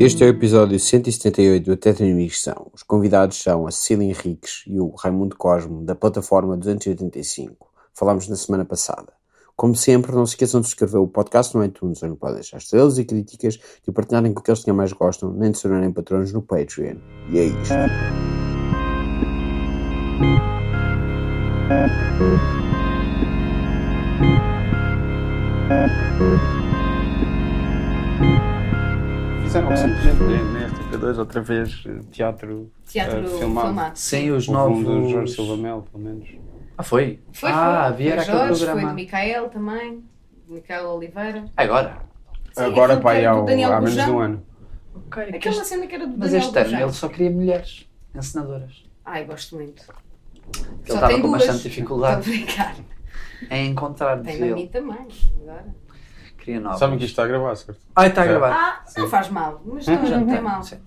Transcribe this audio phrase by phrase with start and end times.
[0.00, 2.68] Este é o episódio 178 do Tetra Inimigos são.
[2.72, 7.68] Os convidados são a Cecília Henriques e o Raimundo Cosmo, da plataforma 285.
[7.92, 9.12] Falámos na semana passada.
[9.54, 12.96] Como sempre, não se esqueçam de subscrever o podcast no iTunes, onde podem deixar estrelas
[12.96, 16.40] e críticas, de partilharem com aqueles que mais gostam, nem de se tornarem patrões no
[16.40, 16.96] Patreon.
[17.30, 17.74] E é isto.
[29.50, 30.22] Fizeram recentemente
[30.52, 31.82] na RTP2 outra vez
[32.12, 33.66] teatro, Teatro eh, filmado.
[33.66, 33.98] filmado.
[33.98, 35.10] Sem os Houve um do novos.
[35.10, 36.28] Jorge Silva Mel, pelo menos.
[36.78, 37.18] Ah, foi?
[37.32, 37.88] Foi, ah, foi.
[37.92, 38.80] havia foi aquele Jorge, programa.
[38.80, 40.04] foi do Micael também,
[40.46, 41.44] do Micael Oliveira.
[41.56, 41.98] Agora?
[42.52, 43.32] Sim, Agora, que era
[43.76, 44.46] há, menos de um ano.
[44.94, 45.24] Ok.
[45.24, 47.88] que Aquela este- cena que era do Mas Daniel este ano ele só queria mulheres
[48.14, 48.84] encenadoras.
[49.04, 49.82] Ai, gosto muito.
[49.82, 51.44] Ele Só estava tem com duas.
[51.44, 52.36] bastante dificuldade Estou a
[52.70, 52.76] brincar.
[53.50, 55.08] em encontrar Tem a mim também,
[55.42, 55.66] agora.
[56.50, 56.78] Queria novas.
[56.80, 57.80] Sabem que isto está a gravar, certo?
[57.94, 58.30] Ah, está a Já.
[58.32, 58.52] gravar.
[58.52, 60.62] Ah, não faz mal, mas não, não tem mal.
[60.62, 60.78] Sim.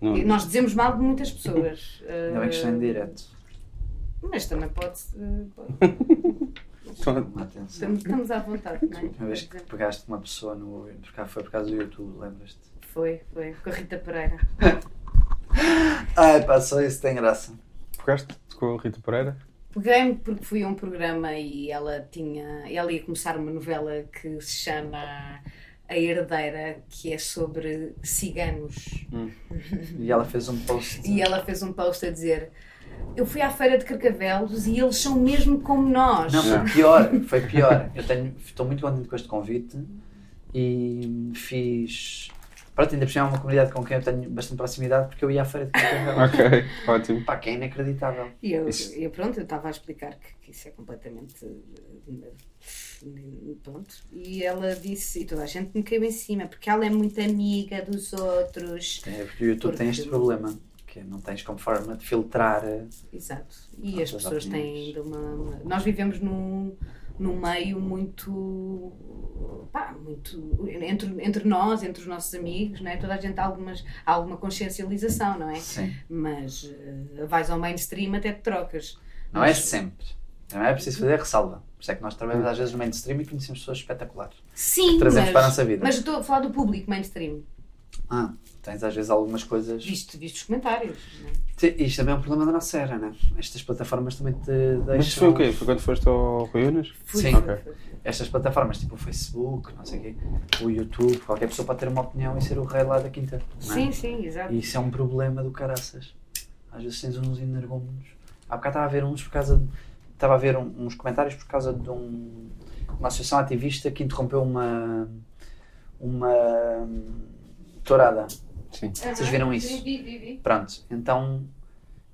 [0.00, 0.16] Não.
[0.24, 2.02] Nós dizemos mal de muitas pessoas.
[2.08, 3.22] Ainda bem que estou em eh, direto.
[4.22, 5.00] Mas também pode.
[5.16, 7.64] eh, pode- atenção.
[7.66, 9.02] Estamos, estamos à vontade, não é?
[9.18, 10.88] Uma vez que pegaste uma pessoa no.
[11.02, 12.58] por cá- Foi por causa do YouTube, lembras-te?
[12.88, 13.54] Foi, foi.
[13.62, 14.38] Com a Rita Pereira.
[16.16, 17.52] Ai, pá, só isso tem graça.
[17.98, 19.36] Pegaste com a Rita Pereira?
[19.72, 22.64] Peguei-me porque fui a um programa e ela tinha.
[22.68, 25.40] Ela ia começar uma novela que se chama
[25.88, 29.06] A Herdeira, que é sobre ciganos.
[29.98, 31.08] E ela fez um post.
[31.08, 32.50] E ela fez um post a dizer:
[33.16, 36.32] Eu fui à feira de Carcavelos e eles são mesmo como nós.
[36.32, 37.90] Não, foi pior, foi pior.
[37.94, 39.78] Eu tenho, estou muito contente com este convite
[40.52, 42.30] e fiz.
[42.80, 45.30] Pronto, ainda por cima é uma comunidade com quem eu tenho bastante proximidade porque eu
[45.30, 45.72] ia à feira de.
[46.24, 47.24] Ok, ótimo.
[47.26, 48.30] Pá, que é inacreditável.
[48.42, 51.46] E eu, Isso- eu, pronto, eu estava a explicar que, que isso é completamente.
[53.62, 53.94] Pronto.
[54.12, 57.20] E ela disse, e toda a gente me caiu em cima, porque ela é muito
[57.20, 59.02] amiga dos outros.
[59.06, 62.06] É porque o YouTube tem este Porque- problema, que é não tens como forma de
[62.06, 62.64] filtrar.
[62.64, 63.56] eh, Exato.
[63.82, 64.96] E as pessoas têm opiniões.
[64.96, 66.74] ainda uma, uma- Nós vivemos num,
[67.20, 68.92] num meio muito.
[69.70, 70.66] Pá, muito.
[70.68, 72.96] Entre, entre nós, entre os nossos amigos, não é?
[72.96, 75.56] toda a gente há, algumas, há alguma consciencialização, não é?
[75.56, 75.94] Sim.
[76.08, 78.98] Mas eh, vais ao mainstream até te trocas.
[79.32, 80.06] Não é sempre.
[80.52, 81.62] Não é preciso fazer ressalva.
[81.76, 84.36] Por isso é que nós trabalhamos às vezes no mainstream e conhecemos pessoas espetaculares.
[84.54, 85.82] Sim, Trazemos mas, para a nossa vida.
[85.84, 87.42] mas estou a falar do público mainstream.
[88.08, 88.32] Ah,
[88.62, 89.84] tens às vezes algumas coisas.
[89.84, 90.96] Visto, visto os comentários.
[91.26, 91.32] é?
[91.56, 93.12] Sim, Isto também é um problema da nossa era, né?
[93.38, 94.96] Estas plataformas também te deixam.
[94.96, 95.52] Mas foi o quê?
[95.52, 96.88] Foi quando foste ao Rui Unas?
[96.88, 96.92] Sim.
[97.32, 97.56] fui, Ok.
[97.56, 97.72] fui.
[98.02, 100.14] Estas plataformas, tipo o Facebook, não sei o quê,
[100.64, 103.42] o YouTube, qualquer pessoa pode ter uma opinião e ser o rei lá da quinta.
[103.66, 103.74] não é?
[103.74, 104.52] Sim, sim, exato.
[104.54, 106.14] E isso é um problema do caraças.
[106.72, 108.06] Às vezes tens uns energúmenos.
[108.48, 109.68] Há bocado estava a ver uns por causa de.
[110.14, 112.48] Estava a ver um- uns comentários por causa de um,
[112.98, 115.06] uma associação ativista que interrompeu uma.
[116.00, 116.28] uma.
[116.78, 117.04] hum,
[117.84, 118.26] tourada.
[118.72, 118.92] Sim.
[118.94, 119.68] Vocês viram isso?
[119.68, 120.40] Sim, vi, vi, vi.
[120.42, 121.44] Pronto, então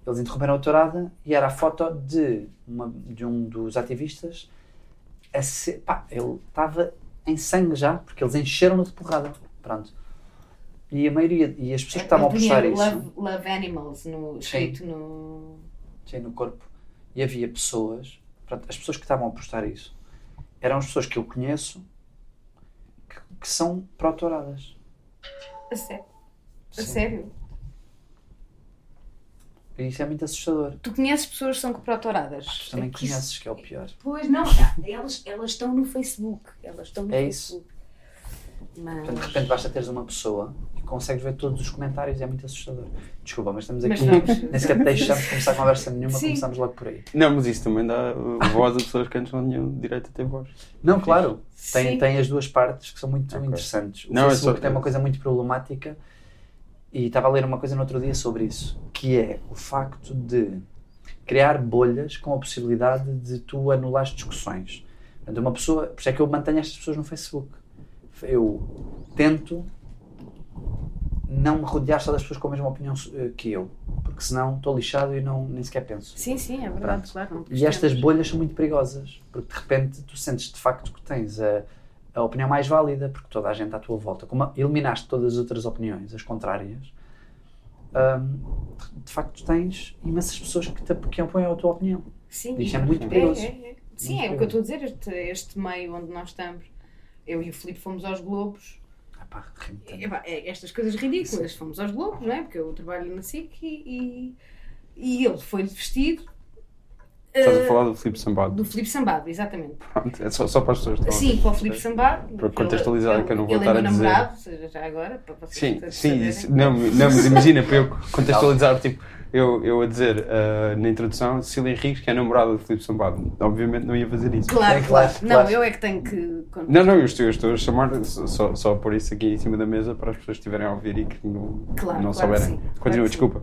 [0.07, 4.51] eles interromperam a tourada e era a foto de, uma, de um dos ativistas.
[5.33, 6.95] A ser, pá, ele estava
[7.27, 9.33] em sangue já, porque eles encheram-no de porrada.
[9.61, 9.93] Pronto.
[10.91, 12.81] E a maioria, e as pessoas que estavam a postar isso.
[12.81, 15.59] Love, love Animals no, escrito no.
[16.07, 16.65] Sim, no corpo.
[17.15, 19.97] E havia pessoas, pronto, as pessoas que estavam a postar isso
[20.61, 21.85] eram as pessoas que eu conheço
[23.09, 24.77] que, que são pró-touradas.
[25.71, 26.05] A sério.
[26.79, 26.93] A Sim.
[26.93, 27.33] sério.
[29.79, 30.73] E isso é muito assustador.
[30.83, 32.47] Tu conheces pessoas que são coprotoradas?
[32.47, 33.87] Tu também É que isso- conheces, que é o pior.
[34.03, 34.45] Pois não,
[34.87, 36.45] elas, elas estão no Facebook.
[36.63, 37.53] Elas estão no É isso.
[37.63, 37.77] Facebook.
[38.79, 38.95] Mas...
[39.07, 42.27] Portanto, de repente basta teres uma pessoa que consegues ver todos os comentários e é
[42.27, 42.87] muito assustador.
[43.23, 44.11] Desculpa, mas estamos Mas aqui.
[44.11, 44.43] vamos.
[44.51, 46.27] Nem sequer deixamos começar a conversa nenhuma, Sim.
[46.29, 47.03] começamos logo por aí.
[47.13, 48.13] Não, mas isso também dá
[48.53, 50.49] voz a pessoas que antes não tinham direito a ter voz.
[50.83, 51.99] Não, claro, tem, Sim.
[51.99, 53.47] tem as duas partes que são muito Ok.
[53.47, 54.09] interessantes.
[54.09, 55.97] O Não, é Facebook só- tem uma coisa muito problemática
[56.93, 60.15] e estava a ler uma coisa no outro dia sobre isso, que é o facto
[60.15, 60.59] de
[61.25, 64.87] criar bolhas com a possibilidade de tu anulares discussões.
[65.19, 67.49] Portanto, uma pessoa, por isso é que eu mantenho estas pessoas no Facebook.
[68.23, 68.63] Eu
[69.15, 69.65] tento
[71.29, 73.69] não me rodear só das pessoas com a mesma opinião eh, que eu,
[74.05, 76.17] porque senão estou lixado e não, nem sequer penso.
[76.17, 77.13] Sim, sim, é verdade, Pronto.
[77.13, 77.45] claro.
[77.51, 81.41] E estas bolhas são muito perigosas, porque de repente tu sentes de facto que tens
[81.41, 81.63] a,
[82.17, 85.39] a opinião mais válida, porque toda a gente à tua volta, como eliminaste todas as
[85.39, 86.93] outras opiniões, as contrárias,
[87.95, 88.75] hum,
[89.05, 92.03] de- facto tens imensas pessoas que, te, que apoiam a tua opinião.
[92.29, 93.41] Sim, Isto é muito perigoso.
[93.43, 93.77] é, é.
[93.97, 94.83] Sim, Muito é o que eu estou a dizer.
[94.83, 96.65] Este, este meio onde nós estamos.
[97.27, 98.81] Eu e o Filipe fomos aos Globos.
[99.19, 100.15] Ah, pá, rimo tanto.
[100.27, 101.55] É, é, estas coisas ridículas.
[101.55, 102.43] Fomos aos Globos, não é?
[102.43, 104.35] Porque eu trabalho na SIC e,
[104.97, 106.25] e, e ele foi vestido
[107.39, 108.55] Estás a falar do Filipe Sambado.
[108.55, 109.75] do Filipe Sambado, exatamente.
[109.93, 112.35] Pronto, é só, só para as pessoas que Sim, para o Filipe Sambado.
[112.37, 114.03] Para contextualizar, ele- que eu não vou estar é meu a dizer.
[114.05, 114.37] namorado,
[114.73, 119.65] já agora, para vocês Sim, sim, não, não, mas imagina, para eu contextualizar, tipo, eu,
[119.65, 123.33] eu a dizer ah, na introdução Cília Henriques, que é namorada do Filipe Sambado.
[123.41, 124.49] Obviamente não ia fazer isso.
[124.49, 125.13] Claro, É claro.
[125.23, 125.51] Não, claro.
[125.51, 126.17] eu é que tenho que.
[126.69, 129.37] Não, não, eu estou, eu estou a chamar só, só a pôr isso aqui em
[129.39, 132.13] cima da mesa para as pessoas que estiverem a ouvir e que não, Claro, não
[132.13, 132.47] claro souberem.
[132.47, 133.43] sim, claro Continua, desculpa.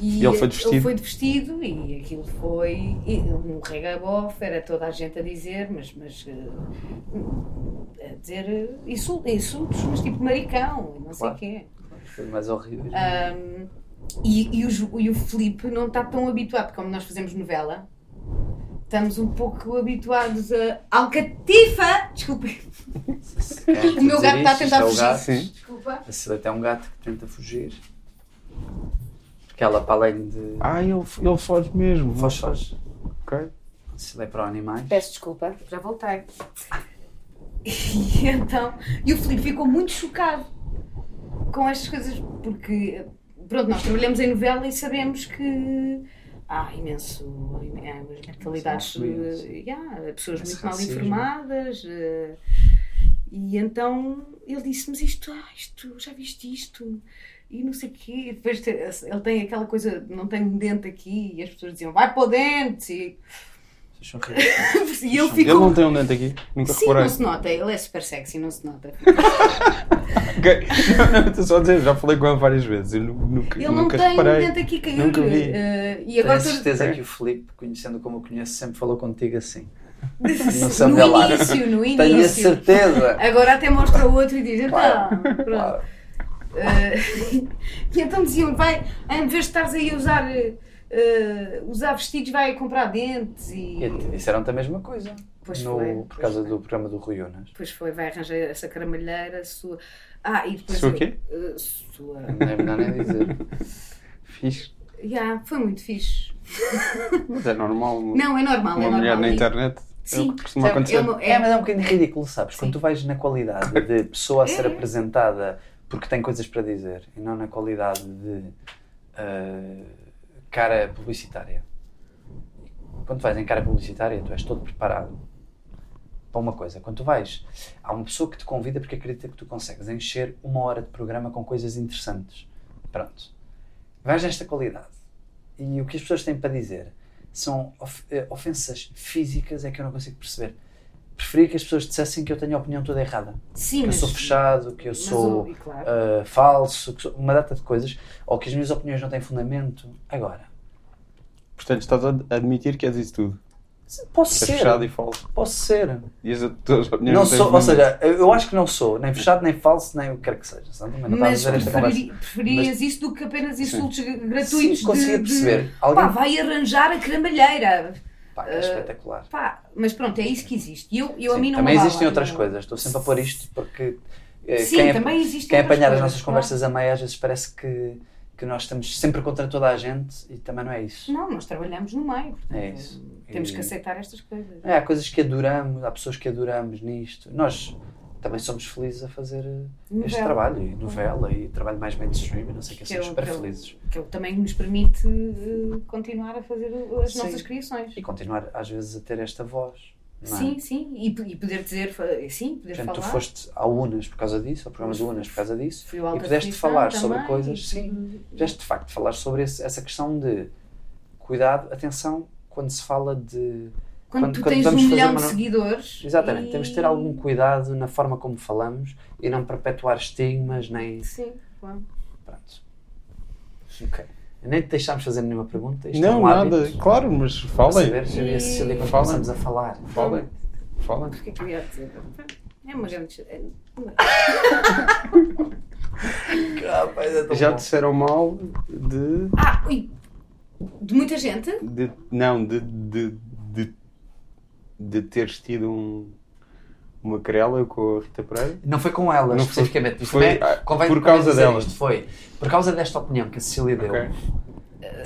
[0.00, 0.74] E E ele foi de vestido?
[0.74, 5.22] Ele foi de vestido e aquilo foi e um regabof, era toda a gente a
[5.22, 11.28] dizer, mas, mas eh, a dizer eh, insul- insultos, mas tipo maricão, e não sei
[11.28, 11.66] o quê.
[12.04, 12.84] Foi mais horrível.
[12.94, 13.66] Ahm,
[14.24, 17.88] e, e, o, e o Filipe não está tão habituado, como nós fazemos novela,
[18.82, 22.10] estamos um pouco habituados a Alcatifa!
[22.14, 22.60] Desculpem,
[23.98, 25.00] o meu gato está a tentar é fugir.
[25.00, 25.18] gato.
[25.18, 25.50] Sim.
[25.52, 26.02] Desculpa.
[26.06, 27.72] A Celeste é um gato que tenta fugir.
[29.48, 30.56] Porque ela, para além de.
[30.60, 32.14] Ah, ele, ele foge mesmo.
[32.16, 32.76] Foz, foz.
[33.22, 33.38] Ok.
[33.38, 34.82] A é para animais.
[34.88, 36.24] Peço desculpa, já voltei.
[37.64, 38.74] E então,
[39.06, 40.44] e o Filipe ficou muito chocado
[41.52, 43.06] com estas coisas, porque,
[43.52, 46.00] pronto, nós trabalhamos em novela e sabemos que
[46.48, 47.24] há imenso,
[47.56, 50.92] há mentalidades, yeah, pessoas Esse muito mal racismo.
[50.94, 51.84] informadas.
[51.86, 52.36] eh,
[53.30, 57.00] E então ele disse: Mas isto, ah, isto, já viste isto?
[57.50, 58.12] E não sei o quê.
[58.28, 61.92] E depois ele tem aquela coisa, não tem um dente aqui, e as pessoas diziam:
[61.92, 62.92] Vai para o dente!
[62.92, 63.18] E,
[64.02, 65.02] Vocês são ridículos.
[65.02, 66.34] e ele Ele não tem um dente aqui.
[66.56, 67.02] Nunca Sim, reparei.
[67.02, 68.92] não se nota, ele é super sexy, não se nota.
[70.38, 70.66] Ok.
[70.96, 72.94] Não, não, estou só a dizer, já falei com ele várias vezes.
[72.94, 74.46] Eu nu- nunca, Ele não nunca tem um reparei.
[74.46, 74.96] dente aqui cair.
[74.98, 75.42] Nunca vi.
[75.52, 76.94] eh, e Tenho agora a tô- certeza Ok.
[76.96, 79.68] que o Filipe, conhecendo como o conheço, sempre falou contigo assim.
[80.88, 81.30] no Belar.
[81.30, 82.42] início, no Tenho a início.
[82.42, 83.16] certeza.
[83.20, 85.44] Agora até mostra o outro e diz, então, Claro, pronto.
[85.44, 85.82] claro.
[86.56, 86.98] Eh,
[87.94, 90.54] e então diziam, vai, em vez de estares aí a usar, eh,
[90.92, 93.82] eh, usar vestidos, vai comprar dentes e...
[93.82, 95.14] E te disseram-te a mesma coisa.
[95.44, 96.48] Pois no, foi, por pois causa foi.
[96.50, 97.46] do programa do Rui Unas.
[97.46, 99.78] Depois foi, vai arranjar essa caramalheira, sua...
[100.22, 100.78] Ah, e depois...
[100.78, 101.14] Sua eu- quê?
[101.30, 102.20] eh, sua...
[102.20, 103.36] Não é melhor nem dizer.
[104.24, 104.70] Fixe.
[105.02, 106.30] Yeah, foi muito fixe.
[107.28, 108.00] Mas é normal.
[108.00, 108.98] Não, é normal, uma é normal.
[109.00, 109.78] mulher na E- internet.
[109.78, 110.96] É Sim, o que costuma acontecer.
[110.96, 112.56] é uma- É, mas é um bocadinho ridículo, sabes?
[112.56, 112.72] Quando Sim.
[112.72, 114.68] tu vais na qualidade de pessoa a ser É.
[114.68, 118.44] apresentada porque tem coisas para dizer e não na qualidade de
[119.16, 119.84] ah,
[120.52, 121.64] cara publicitária.
[123.06, 125.18] Quando vais em cara publicitária, tu és todo preparado
[126.30, 126.80] para uma coisa.
[126.80, 127.44] Quando tu vais,
[127.82, 130.88] há uma pessoa que te convida porque acredita que tu consegues encher uma hora de
[130.88, 132.46] programa com coisas interessantes.
[132.92, 133.34] Pronto.
[134.04, 134.86] Vais nesta qualidade.
[135.58, 136.92] E o que as pessoas têm para dizer
[137.32, 140.54] são of- eh, ofensas físicas é que eu não consigo perceber.
[141.22, 143.34] Preferia que as pessoas dissessem que eu tenho a opinião toda errada.
[143.54, 145.84] Sim, Que eu mas- sou fechado, que eu mas sou e claro.
[145.88, 147.96] ah, falso, que sou- uma data de coisas,
[148.26, 149.88] ou que as minhas opiniões não têm fundamento.
[150.08, 150.50] Agora,
[151.56, 153.38] Portanto, estás a admitir que és isso tudo.
[154.12, 154.46] posso ser.
[154.54, 155.28] fechado e falso.
[155.32, 156.00] Posso ser.
[156.24, 159.14] E as tuas opiniões Não têm sou, ou seja, eu acho que não sou, nem
[159.14, 160.72] fechado, nem falso, nem o que quer que seja.
[160.72, 160.98] sabe?
[161.00, 161.96] Não Mas dizer esta conversa.
[161.96, 165.70] preferi- preferias isso do que apenas insultos gratuitos Sim, conseguia de, de- perceber.
[165.80, 167.94] Pá, Alguém- vai arranjar a cramalheira.
[168.34, 169.26] Pá, que é espetacular.
[169.30, 170.96] Pá, mas pronto, é isso que existe.
[170.96, 172.58] Eu, eu a mim não também existem outras não- coisas.
[172.60, 173.98] Estou sempre a pôr isto porque
[174.46, 176.24] eh, Sim, quem, também existem quem outras apanhar as coisas, nossas claro.
[176.26, 178.00] conversas a meio às vezes parece que,
[178.36, 181.12] que nós estamos sempre contra toda a gente e também não é isso.
[181.12, 182.32] Não, nós trabalhamos no meio.
[182.32, 183.02] portanto, É isso.
[183.30, 184.64] Temos E- que aceitar estas coisas.
[184.64, 187.30] É, há coisas que adoramos, há pessoas que adoramos nisto.
[187.32, 187.76] Nós
[188.22, 190.24] também somos felizes a fazer eh, este Novela.
[190.24, 193.06] trabalho, e novela, e trabalho mais mainstream, e não sei o que, Que é somos
[193.06, 193.76] o- super que é felizes.
[193.90, 197.18] Que é o que também nos permite eh, continuar a fazer as Sim.
[197.18, 197.92] nossas criações.
[197.96, 199.92] E continuar, às vezes, a ter esta voz.
[200.22, 200.26] É?
[200.26, 200.92] Sim, sim.
[200.94, 201.92] E, e poder dizer,
[202.30, 203.12] sim, poder Portanto, tu falar.
[203.12, 206.52] foste ao UNAS por causa disso, ao programa do UNAS por causa disso, e pudeste
[206.52, 210.46] falar sobre também, coisas, e sim, pudeste de facto falar sobre esse- essa questão de
[211.18, 213.68] cuidado, atenção, quando se fala de.
[214.12, 216.02] Quando, Quando- tu quando tens vamos um fazer milhão de seguidores.
[216.04, 220.68] Exatamente, e- temos de ter algum cuidado na forma como falamos e não perpetuar estigmas,
[220.68, 221.02] nem.
[221.02, 221.82] Sim, claro.
[222.26, 222.62] Pronto.
[223.82, 224.04] Ok.
[224.42, 225.88] Nem te deixámos fazer nenhuma pergunta.
[225.88, 226.58] Isto é Não, um nada.
[226.62, 226.76] hábito.
[226.78, 227.86] Claro, mas falem.
[227.86, 229.06] saber se eu e a Cecília quando Falem.
[229.12, 229.76] começamos a falar.
[229.86, 230.24] Falem.
[230.80, 231.04] Falem.
[231.06, 231.90] O que é que eu ia dizer?
[232.68, 233.22] É uma grande.
[233.22, 233.40] é-
[236.70, 237.56] Rapaz, é Já bom.
[237.56, 238.38] disseram mal
[238.68, 239.28] de.
[239.38, 239.90] Ah, ui,
[240.80, 241.50] de muita gente?
[241.62, 243.14] de não, de, de,
[244.90, 246.10] de, teres tido um,
[247.02, 248.58] uma querela com a Rita Pereira.
[248.64, 250.02] Não foi com ela, Não foi- especificamente.
[250.02, 251.58] Isto foi, também ah, convém- por causa dizer dela.
[251.58, 252.08] Isto foi
[252.38, 253.88] por causa desta opinião que a Cecília deu.
[253.88, 254.10] Ok.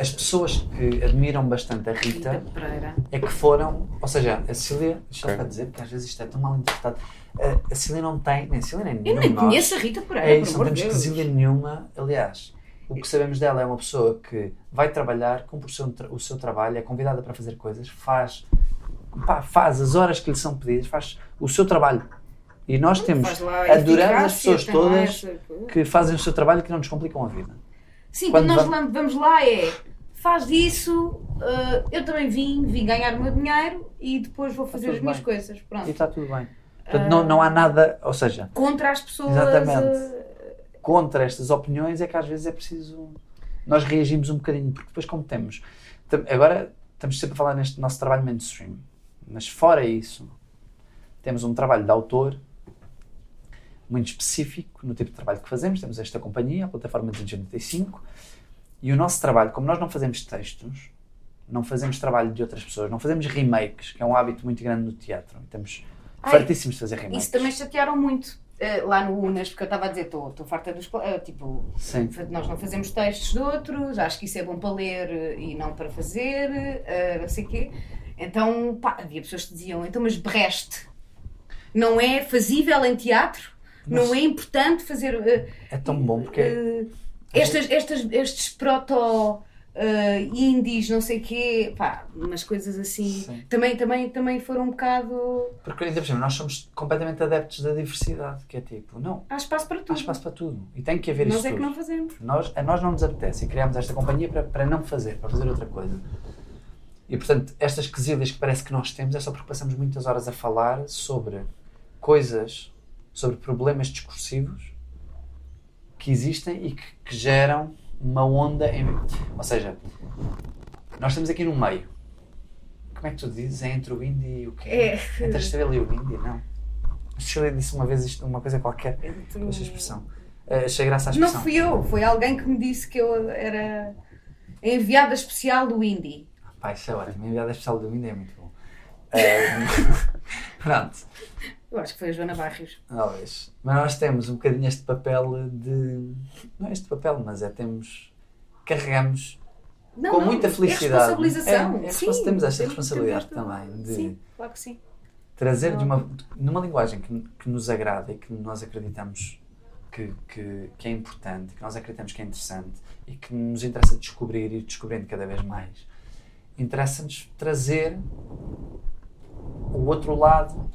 [0.01, 2.95] As pessoas que admiram bastante a Rita Rita Pereira.
[3.13, 5.43] é que foram, ou seja, a Cecília, deixa eu Ok.
[5.43, 6.97] só dizer, porque às vezes isto é tão mal interpretado.
[7.71, 9.45] A, Cecília não tem, nem a Cecília nem Eu nem nós.
[9.45, 10.31] conheço a Rita Pereira.
[10.31, 10.93] É isso, não temos Deus.
[10.95, 11.89] quesilha nenhuma.
[11.97, 12.55] Aliás,
[12.89, 16.39] O que sabemos dela é uma pessoa que vai trabalhar, cumpre o seu, o seu
[16.39, 18.47] trabalho, é convidada para fazer coisas, faz,
[19.25, 22.03] pá, faz as horas que lhe são pedidas, faz o seu trabalho.
[22.69, 25.39] E nós temos, Faz lá adoramos as pessoas todas essa-
[25.71, 27.55] que fazem o seu trabalho e que não nos complicam a vida.
[28.11, 29.73] Sim, Quando quando, nós vamos- lá- vamos lá é
[30.15, 34.87] faz disso, ah, eu também vim, vim ganhar o meu dinheiro e depois vou fazer
[34.87, 35.25] tudo as minhas bem.
[35.25, 35.57] coisas.
[35.59, 35.89] E Pronto.
[35.91, 36.49] está tudo bem.
[36.85, 39.31] Portanto, não, não há nada, ou seja, Contra as pessoas.
[39.31, 39.87] Exatamente.
[40.13, 43.11] ah, contra estas opiniões é que às vezes é preciso.
[43.67, 45.63] Nós reagimos um bocadinho, porque depois, como temos.
[46.31, 48.77] Agora estamos sempre a falar neste nosso trabalho mainstream,
[49.27, 50.29] mas fora isso,
[51.23, 52.39] temos um trabalho de autor
[53.89, 55.81] muito específico no tipo de trabalho que fazemos.
[55.81, 58.03] Temos esta companhia, a plataforma 285,
[58.83, 60.91] e o nosso trabalho, como nós não fazemos textos,
[61.49, 64.83] não fazemos trabalho de outras pessoas, não fazemos remakes, que é um hábito muito grande
[64.83, 65.39] no teatro.
[65.45, 65.85] Estamos
[66.23, 67.25] Ai, fartíssimos de fazer remakes.
[67.25, 70.73] Isso também chatearam muito ah, lá no Unas, porque eu estava a dizer, estou farta
[70.73, 70.91] dos.
[70.95, 72.09] ah, tipo, Sim.
[72.31, 75.55] nós não fazemos textos de outros, acho que isso é bom para ler eh, e
[75.55, 76.83] não para fazer,
[77.21, 77.71] não sei o quê.
[78.19, 80.87] Então, pá, havia pessoas que diziam, então, mas Brest
[81.75, 83.51] não é fazível em teatro?
[83.87, 85.15] Não é importante fazer.
[85.71, 86.41] ah, É tão bom porque.
[86.41, 86.87] Eh,
[87.33, 89.43] estas, estas, estes proto
[89.75, 93.45] eh, indies, não sei quê, pá, umas coisas assim, Sim.
[93.49, 95.15] também, também, também foram um bocado.
[95.63, 99.37] Porque ainda por cima, nós somos completamente adeptos da diversidade, que é tipo, não, Há
[99.37, 99.99] espaço para há tudo.
[99.99, 100.67] espaço para tudo.
[100.75, 101.67] E tem que haver Nós isso é que tudo.
[101.67, 102.15] não fazemos.
[102.21, 105.29] Nós, a nós não nos apetece e criámos esta companhia para, para não fazer, para
[105.29, 106.01] fazer outra coisa.
[107.09, 110.27] E portanto, estas quesilhas que parece que nós temos é só porque passamos muitas horas
[110.27, 111.45] a falar sobre
[112.01, 112.75] coisas,
[113.13, 114.75] sobre problemas discursivos
[115.99, 118.87] que existem e que, que geram uma onda em.
[119.37, 119.77] Ou seja,
[121.01, 121.89] nós estamos aqui no meio.
[122.95, 123.63] Como é que tu dizes?
[123.63, 124.69] É entre o indie e o quê?
[124.69, 124.95] É.
[124.95, 126.17] Entre a estrela e o indie?
[126.19, 126.35] Não.
[126.35, 128.99] A estrela disse uma vez isto, uma coisa qualquer
[129.33, 130.07] com esta expressão.
[130.47, 131.43] Eh, achei graça à Não expressão.
[131.43, 133.95] fui eu, foi alguém que me disse que eu era
[134.63, 136.29] a enviada especial do Indie.
[136.67, 137.25] Pá, isso é ótimo.
[137.25, 138.51] A enviada especial do Windows é muito bom.
[139.13, 139.47] Eh,
[140.59, 140.99] pronto.
[141.71, 142.83] Eu acho que foi a Joana Barrios.
[142.89, 143.55] Talvez.
[143.63, 146.13] Mas nós temos um bocadinho este papel de.
[146.59, 148.13] Não é este papel, mas é temos.
[148.65, 149.41] Carregamos
[149.97, 150.93] Não, com não, muita é felicidade.
[150.93, 151.77] responsabilização.
[151.85, 154.81] É, é sim, temos esta responsabilidade também de Sim, claro que sim.
[155.37, 159.41] trazer de uma, numa linguagem que, que nos agrada e que nós acreditamos
[159.93, 163.97] que, que, que é importante, que nós acreditamos que é interessante e que nos interessa
[163.97, 165.87] descobrir e ir descobrindo cada vez mais.
[166.59, 167.99] Interessa-nos trazer
[169.73, 170.71] o outro lado,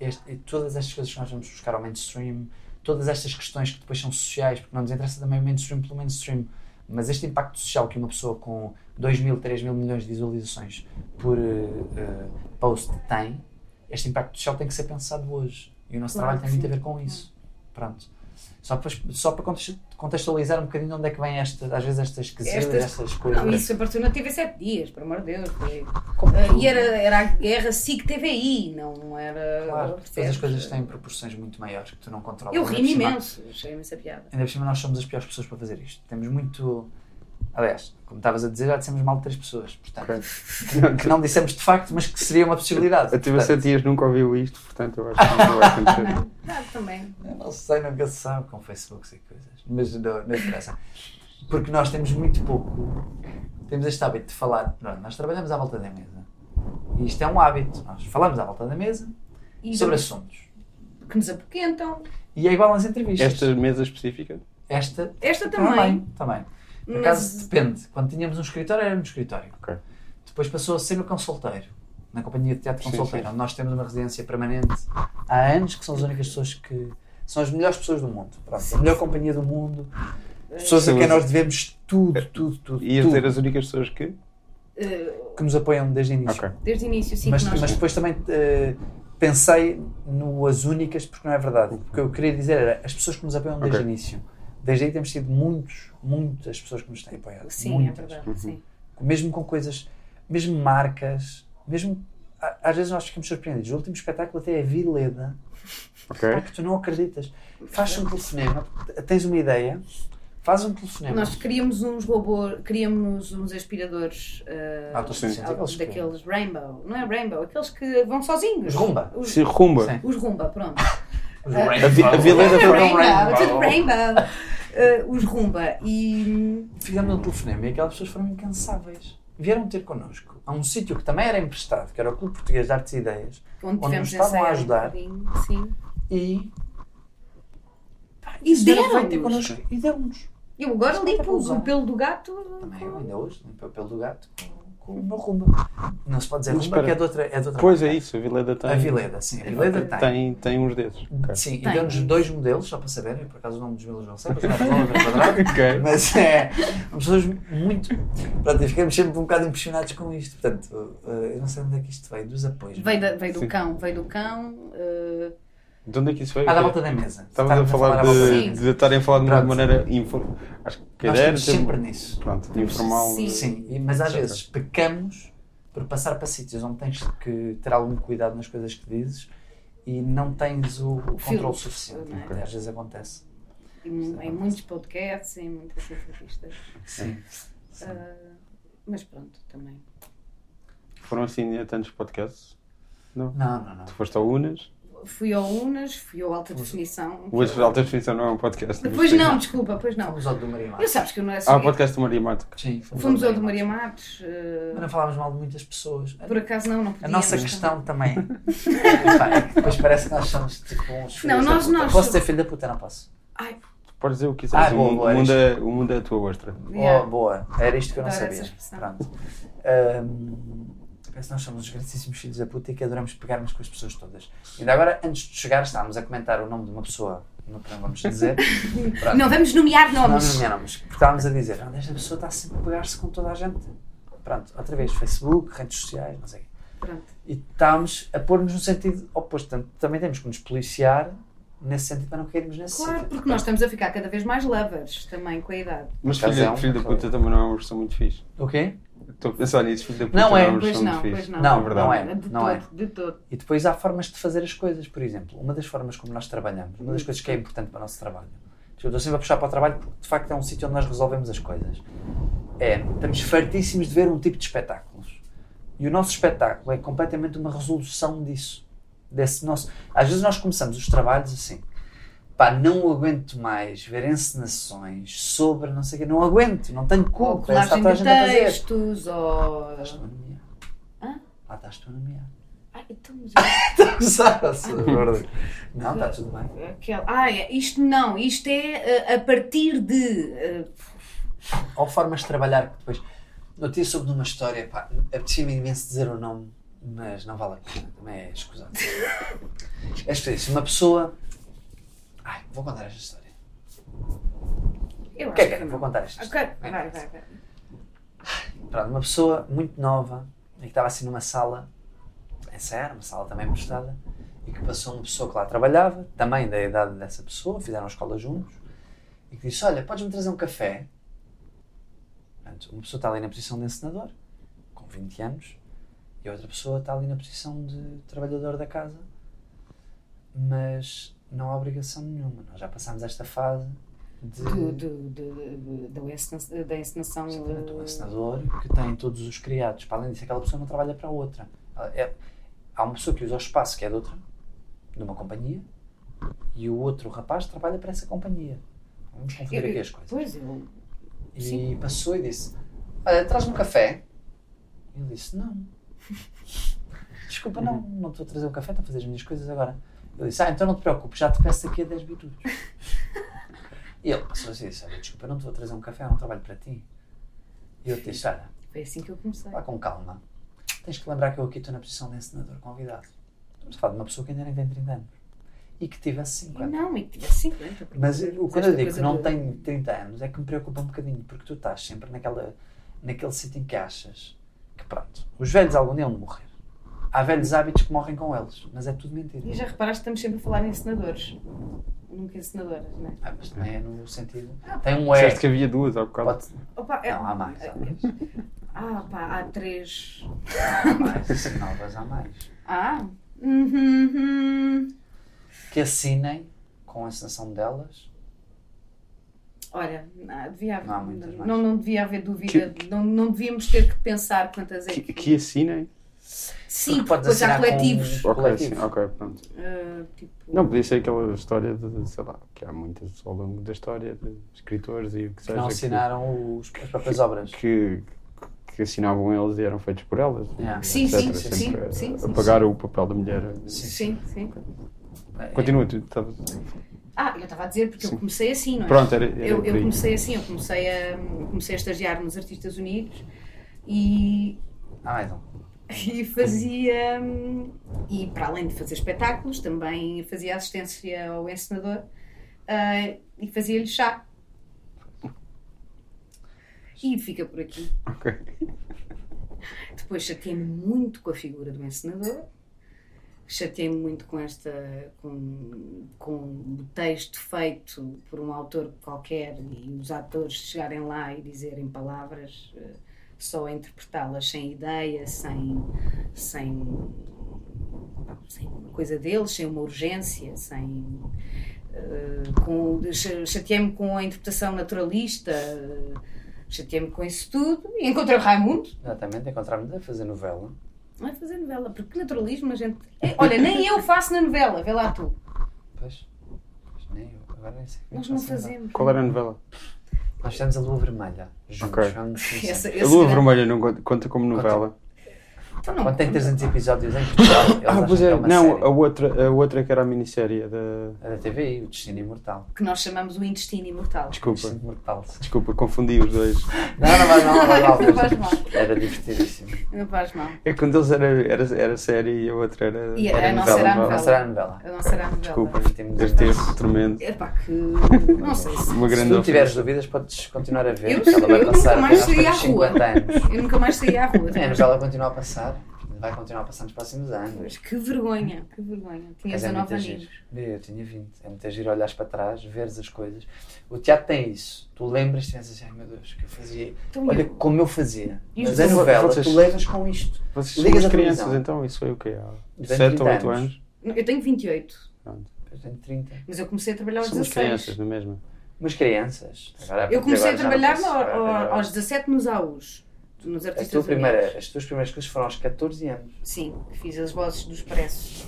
[0.00, 2.46] este, e todas estas coisas que nós vamos buscar ao mainstream,
[2.82, 5.96] todas estas questões que depois são sociais, porque não nos interessa também o mainstream pelo
[5.96, 6.46] mainstream,
[6.88, 10.86] mas este impacto social que uma pessoa com 2 mil, 3 mil milhões de visualizações
[11.18, 13.44] por eh, post tem,
[13.90, 15.72] este impacto social tem que ser pensado hoje.
[15.90, 17.34] E o nosso Claro trabalho tem muito a ver com isso.
[17.72, 18.10] Pronto.
[18.62, 21.98] Só para, só para context- contextualizar um bocadinho onde é que vem esta, às vezes
[22.00, 23.42] estas quesilhas, Estas- estas coisas.
[23.42, 25.48] Não, isso apareceu na TV 7 dias, por amor de Deus.
[25.50, 25.86] Foi...
[25.88, 29.66] Ah, e era, era a guerra SIC-TVI, não era.
[29.68, 32.54] Claro, todas as coisas têm proporções muito maiores que tu não controlas.
[32.56, 34.24] Eu ri imenso, achei imensa piada.
[34.32, 36.02] Ainda por cima nós somos as piores pessoas para fazer isto.
[36.08, 36.90] Temos muito.
[37.58, 39.74] Aliás, como estavas a dizer, já dissemos mal de três pessoas.
[39.74, 40.24] Portanto,
[40.96, 43.12] que não dissemos de facto, mas que seria uma possibilidade.
[43.16, 46.14] A TV Dias nunca ouviu isto, portanto eu acho que não vai acontecer.
[46.48, 47.14] Não, também.
[47.24, 49.46] Eu não sei, nunca se sabe com Facebooks e coisas.
[49.66, 50.78] Mas não, não interessa.
[51.50, 53.04] Porque nós temos muito pouco.
[53.68, 54.74] Temos este hábito de falar.
[54.80, 56.16] Pronto, nós trabalhamos à volta da mesa.
[56.98, 57.82] E isto é um hábito.
[57.84, 59.08] Nós falamos à volta da mesa
[59.62, 60.38] E sobre vamos- assuntos.
[61.10, 62.02] que nos apoquentam.
[62.36, 63.32] E é igual às entrevistas.
[63.34, 64.38] Esta mesa específica,
[64.68, 65.70] Esta Esta também.
[65.74, 66.00] também.
[66.16, 66.44] também.
[66.88, 67.86] Por Mas- acaso depende.
[67.92, 69.50] Quando tínhamos um escritório, era no escritório.
[69.62, 69.74] Ok.
[70.26, 71.66] Depois passou a ser no consulteiro.
[72.14, 73.28] Na companhia de teatro Sim, consulteiro, sim.
[73.28, 74.74] onde nós temos uma residência permanente
[75.28, 76.88] há anos, que são as únicas pessoas que.
[77.26, 78.30] São as melhores pessoas do mundo.
[78.46, 79.86] Pronto, a melhor companhia do mundo.
[80.50, 82.78] As pessoas a quem mas- nós devemos tudo, tudo, tudo.
[82.78, 84.14] tudo dizer as únicas pessoas que.
[84.74, 86.36] Eh, que nos apoiam desde o início.
[86.46, 86.50] Ok.
[86.64, 87.60] desde o início, sim, mas, nós.
[87.60, 88.74] mas depois também eh,
[89.18, 91.74] pensei no as únicas, porque não é verdade.
[91.74, 94.20] O que eu queria dizer era as pessoas que nos apoiam desde o início.
[94.64, 97.50] Desde aí temos tido muitos, muitas pessoas que nos têm apoiado.
[97.50, 97.98] Sim, muitas.
[98.10, 98.40] é verdade.
[98.40, 98.62] Sim.
[99.00, 99.88] Mesmo com coisas,
[100.28, 102.04] mesmo marcas, mesmo.
[102.62, 103.70] Às vezes nós ficamos surpreendidos.
[103.72, 105.34] O último espetáculo até é Vileda,
[106.08, 106.32] Ok?
[106.32, 107.32] pá, que tu não acreditas.
[107.68, 108.64] Faz um telefonema,
[109.06, 109.80] tens uma ideia,
[110.42, 111.16] faz um telefonema.
[111.16, 117.04] Nós queríamos uns robôs, queríamos uns aspiradores eh, Autossuficientes, aqueles que- daqueles Rainbow, não é
[117.04, 118.68] Rainbow, aqueles que vão sozinhos.
[118.72, 119.12] Os Rumba.
[119.16, 119.84] Os, Sim, rumba.
[119.84, 120.00] Sim.
[120.04, 120.80] os Rumba, pronto.
[121.44, 122.04] Os Ah, Rainbow.
[122.04, 124.24] a a Vileda foi um Rainbow, Rainbow.
[124.72, 125.78] Eh, os Rumba.
[125.82, 129.18] E Fizemos um telefonema e aquelas pessoas foram incansáveis.
[129.38, 132.66] Vieram ter connosco a um sítio que também era emprestado, que era o Clube Português
[132.66, 134.90] de Artes e Ideias, onde Onde nos estavam a um ajudar.
[134.90, 135.74] bocadinho, Sim.
[136.10, 136.50] e.
[138.20, 139.50] pá, E disseram, "Vai ter deram-nos.
[139.70, 140.28] E deu-nos.
[140.58, 142.32] Eu agora limpo o pelo do gato.
[142.60, 144.57] Também eu ainda hoje limpei o pelo do gato com,
[144.94, 145.68] meu rumba.
[146.06, 147.86] Não se pode dizer Mas rumba, que é de outra, é de outra Pois é
[147.86, 147.98] marca.
[147.98, 148.70] isso, a Vileda tem.
[148.70, 149.40] A Vileda, sim.
[149.42, 149.98] A Vileda tem.
[149.98, 150.72] Tem, tem uns.
[150.72, 151.34] Ok.
[151.34, 151.72] Sim, e Tem.
[151.72, 154.60] deu-nos dois modelos, só para saberem, por acaso o nome dos modelos não sei, mas
[154.60, 155.82] não é é quadrado.
[155.82, 156.50] Mas é,
[156.90, 157.88] são pessoas muito.
[158.42, 160.40] Pronto, e ficamos sempre um bocado impressionados com isto.
[160.40, 162.78] Portanto, eh, eu não sei onde é que isto veio, dos apoios.
[162.78, 163.48] Veio, da- veio do Sim.
[163.48, 164.54] cão, veio do cão.
[164.74, 165.32] eh,
[165.88, 166.50] De onde é que isso veio?
[166.50, 167.26] Ah, da volta da mesa.
[167.30, 170.36] Estávamos a falar de, de estarem a falar de uma maneira informal.
[170.64, 172.20] Acho que Nós estamos sempre nisso.
[172.20, 173.06] Pronto, informal.
[173.14, 173.28] Sim.
[173.28, 175.32] Sim, mas às vezes pecamos
[175.72, 179.30] por passar para sítios onde tens que ter algum cuidado nas coisas que dizes
[179.86, 182.12] e não tens o, o controle suficiente.
[182.12, 182.16] é?
[182.24, 183.24] Até Às vezes acontece.
[183.84, 183.90] em,
[184.20, 186.54] em muitos podcasts, em muitas entrevistas.
[186.84, 187.16] Sim.
[187.80, 188.16] Eh,
[188.86, 189.80] mas pronto, também.
[191.02, 192.58] Foram assim a tantos podcasts?
[193.14, 193.32] Não.
[193.32, 193.84] Não, não, não.
[193.86, 194.70] Tu foste ao Unas.
[195.04, 197.28] Fui ao Unas, fui ao Alta Definição.
[197.30, 198.88] O Unas Alta Definição não é um podcast.
[198.90, 199.16] Pois sim.
[199.16, 200.06] não, desculpa, pois não.
[200.06, 201.62] Fomos ao do Maria Eu sabes que eu não é Ah, o assim.
[201.62, 202.46] podcast do Maria Mato.
[202.56, 204.22] Sim, Fomos ao do Maria Matos.
[204.24, 206.12] eh, Mas não falámos mal de muitas pessoas.
[206.12, 207.12] por acaso não, não A podíamos.
[207.12, 208.14] nossa questão também
[209.18, 211.78] Pá, é depois parece que nós somos tipo uns filhos Não, da nós- puta.
[211.78, 212.68] nós Posso ser filho da puta?
[212.68, 213.10] Não posso.
[213.34, 213.56] Ai,
[214.00, 214.68] Podes dizer o que quiseres.
[214.68, 216.54] Ah, o, boa, o mundo é, o mundo é a tua ostra.
[216.70, 217.02] Yeah.
[217.04, 217.46] Oh, boa.
[217.58, 218.50] Era isto que eu não Adoro sabia.
[218.78, 219.10] Pronto.
[219.64, 220.66] Ahm,
[221.10, 223.68] parece que nós somos os grandíssimos filhos da puta e que adoramos pegarmos com as
[223.68, 224.30] pessoas todas.
[224.58, 227.80] Ainda agora, antes de chegar, estávamos a comentar o nome de uma pessoa, não não
[227.80, 228.36] vamos dizer.
[229.00, 229.16] Pronto.
[229.16, 230.40] não vamos nomear Não, nomes.
[230.40, 233.08] não, não, mas porque estávamos a dizer, "Ah, esta pessoa está sempre a pegar-se com
[233.08, 233.58] toda a gente.
[234.24, 236.42] Pronto, outra vez, Facebook, redes sociais, não sei.
[236.78, 237.02] Pronto.
[237.26, 239.48] E estávamos a pôr-nos no sentido oposto.
[239.48, 241.10] Portanto, também temos que nos policiar
[241.60, 243.08] nesse sentido para não cairmos nesse Claro, sítio.
[243.16, 245.88] porque nós estamos a ficar cada vez mais lovers também com a idade.
[246.02, 248.22] Mas filho, é um- filho da puta também não é uma versão muito fixe.
[248.38, 248.76] O quê?
[249.18, 251.28] Estou a pensar nisso, filho da puta Não não é, é uma Pois não, pois
[251.28, 251.42] não.
[251.42, 251.86] Não, verdade.
[251.88, 252.14] não é.
[252.14, 252.62] De não todo, é.
[252.72, 253.16] de todo.
[253.28, 254.86] E depois há formas de fazer as coisas.
[254.86, 257.78] Por exemplo, uma das formas como nós trabalhamos, uma das coisas que é importante para
[257.78, 258.28] o nosso trabalho,
[258.80, 260.76] eu estou sempre a puxar para o trabalho porque de facto é um sítio onde
[260.76, 261.82] nós resolvemos as coisas.
[262.60, 265.20] É, estamos fartíssimos de ver um tipo de espetáculos.
[265.80, 268.64] E o nosso espetáculo é completamente uma resolução disso.
[269.10, 269.68] Desse nosso...
[269.92, 271.60] Às vezes nós começamos os trabalhos assim.
[272.38, 276.06] Pá, não aguento mais ver encenações sobre não sei o quê.
[276.06, 277.52] Não aguento, não tenho Ou culpa.
[277.52, 279.72] Está colagem de textos, ou.
[279.72, 280.40] Estás-te a nomear.
[281.02, 281.20] Hã?
[281.48, 282.22] Lá estás tu a nomear.
[282.72, 283.32] Ai, então, mas-.
[285.74, 286.76] Não, está tudo bem.
[287.08, 290.64] Ah, é, isto não, isto é uh, a partir de.
[290.64, 290.72] uh,
[291.74, 293.02] Ou formas de trabalhar que depois.
[293.72, 297.56] Dia soube de uma história, pá, apetecia-me imenso dizer o nome, mas não vale a
[297.56, 298.70] pena, também é escusado.
[300.06, 301.14] É isso, uma pessoa.
[302.30, 303.32] Ai, vou contar esta história.
[305.16, 306.56] eu Quer, quer, que vou contar esta Ok, história.
[306.60, 307.24] vai, vai, vai.
[308.70, 311.70] Pronto, uma pessoa muito nova e que estava assim numa sala,
[312.52, 313.96] a ensaiar, uma sala também emprestada,
[314.46, 317.88] e que passou uma pessoa que lá trabalhava, também da idade dessa pessoa, fizeram a
[317.88, 318.52] escola juntos,
[319.30, 320.86] e que disse: Olha, podes-me trazer um café?
[322.42, 324.10] Portanto, uma pessoa está ali na posição de encenador,
[324.74, 325.56] com 20 anos,
[326.22, 328.98] e a outra pessoa está ali na posição de trabalhador da casa,
[330.34, 332.42] mas não há obrigação nenhuma.
[332.50, 333.68] Nós já passámos esta fase
[334.22, 334.42] de.
[334.42, 337.26] Do, do, do, do- da encenação- da encenação.
[337.28, 339.84] Exatamente, um uh, encenador que tem todos os criados.
[339.84, 341.48] Para além disso, aquela pessoa não trabalha para outra.
[341.94, 342.12] É-
[342.74, 344.12] há uma pessoa que usa o espaço que é de outra,
[344.96, 345.60] de uma companhia,
[346.54, 348.58] e o outro rapaz trabalha para essa companhia.
[349.12, 350.10] Vamos confundir aqui as coisas.
[350.10, 350.66] Pois, eu.
[351.34, 351.76] E sim.
[351.80, 352.56] passou e disse:
[353.06, 354.02] Olha, traz-me um café.
[354.96, 355.56] Ele disse: Não.
[357.28, 359.76] Desculpa, não, não estou a trazer o café, estou a fazer as minhas coisas agora.
[360.18, 362.30] Ele disse: Ah, então não te preocupes, já te peço daqui a 10 minutos.
[364.04, 366.16] e ele passou assim disse: Olha, desculpa, não te vou trazer um café, eu não
[366.16, 366.84] trabalho para ti.
[367.84, 369.50] E eu te disse: Olha, Foi assim que eu comecei.
[369.50, 370.20] vá com calma.
[370.84, 373.06] Tens que lembrar que eu aqui estou na posição de encenador convidado.
[373.54, 375.06] Estamos a falar de uma pessoa que ainda nem tem 30 anos.
[375.80, 376.66] E que tivesse 50.
[376.70, 377.84] Não, e que tivesse 50.
[377.86, 380.46] porque Mas o- quando eu digo que não do- tenho 30 anos é que me
[380.46, 382.54] preocupa um bocadinho, porque tu estás sempre naquela,
[383.02, 384.36] naquele sítio em que achas
[384.76, 386.47] que pronto, os velhos algum dia vão morrer.
[387.12, 389.46] Há velhos hábitos que morrem com eles, mas é tudo mentira.
[389.46, 391.38] E já reparaste que estamos sempre a falar em encenadores.
[392.10, 393.12] Nunca encenadoras, não é?
[393.22, 394.50] Ah, mas também é no sentido.
[394.82, 395.18] Tem um é.
[395.18, 396.30] Disseste que havia duas há bocado.
[396.30, 396.46] Pode...
[396.76, 397.62] Opa, é- Não, há mais.
[397.64, 398.02] Há mais.
[398.80, 400.24] Ah, pá, há três.
[400.84, 401.28] Há mais.
[401.28, 402.30] Assim, novas há mais.
[402.64, 403.04] Ah?
[403.42, 404.86] Uhum.
[405.72, 406.46] Que assinem
[406.86, 408.08] com a encenação delas.
[409.72, 411.48] Olha, não, devia haver, Não há muitas mais.
[411.48, 412.72] não, não devia haver dúvida.
[412.88, 415.12] Não, não devíamos ter que pensar quantas é Que, que.
[415.12, 415.88] que assinem?
[416.68, 418.24] Sim, Porque podes depois há coletivos.
[418.24, 418.74] Ok, Coletivo.
[418.74, 419.42] sim, ok, pronto.
[419.58, 423.60] Ah, tipo, Não, podia ser aquela história de, sei lá, que há muitas ao longo
[423.62, 425.56] da história de escritores e o que Que seja.
[425.58, 427.50] não assinaram os, as próprias obras.
[427.54, 428.02] que,
[428.74, 430.46] que assinavam eles e eram feitos por elas.
[430.58, 430.82] Yeah.
[430.82, 431.22] Sim, etc.
[431.22, 433.42] sim, Sempre sim, sim, a sim, pagar o papel da mulher.
[433.66, 434.52] sim, sim.
[435.40, 436.36] É, Continua, tu estavas.
[437.16, 438.88] Ah, eu estava a dizer porque eu comecei assim, não é?
[438.88, 441.16] Pronto, era, era eu, eu comecei assim, eu comecei a,
[441.48, 443.24] comecei a estagiar nos Artistas Unidos
[443.88, 444.56] e,
[445.04, 445.38] Ah, mais um.
[445.90, 447.20] E fazia.
[448.10, 452.04] E para além de fazer espetáculos, também fazia assistência ao encenador
[452.66, 454.24] ah, e fazia-lhe chá.
[457.02, 457.90] E fica por aqui.
[458.06, 458.32] Ok.
[459.96, 462.44] Depois chateei-me muito com a figura do encenador,
[463.46, 470.10] chateei-me muito com esta com, com o texto feito por um autor qualquer e os
[470.10, 472.94] atores chegarem lá e dizerem palavras eh,
[473.38, 475.82] só a interpretá-las sem ideia, sem,
[476.34, 476.82] sem,
[478.48, 481.20] sem uma coisa deles, sem uma urgência, sem.
[482.64, 486.14] com- cha- chateei-me com a interpretação naturalista, eh,
[486.68, 488.88] chateei-me com isso tudo e encontrei o Raimundo.
[489.02, 490.70] Exatamente, encontramos a fazer novela.
[491.20, 492.98] Não é fazer novela, porque naturalismo a gente.
[493.20, 495.34] É, olha, nem eu faço na novela, vê lá tu.
[495.98, 496.26] Pois,
[496.92, 497.38] pois nem eu.
[497.56, 498.00] Agora nem sei.
[498.08, 498.92] como é Nós não fazemos.
[498.92, 499.58] Qual era a novela?
[500.42, 501.48] Nós fizemos a Lua Vermelha.
[501.68, 501.98] Juntos.
[501.98, 502.10] Ok.
[502.14, 504.94] Vamos A Lua grande- Vermelha não conta, conta como novela.
[505.88, 508.36] Então não, Quando tem 300 episódios em Portugal, Ah, pois é.
[508.36, 508.84] Não, série.
[508.84, 510.78] a outra, a outra que era a minissérie da.
[511.26, 512.66] A da TVI, o Destino Imortal.
[512.76, 514.28] que nós chamamos o intestino imortal.
[514.28, 515.24] Desculpa, Destino Imortal.
[515.40, 516.58] desculpa, confundi os dois.
[516.98, 518.02] Não, não vai mal, não vai mal.
[518.02, 518.50] Não faz mal.
[518.72, 519.68] Era divertidíssimo.
[519.92, 520.48] Não faz mal.
[520.64, 523.14] É que quando eles era, era, era série e a outra era.
[523.16, 524.18] E era a nossa era a novela.
[524.18, 524.78] será a novela.
[524.84, 525.40] Não será a novela.
[525.42, 526.74] Desculpa, ter imenso.
[526.76, 527.22] tremendo.
[527.22, 527.72] Epá, que.
[527.72, 528.90] Não sei se.
[528.90, 531.12] Uma Se grande tu tiveres dúvidas, podes continuar a ver.
[531.12, 532.88] Eu- ela eu passar nunca mais saí à rua.
[532.88, 533.50] 50 anos.
[533.54, 534.50] Eu nunca mais saí à rua.
[534.54, 535.76] É, a novela continua a passar.
[536.20, 537.54] Vai continuar a passar nos próximos anos.
[537.60, 539.30] Mas que vergonha, que vergonha.
[539.38, 540.20] Tinha Mas é 19 muito aninhos.
[540.22, 540.32] giro.
[540.50, 541.28] Vê, Eu tinha 20.
[541.44, 543.46] É muito giro olhares para trás, veres as coisas.
[543.88, 544.90] O teatro tem isso.
[544.94, 546.94] Tu lembras e pensas, ai meu Deus, o que eu fazia.
[547.10, 548.40] Então, Olha eu- como eu fazia.
[548.56, 550.42] E Mas os a vo- novela, vocês- tu levas com isto.
[550.54, 551.60] Vocês Ligas são crianças, televisão.
[551.60, 551.84] então?
[551.84, 552.30] Isso foi o quê?
[552.38, 553.60] Há Durante 7 ou 30 8 anos.
[554.02, 554.16] anos?
[554.18, 555.10] Eu tenho 28,
[555.70, 556.34] Eu tenho 30.
[556.46, 557.66] mas eu comecei a trabalhar aos Somos 16.
[557.66, 558.40] crianças, não é mesmo?
[558.80, 559.74] Mas crianças.
[559.88, 561.06] Agora, Eu comecei a trabalhar posso.
[561.08, 563.04] ao- agora- aos 17 nos AUs,
[563.44, 566.32] nos A Artistas tua primeira, as tuas primeiras coisas foram aos 14 anos.
[566.42, 568.46] Sim, fiz as vozes dos preços.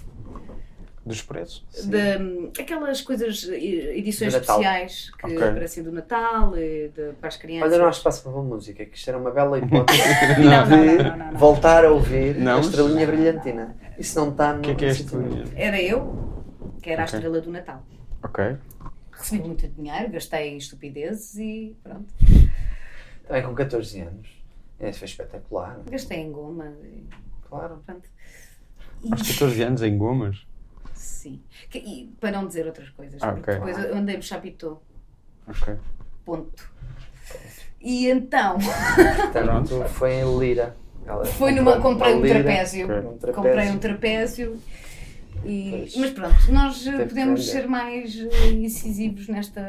[1.04, 1.64] Dos preços?
[1.86, 5.42] de aquelas coisas, edições especiais que Ok.
[5.42, 7.70] aparecem do Natal, de, para as crianças.
[7.72, 9.98] Olha, não há espaço para boa música, que isto era uma bela hipótese
[10.36, 10.66] de não,
[11.16, 11.38] não, não.
[11.38, 13.76] voltar a ouvir Não, a mas- estrelinha brilhantina.
[13.98, 14.58] Isso não está no.
[14.58, 15.66] O que é que é.
[15.66, 16.44] Era eu,
[16.82, 17.18] que era a Ok.
[17.18, 17.82] estrela do Natal.
[18.22, 18.56] Ok.
[19.10, 22.06] Recebi muito dinheiro, gastei em estupidezes e pronto.
[23.26, 24.28] Também com 14 anos.
[24.80, 25.78] Isso foi espetacular.
[25.90, 27.04] Gastei em goma e
[27.48, 27.82] Claro.
[27.84, 28.08] pronto.
[29.10, 30.46] Aos 14 anos em gomas?
[30.94, 31.42] sim.
[31.68, 33.54] Que- E, para não dizer outras coisas, Ah, porque ok.
[33.54, 34.80] depois eu andei no Chapitão.
[35.46, 35.76] Ok.
[36.24, 36.70] Ponto.
[37.80, 38.58] E então,
[39.32, 40.76] Portanto, foi em Lira.
[41.06, 41.80] Ela foi numa.
[41.80, 42.84] Comprei um lira, trapézio.
[42.86, 42.96] Ok.
[42.98, 43.34] um trapézio.
[43.34, 44.60] Comprei um trapézio.
[45.44, 45.96] E, Pois.
[45.96, 49.60] mas pronto, nós eh, podemos ser mais eh, incisivos nesta.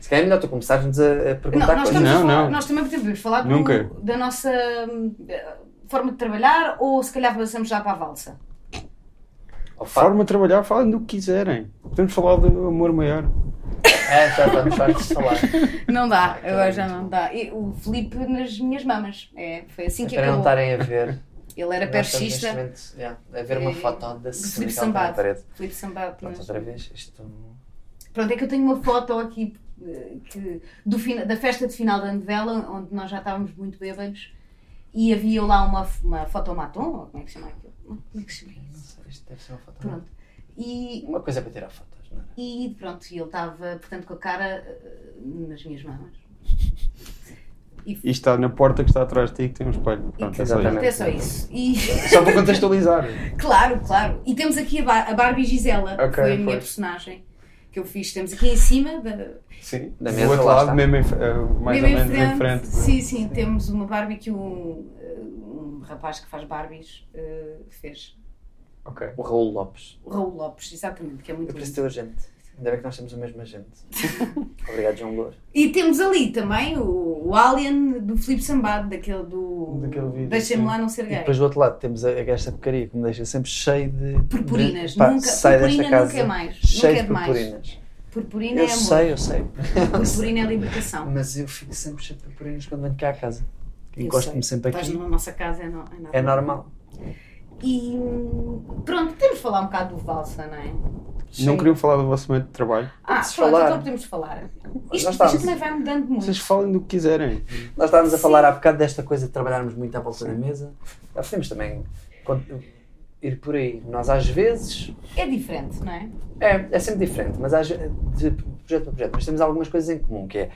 [0.00, 2.50] Se calhar é melhor tu começares-nos a, a Não, perguntar nós, a Não, falar- não.
[2.50, 5.54] nós também podemos falar do- da nossa eh,
[5.86, 8.38] forma de trabalhar ou se calhar passamos já para a valsa.
[9.78, 11.70] Facto- Forma de trabalhar, falem do que quiserem.
[11.82, 13.24] Podemos falar do amor maior.
[14.10, 15.34] É, já vamos fartos de falar.
[15.88, 17.34] Não dá, Ah, agora já não dá.
[17.34, 19.30] E o Filipe nas minhas mamas.
[19.36, 20.50] É, foi assim que Para não acabou.
[20.52, 21.18] estarem a ver.
[21.56, 22.48] Ele era perchista.
[22.96, 25.16] yeah, a ver uma Eh, foto da Filipe Sambado.
[25.16, 25.40] parede.
[25.54, 26.16] Filipe Sambado.
[26.16, 26.90] Pronto, outra vez.
[26.94, 27.22] Isto.
[28.12, 32.00] Pronto, é que eu tenho uma foto aqui eh, que, do, da festa de final
[32.00, 34.32] da novela, onde nós já estávamos muito bêbados,
[34.92, 37.72] e havia lá uma, uma fotomaton, ou como é que se chama aquilo?
[37.86, 38.52] Como é que se chama?
[38.72, 39.78] Não sei, isto deve ser uma foto.
[39.78, 40.06] Pronto.
[40.58, 42.24] E, Uma coisa para tirar fotos, não é?
[42.38, 46.14] e pronto, e ele estava, portanto, com a cara eh, nas minhas mamas.
[47.86, 50.12] E, E está na porta que está atrás de ti que tem um espelho.
[50.18, 50.88] Pronto, é só exatamente.
[50.88, 51.02] isso.
[51.02, 51.48] é só isso.
[51.52, 51.76] E,
[52.10, 53.06] Só para contextualizar.
[53.38, 54.20] claro, claro.
[54.26, 56.58] E temos aqui a, Bar- a Barbie Gisela, Ok, que foi a minha pois.
[56.64, 57.24] personagem
[57.70, 58.12] que eu fiz.
[58.12, 59.92] Temos aqui em cima da, Sim.
[60.00, 62.66] Da do mesa, outro lá lado, mesmo em, eh, mais Mesmo ou menos em frente.
[62.66, 68.16] Sim, sim, temos uma Barbie que um, eh, um rapaz que faz Barbies eh, fez.
[68.84, 69.08] Ok.
[69.16, 69.98] O Raul Lopes.
[70.04, 72.35] O Raul Lopes, exatamente, que é muito Eu agente.
[72.58, 73.66] Ainda bem que nós temos o mesmo agente.
[74.68, 75.34] Obrigado, João Louro.
[75.54, 79.78] E temos ali também o, o Alien do Filipe Sambado, daquele do.
[79.82, 81.18] Daquele vídeo, Deixem-me lá não ser E gay.
[81.18, 84.22] depois do outro lado temos a, esta porcaria que me deixa sempre cheio de.
[84.24, 87.06] Purpurinas, de- pá, nunca- sai purpurina desta casa nunca é mais, Cheio nunca é de
[87.08, 87.26] demais.
[87.26, 87.78] purpurinas.
[88.10, 88.78] Purpurina Eu é amor.
[88.78, 89.44] sei, eu sei.
[89.92, 91.06] Purpurina é libertação.
[91.12, 93.44] Mas eu fico sempre cheio de purpurinas quando venho cá à casa.
[93.98, 94.96] Encosto-me sempre Estás aqui.
[94.98, 96.08] na nossa casa, é, no, é nada.
[96.18, 96.70] É normal.
[97.62, 100.72] E hum, pronto, temos de falar um bocado do Valsa, não é?
[101.40, 102.90] Não queriam falar do vosso momento de trabalho?
[103.04, 103.66] Ah, Podes pronto, falar.
[103.66, 104.44] então podemos falar.
[104.92, 106.24] Isto, isto também vai mudando muito.
[106.24, 107.42] Vocês falem do que quiserem.
[107.76, 110.72] Nós estávamos a falar há bocado desta coisa de trabalharmos muito à volta da mesa.
[111.14, 111.84] Já podemos também.
[113.22, 113.82] ir por aí.
[113.88, 116.08] Nós às vezes É diferente, não é?
[116.40, 119.10] é, é sempre diferente, mas às, de projeto para projeto.
[119.14, 120.50] Mas temos algumas coisas em comum, que é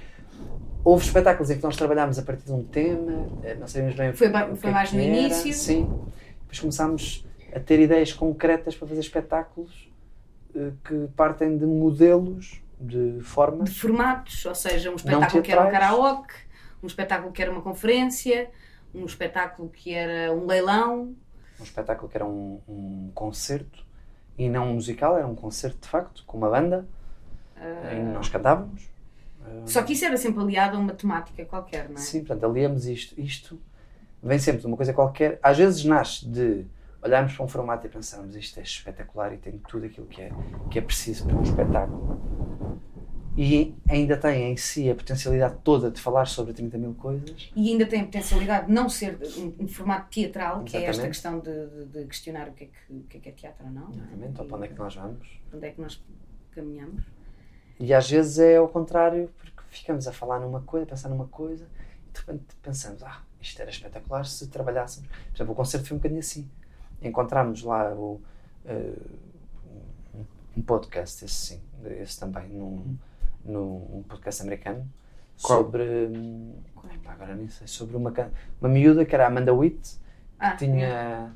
[0.85, 4.11] houve espetáculos em que nós trabalhámos a partir de um tema, eh, não sabíamos bem
[4.11, 5.52] o Foi o que foi é mais que no era, início.
[5.52, 5.83] Sim.
[6.40, 9.89] Depois começámos a ter ideias concretas para fazer espetáculos
[10.85, 13.77] que partem de modelos de De formas.
[13.77, 16.35] formatos, ou seja, um espetáculo que era um karaoke,
[16.83, 18.51] um espetáculo que era uma conferência,
[18.95, 21.15] um espetáculo que era um leilão.
[21.59, 23.85] Um espetáculo que era um, um concerto
[24.39, 26.87] e não um musical, era um concerto de facto, com uma banda,
[27.93, 28.89] em que nós cantávamos.
[29.47, 31.99] Eh, Só que isso era sempre aliado a uma temática qualquer, não é?
[31.99, 33.21] Sim, portanto, aliamos isto.
[33.21, 33.61] Isto
[34.23, 35.39] vem sempre de uma coisa qualquer.
[35.43, 36.65] Às vezes nasce de
[37.03, 40.31] olharmos para um formato e pensarmos isto é espetacular e tem tudo aquilo que é,
[40.71, 42.21] que é preciso para um espetáculo.
[43.37, 47.51] E ainda tem em si a potencialidade toda de falar sobre 30 mil coisas.
[47.55, 51.07] E ainda tem a potencialidade de não ser um, um formato teatral, que é esta
[51.07, 51.13] Exatamente.
[51.13, 53.65] questão de, de- de questionar o que, é que, o que é que é teatro
[53.67, 53.87] ou não.
[53.89, 53.91] é?
[53.95, 55.41] Exatamente, ou para onde é que nós vamos.
[55.55, 56.03] Onde é que nós
[56.51, 57.05] caminhamos.
[57.79, 61.27] E às vezes é ao contrário, porque ficamos a falar numa coisa, a pensar numa
[61.29, 61.65] coisa,
[62.09, 65.09] e de repente pensamos, ah, isto era espetacular se trabalhássemos.
[65.09, 66.51] Por exemplo, o concerto foi um bocadinho assim.
[67.03, 68.21] Encontramos lá o,
[68.67, 68.93] eh,
[70.57, 71.61] um- podcast, esse sim,
[72.01, 72.97] esse também, num,
[73.45, 74.87] num um podcast americano,
[75.43, 75.63] Qual?
[75.65, 76.53] sobre, hum,
[76.95, 78.13] epá, agora nem sei, sobre uma,
[78.61, 79.99] uma miúda que era a Amanda Witt,
[80.39, 81.33] Ah, que tinha...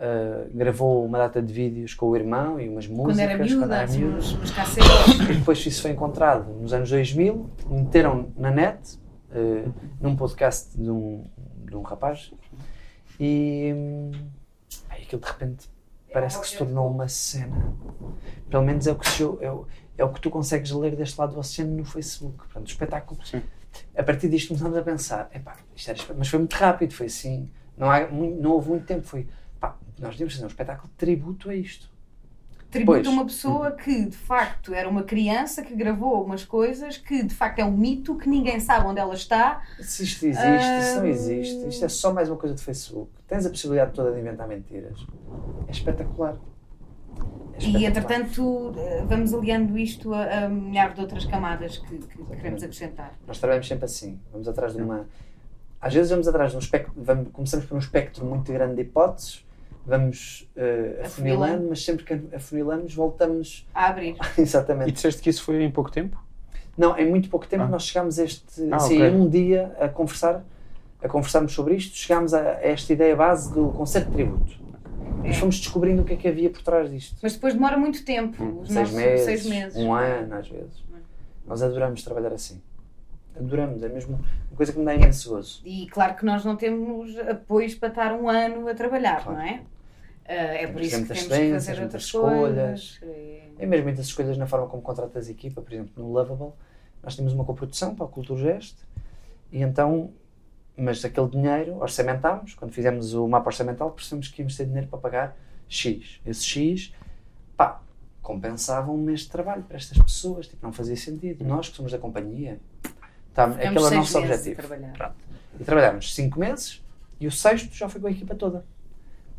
[0.00, 3.60] Eh, gravou uma data de vídeos com o irmão e umas músicas quando era miúda,
[3.60, 4.16] quando era miúda.
[4.18, 5.20] uns, uns cassetes.
[5.30, 8.98] E depois isso foi encontrado nos anos 2000, meteram na net,
[9.30, 9.64] eh,
[10.00, 11.24] num podcast de um,
[11.68, 12.32] de um rapaz,
[13.20, 14.10] e hum,
[15.10, 15.68] aquilo de repente
[16.12, 17.74] parece que se tornou uma cena.
[18.48, 21.18] Pelo menos é o que, se, é o, é o que tu consegues ler deste
[21.18, 22.38] lado do oceano no Facebook.
[22.38, 23.24] Portanto, o espetáculo.
[23.24, 23.42] Sim.
[23.96, 27.48] A partir disto começámos a pensar, epá, isto era mas foi muito rápido, foi assim,
[27.76, 29.28] não, há, não houve muito tempo, foi,
[29.60, 31.88] pá, nós devíamos fazer um espetáculo de tributo a isto.
[32.70, 37.22] Tributo a uma pessoa que de facto era uma criança que gravou umas coisas que
[37.24, 39.62] de facto é um mito, que ninguém sabe onde ela está.
[39.80, 41.08] Se isto existe, isso não Ah.
[41.08, 41.68] existe.
[41.68, 43.10] Isto é só mais uma coisa do Facebook.
[43.26, 45.04] Tens a possibilidade toda de inventar mentiras.
[45.66, 46.34] É espetacular.
[46.34, 46.36] É
[47.56, 47.82] E espetacular.
[47.88, 53.14] entretanto eh, vamos aliando isto a, a milhares de outras camadas que, que queremos acrescentar.
[53.26, 54.18] Nós trabalhamos sempre assim.
[54.32, 55.06] Vamos atrás de uma.
[55.80, 56.92] Às vezes vamos atrás de um espectro.
[56.96, 59.44] Vamos, começamos por um espectro muito grande de hipóteses,
[59.86, 61.66] vamos uh, afunilando, Afunilando.
[61.70, 63.66] mas sempre que afunilamos voltamos.
[63.74, 64.16] A abrir.
[64.38, 64.92] E Exatamente.
[64.92, 66.18] disseste que isso foi em pouco tempo?
[66.76, 67.68] Não, em muito pouco tempo Ah.
[67.68, 68.44] nós chegámos a este.
[68.70, 69.08] Ah, assim, ok.
[69.08, 70.42] em um dia a conversar,
[71.02, 74.60] a conversarmos sobre isto, chegámos a, a esta ideia base do concerto de tributo.
[75.22, 77.16] Mas fomos descobrindo o que é que havia por trás disto.
[77.22, 78.42] Mas depois demora muito tempo.
[78.62, 79.76] Os seis nossos meses, seis meses.
[79.76, 80.82] um ano às vezes.
[81.46, 82.60] Nós adoramos trabalhar assim.
[83.40, 84.16] Adoramos, é mesmo
[84.50, 85.62] uma coisa que me dá imenso gozo.
[85.64, 89.38] E claro que nós não temos apoios para estar um ano a trabalhar, Claro.
[89.38, 89.62] não é?
[90.28, 92.98] Ah, é por Temos isso que temos que fazer outras escolhas.
[92.98, 93.00] coisas.
[93.02, 96.52] E- É mesmo muitas escolhas na forma como contratas a equipa, por exemplo, no Lovable,
[97.02, 98.76] nós tínhamos uma coprodução para o Culturgest
[99.52, 100.12] e então,
[100.76, 104.98] mas aquele dinheiro orçamentámos, quando fizemos o mapa orçamental, percebemos que íamos ter dinheiro para
[104.98, 105.36] pagar
[105.68, 106.20] X.
[106.24, 106.94] Esse X,
[107.56, 107.80] pá,
[108.22, 111.44] compensava um mês de trabalho para estas pessoas, tipo, não fazia sentido.
[111.44, 112.58] Nós que somos da companhia,
[113.34, 114.62] tá, aquele é o nosso objetivo.
[115.58, 116.82] E trabalhámos 5 meses
[117.18, 118.64] e o sexto já foi com a equipa toda.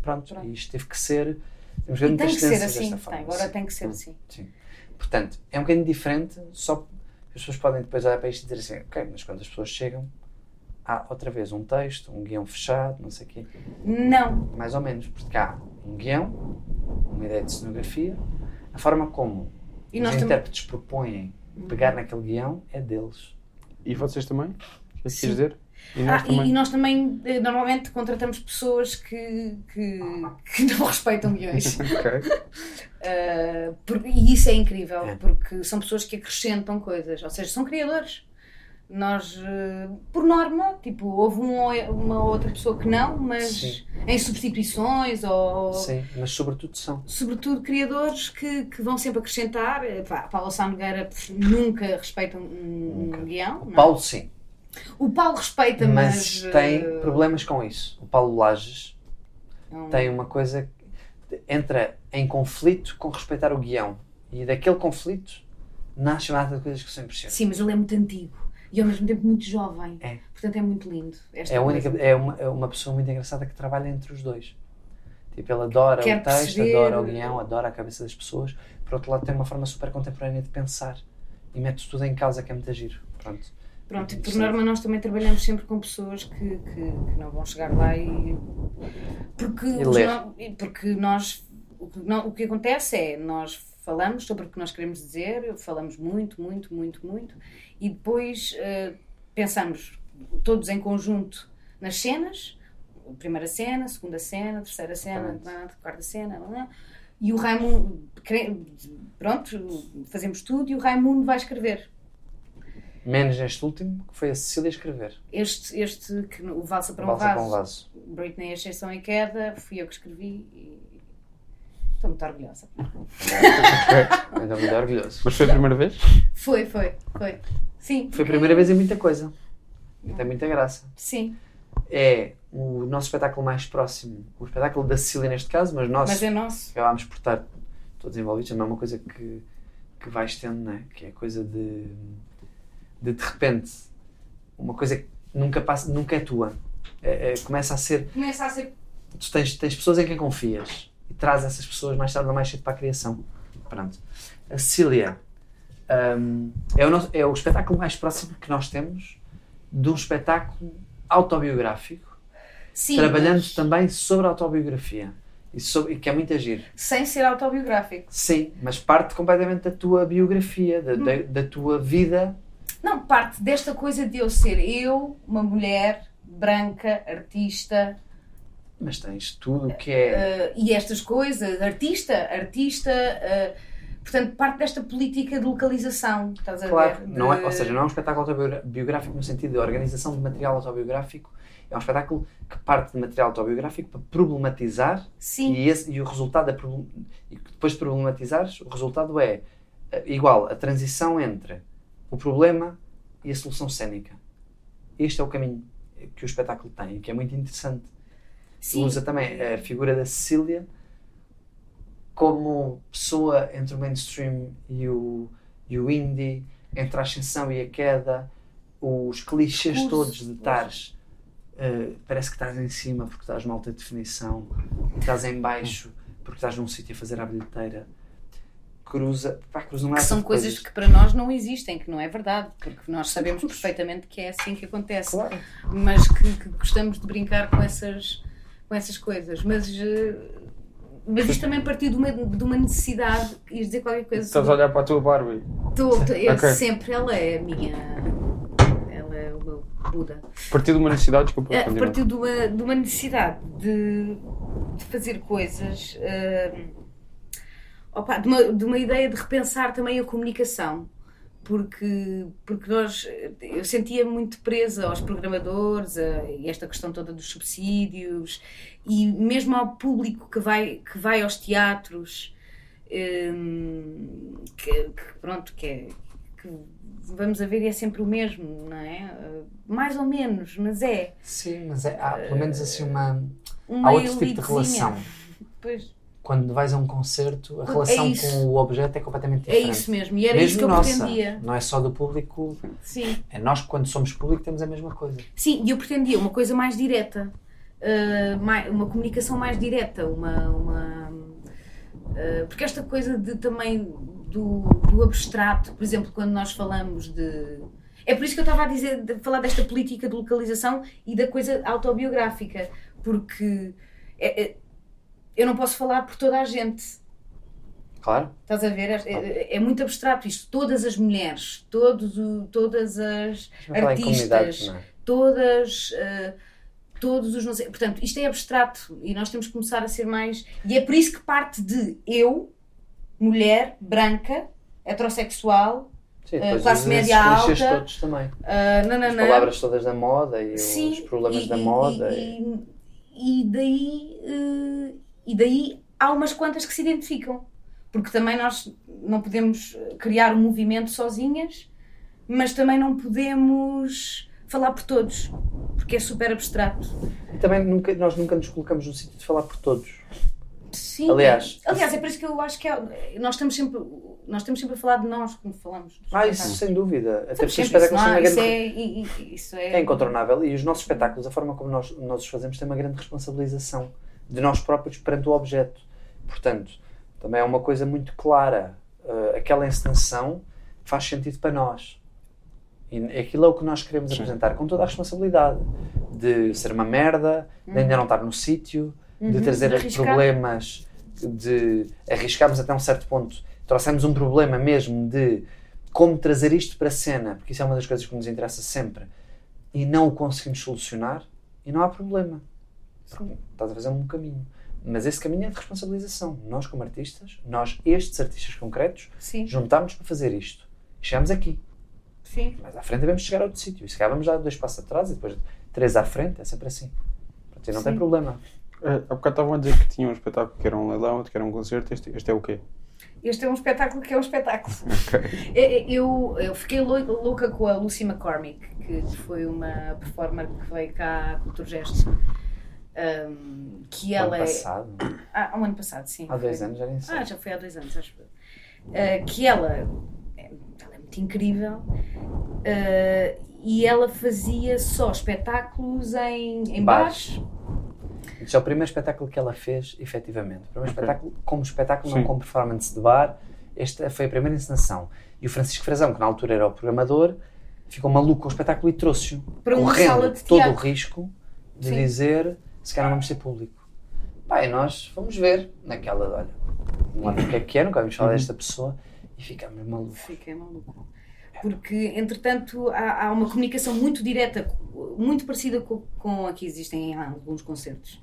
[0.02, 0.48] Pronto, Pronto.
[0.48, 1.38] e isto teve que ser.
[1.86, 3.50] Temos E tem que ser assim, forma, tem, agora sim.
[3.52, 4.16] tem que ser assim.
[4.30, 4.50] Sim.
[4.98, 6.88] Portanto, é um bocadinho diferente, só
[7.30, 9.70] as pessoas podem depois olhar para isto e dizer assim, ok, mas quando as pessoas
[9.70, 10.08] chegam,
[10.86, 13.46] há outra vez um texto, um guião fechado, não sei o quê.
[13.84, 16.62] Não, Mais ou menos, porque há um guião,
[17.12, 18.16] uma ideia de cenografia,
[18.74, 19.52] a forma como
[19.92, 21.34] E os intérpretes propõem
[21.68, 23.36] pegar naquele guião é deles.
[23.86, 24.50] E vocês também?
[24.50, 24.54] É
[24.98, 25.28] que quis Sim.
[25.30, 25.58] dizer?
[25.96, 26.50] E Ah, nós e, também?
[26.50, 30.00] e nós também eh, normalmente contratamos pessoas que, que,
[30.56, 31.78] que não respeitam guiões.
[31.82, 32.12] Ok.
[33.02, 35.16] Uh, por- e isso é incrível, É.
[35.16, 38.24] porque são pessoas que acrescentam coisas, ou seja, são criadores.
[38.94, 43.84] Nós, uh, por norma, tipo, houve um ou uma outra pessoa que não, mas Sim.
[44.06, 47.02] em substituições ou, Sim, mas sobretudo são.
[47.06, 49.86] sobretudo, criadores que, que vão sempre acrescentar.
[49.86, 53.22] Eh, Pá, Paulo Sá Nogueira nunca respeita um, um Nunca.
[53.24, 53.64] guião.
[53.64, 53.76] não é?
[53.76, 54.30] Paulo sim,
[55.00, 56.52] O Paulo respeita, mas, mas.
[56.52, 57.98] tem uh, problemas com isso.
[58.02, 58.98] O Paulo Lages
[59.72, 60.70] não- tem uma coisa
[61.30, 63.98] que entra em conflito com respeitar o guião
[64.34, 65.42] e daquele conflito
[65.96, 67.38] nasce uma de coisas que são impressionantes.
[67.38, 69.98] Sim, mas ele é muito antigo e ao mesmo tempo muito jovem.
[70.02, 70.18] É.
[70.34, 71.18] Portanto, é muito lindo.
[71.34, 74.56] Esta É, única, é, uma, é uma pessoa muito engraçada que trabalha entre os dois.
[75.36, 78.56] Tipo, ele adora Quer o texto, perceber- adora o guião, adora a cabeça das pessoas.
[78.86, 80.98] Por outro lado, tem uma forma super contemporânea de pensar
[81.56, 83.00] e mete tudo em causa, que é muito giro.
[83.22, 83.48] Pronto.
[83.88, 87.76] Pronto, por norma nós também trabalhamos sempre com pessoas que, que, que não vão chegar
[87.76, 88.38] lá e.
[89.38, 91.46] Porque, E e porque nós.
[91.80, 95.58] O que, não- o que acontece é nós falamos sobre o que nós queremos dizer,
[95.58, 97.36] falamos muito, muito, muito, muito,
[97.82, 98.94] e depois eh,
[99.34, 100.00] pensamos
[100.44, 101.50] todos em conjunto
[101.82, 102.58] nas cenas,
[103.18, 105.42] primeira cena, segunda cena, terceira cena,
[105.82, 106.70] quarta cena, blá,
[107.20, 108.08] e o Raimundo,
[109.18, 111.90] pronto, fazemos tudo e o Raimundo vai escrever.
[113.04, 115.20] Menos este último, que foi a Cecília escrever.
[115.32, 117.92] Este, este que, o Valsa para um Valsa vaso, para um vaso.
[118.06, 120.80] Britney Ascensão e Queda, fui eu que escrevi e
[122.02, 122.68] estou muito orgulhosa.
[124.40, 125.22] Ainda muito orgulhoso.
[125.26, 125.98] Mas foi a primeira vez?
[126.34, 127.40] Foi, foi, foi.
[127.80, 128.10] Sim.
[128.12, 129.32] Foi a primeira vez em muita coisa.
[130.04, 130.86] E tem muita graça.
[130.96, 131.36] Sim,
[131.90, 134.26] É o nosso espetáculo mais próximo.
[134.40, 136.72] O espetáculo da Cecília, neste caso, mas nós mas é nosso.
[136.72, 137.44] acabámos por estar
[138.00, 138.50] todos envolvidos.
[138.50, 139.42] Também é uma coisa que,
[140.00, 140.82] que vais tendo, não é?
[140.96, 141.86] Que é a coisa de,
[143.02, 143.72] de de repente,
[144.58, 146.54] uma coisa que nunca, passa, nunca é tua.
[147.02, 148.74] É- é- começa a ser Começa a ser.
[149.20, 152.48] tu tens, tens pessoas em quem confias e traz essas pessoas mais tarde ou mais
[152.50, 153.24] cedo para a criação.
[153.70, 154.00] Pronto.
[154.50, 155.18] A Cecília
[156.18, 159.20] hum, é, o nosso- é o espetáculo mais próximo que nós temos
[159.72, 160.74] de um espetáculo
[161.10, 162.18] autobiográfico,
[162.74, 165.14] Sim, trabalhando mas também sobre a autobiografia.
[165.54, 166.64] E, sobre, e que é muito agir.
[166.78, 168.06] sem ser autobiográfico.
[168.10, 172.34] Sim, mas parte completamente da tua biografia, da, da, da tua vida.
[172.82, 177.98] Não, parte desta coisa de eu ser eu, uma mulher branca, artista,
[178.82, 180.08] Mas tens tudo o que é.
[180.10, 183.56] eh, e estas coisas, artista, artista, eh,
[184.04, 187.08] portanto, parte desta política de localização, estás a Claro, ver?
[187.08, 190.56] não é, ou seja, não é um espetáculo autobiográfico no sentido de organização de material
[190.56, 191.32] autobiográfico,
[191.70, 196.04] é um espetáculo que parte de material autobiográfico para problematizar Sim, e, esse- e o
[196.04, 196.58] resultado é
[197.30, 199.42] e depois de problematizares, o resultado é
[200.06, 201.62] igual a transição entre
[202.10, 202.78] o problema
[203.24, 204.12] e a solução cénica.
[204.98, 205.64] Este é o caminho
[206.16, 207.84] que o espetáculo tem, que é muito interessante.
[208.62, 208.86] Sim.
[208.86, 210.66] Usa também a figura da Cecília
[212.16, 215.28] como pessoa entre o mainstream e o,
[215.70, 216.44] e o indie,
[216.76, 218.30] entre a ascensão e a queda,
[218.80, 219.90] os clichês Discurso.
[219.90, 220.98] todos de estares.
[221.58, 224.48] eh, parece que estás em cima porque estás numa alta definição,
[225.00, 225.92] estás em baixo
[226.24, 227.88] porque estás num sítio a fazer a bilheteira.
[228.86, 232.00] Cruza, pá, cruza uma que são de coisas que para nós não existem, que não
[232.00, 235.38] é verdade, porque nós sabemos perfeitamente que é assim que acontece, Claro.
[235.72, 238.22] mas que, que gostamos de brincar com essas,
[238.72, 239.44] com essas coisas.
[239.44, 240.16] Mas, eh,
[241.06, 244.48] mas isto também partiu de uma, de uma necessidade, ias dizer qualquer coisa Estás a
[244.48, 245.44] sobre- olhar para a tua Barbie.
[245.76, 246.50] Tô- tô- eu Ok.
[246.52, 247.76] sempre, ela é a minha.
[248.90, 250.22] Ela é o meu Buda.
[250.50, 251.80] Partiu de uma necessidade, desculpa, continua.
[251.80, 254.16] partiu de uma, de uma necessidade de,
[254.78, 256.68] de fazer coisas, hum,
[257.94, 260.88] opa, de, uma, de uma ideia de repensar também a comunicação.
[261.44, 263.08] Porque, porque nós,
[263.42, 268.42] eu sentia muito presa aos programadores a, e esta questão toda dos subsídios
[268.86, 272.36] e mesmo ao público que vai, que vai aos teatros,
[273.34, 275.88] hum, que, que, pronto, que, é,
[276.42, 276.50] que
[277.04, 279.14] vamos a ver e é sempre o mesmo, não é?
[279.20, 281.14] Uh, Mais ou menos, mas é.
[281.22, 283.24] Sim, mas é, há pelo menos assim uma.
[283.68, 284.98] Uma Há outro tipo de relação.
[285.62, 285.94] Pois,
[286.24, 288.30] Quando vais a um concerto, a É relação isso.
[288.30, 289.72] com o objeto é completamente é diferente.
[289.72, 291.40] isso mesmo, e era Mesmo isso que eu nossa, pretendia.
[291.42, 293.18] não é só do público, Sim.
[293.30, 295.18] é nós que quando somos público temos a mesma coisa.
[295.36, 297.32] Sim, e eu pretendia uma coisa mais direta,
[298.40, 300.50] mai- uma comunicação mais direta, uma.
[300.50, 303.84] uma uh, porque esta coisa de também
[304.30, 304.60] do,
[304.92, 307.60] do abstrato, por exemplo, quando nós falamos de.
[308.06, 311.16] É por isso que eu estava a dizer, de falar desta política de localização e
[311.16, 312.70] da coisa autobiográfica,
[313.04, 313.74] porque
[314.20, 314.56] é- é-
[315.36, 317.00] eu não posso falar por toda a gente.
[318.02, 318.32] Claro.
[318.42, 318.90] Estás a ver?
[318.90, 320.48] É, é- é muito abstrato isto.
[320.50, 322.16] Todas as mulheres, todos
[322.52, 324.82] todas as artistas, não é?
[325.06, 326.34] todas, eh,
[327.00, 327.68] todos os não sei.
[327.68, 330.46] Portanto, isto é abstrato e nós temos que começar a ser mais.
[330.66, 332.52] E é por isso que parte de eu,
[333.20, 334.48] mulher, branca,
[334.84, 335.92] heterossexual,
[336.26, 337.56] Sim, eh, depois classe média alta.
[337.78, 338.32] todos também.
[338.44, 339.22] ah, nananã.
[339.24, 342.10] As palavras todas da moda e Sim, os problemas e- da moda.
[342.16, 342.42] E,
[343.16, 344.94] e- e- daí, eh,
[345.26, 347.46] e daí há umas quantas que se identificam.
[347.92, 351.70] Porque também nós não podemos criar um movimento sozinhas,
[352.28, 355.30] mas também não podemos falar por todos,
[355.78, 356.88] porque é super abstrato.
[357.34, 359.94] e também nunca, nós nunca nos colocamos no sítio de falar por todos.
[360.72, 361.10] Sim.
[361.12, 363.80] Aliás- aliás, é por isso que eu acho que é- nós estamos sempre,
[364.28, 366.00] nós estamos sempre a falar de nós quando falamos.
[366.14, 367.24] Ah, isso sem dúvida.
[367.24, 368.50] Até porque sempre, isso, espetáculos não uma isso, grande.
[368.50, 370.46] é, e- e- isso é, É incontornável.
[370.46, 373.92] E os nossos espetáculos, a forma como nós, nós os fazemos, tem uma grande responsabilização
[374.32, 375.82] de nós próprios perante o objeto.
[376.28, 376.72] Portanto,
[377.20, 378.76] também é uma coisa muito clara.
[379.04, 380.42] Uh, aquela encenação
[380.84, 382.00] faz sentido para nós.
[382.92, 385.60] E aquilo é o que nós queremos apresentar com toda a responsabilidade
[386.12, 390.06] de ser uma merda, de ainda não estar no sítio, de Uhum, trazer de arriscar.
[390.06, 393.44] problemas, de arriscarmos até um certo ponto.
[393.68, 395.44] Trouxemos um problema mesmo de
[395.94, 398.62] como trazer isto para a cena, porque isso é uma das coisas que nos interessa
[398.62, 399.06] sempre,
[399.74, 401.24] e não o conseguimos solucionar,
[401.66, 402.42] e não há problema.
[403.52, 404.46] Estás a fazer um caminho.
[404.84, 406.40] Mas esse caminho é de responsabilização.
[406.48, 410.68] Nós, como artistas, nós, estes artistas concretos, Sim, juntámos para fazer isto.
[411.02, 411.60] E chegamos aqui.
[412.24, 412.58] sim.
[412.62, 413.86] Mas à frente devemos chegar a outro sítio.
[413.86, 415.38] E se calhar vamos dar dois passos atrás e depois
[415.72, 416.42] três à frente.
[416.42, 416.92] É sempre assim.
[417.52, 417.98] Pronto, e não tem Sim.
[418.00, 418.40] problema.
[418.82, 421.32] Uh, há bocado estavam a dizer que tinha um espetáculo que era um leilão, outro
[421.32, 421.94] que era um concerto.
[421.94, 422.60] Este, este é o quê?
[423.24, 424.76] Este é um espetáculo que é um espetáculo.
[425.08, 425.20] Ok.
[425.54, 430.48] É- é- Eu, eu fiquei lou- louca com a Lucy McCormick, que foi uma performer
[430.48, 432.10] que veio cá com o Turgesto.
[432.96, 434.40] Um, que ela ano é.
[434.48, 434.88] passado,
[435.34, 436.26] Ah, um ano passado, sim.
[436.30, 436.68] há dois Foi.
[436.68, 437.18] anos, já nem sei.
[437.18, 438.14] Ah, já foi há dois anos, acho.
[438.20, 439.72] Uh, que ela,
[440.38, 447.38] é- ela é muito incrível uh, e ela fazia só espetáculos em, em Bares.
[447.38, 447.52] bares.
[448.42, 450.64] Este é o primeiro espetáculo que ela fez, efetivamente.
[450.64, 451.04] O primeiro Ok.
[451.04, 452.20] espetáculo, como espetáculo, Sim.
[452.20, 453.38] não como performance de bar.
[453.76, 455.10] Esta foi a primeira encenação.
[455.42, 457.36] E o Francisco Frazão, que na altura era o programador,
[457.88, 459.42] ficou maluco com o espetáculo e trouxe-o.
[459.64, 460.82] Para uma sala de todo o teatro.
[460.84, 461.30] risco
[461.80, 461.96] de Sim.
[461.96, 463.88] dizer se calhar não vamos ser público.
[464.48, 466.50] Pá, e nós fomos ver naquela, olha,
[467.16, 468.12] não lembro o que é que é, nunca Uhum.
[468.12, 468.98] falar desta pessoa
[469.38, 470.20] e ficámos malucos.
[470.20, 470.92] Fiquei maluca.
[471.62, 474.68] Porque, entretanto, há, há uma comunicação muito direta,
[475.18, 478.20] muito parecida com, com a que existem em alguns concertos.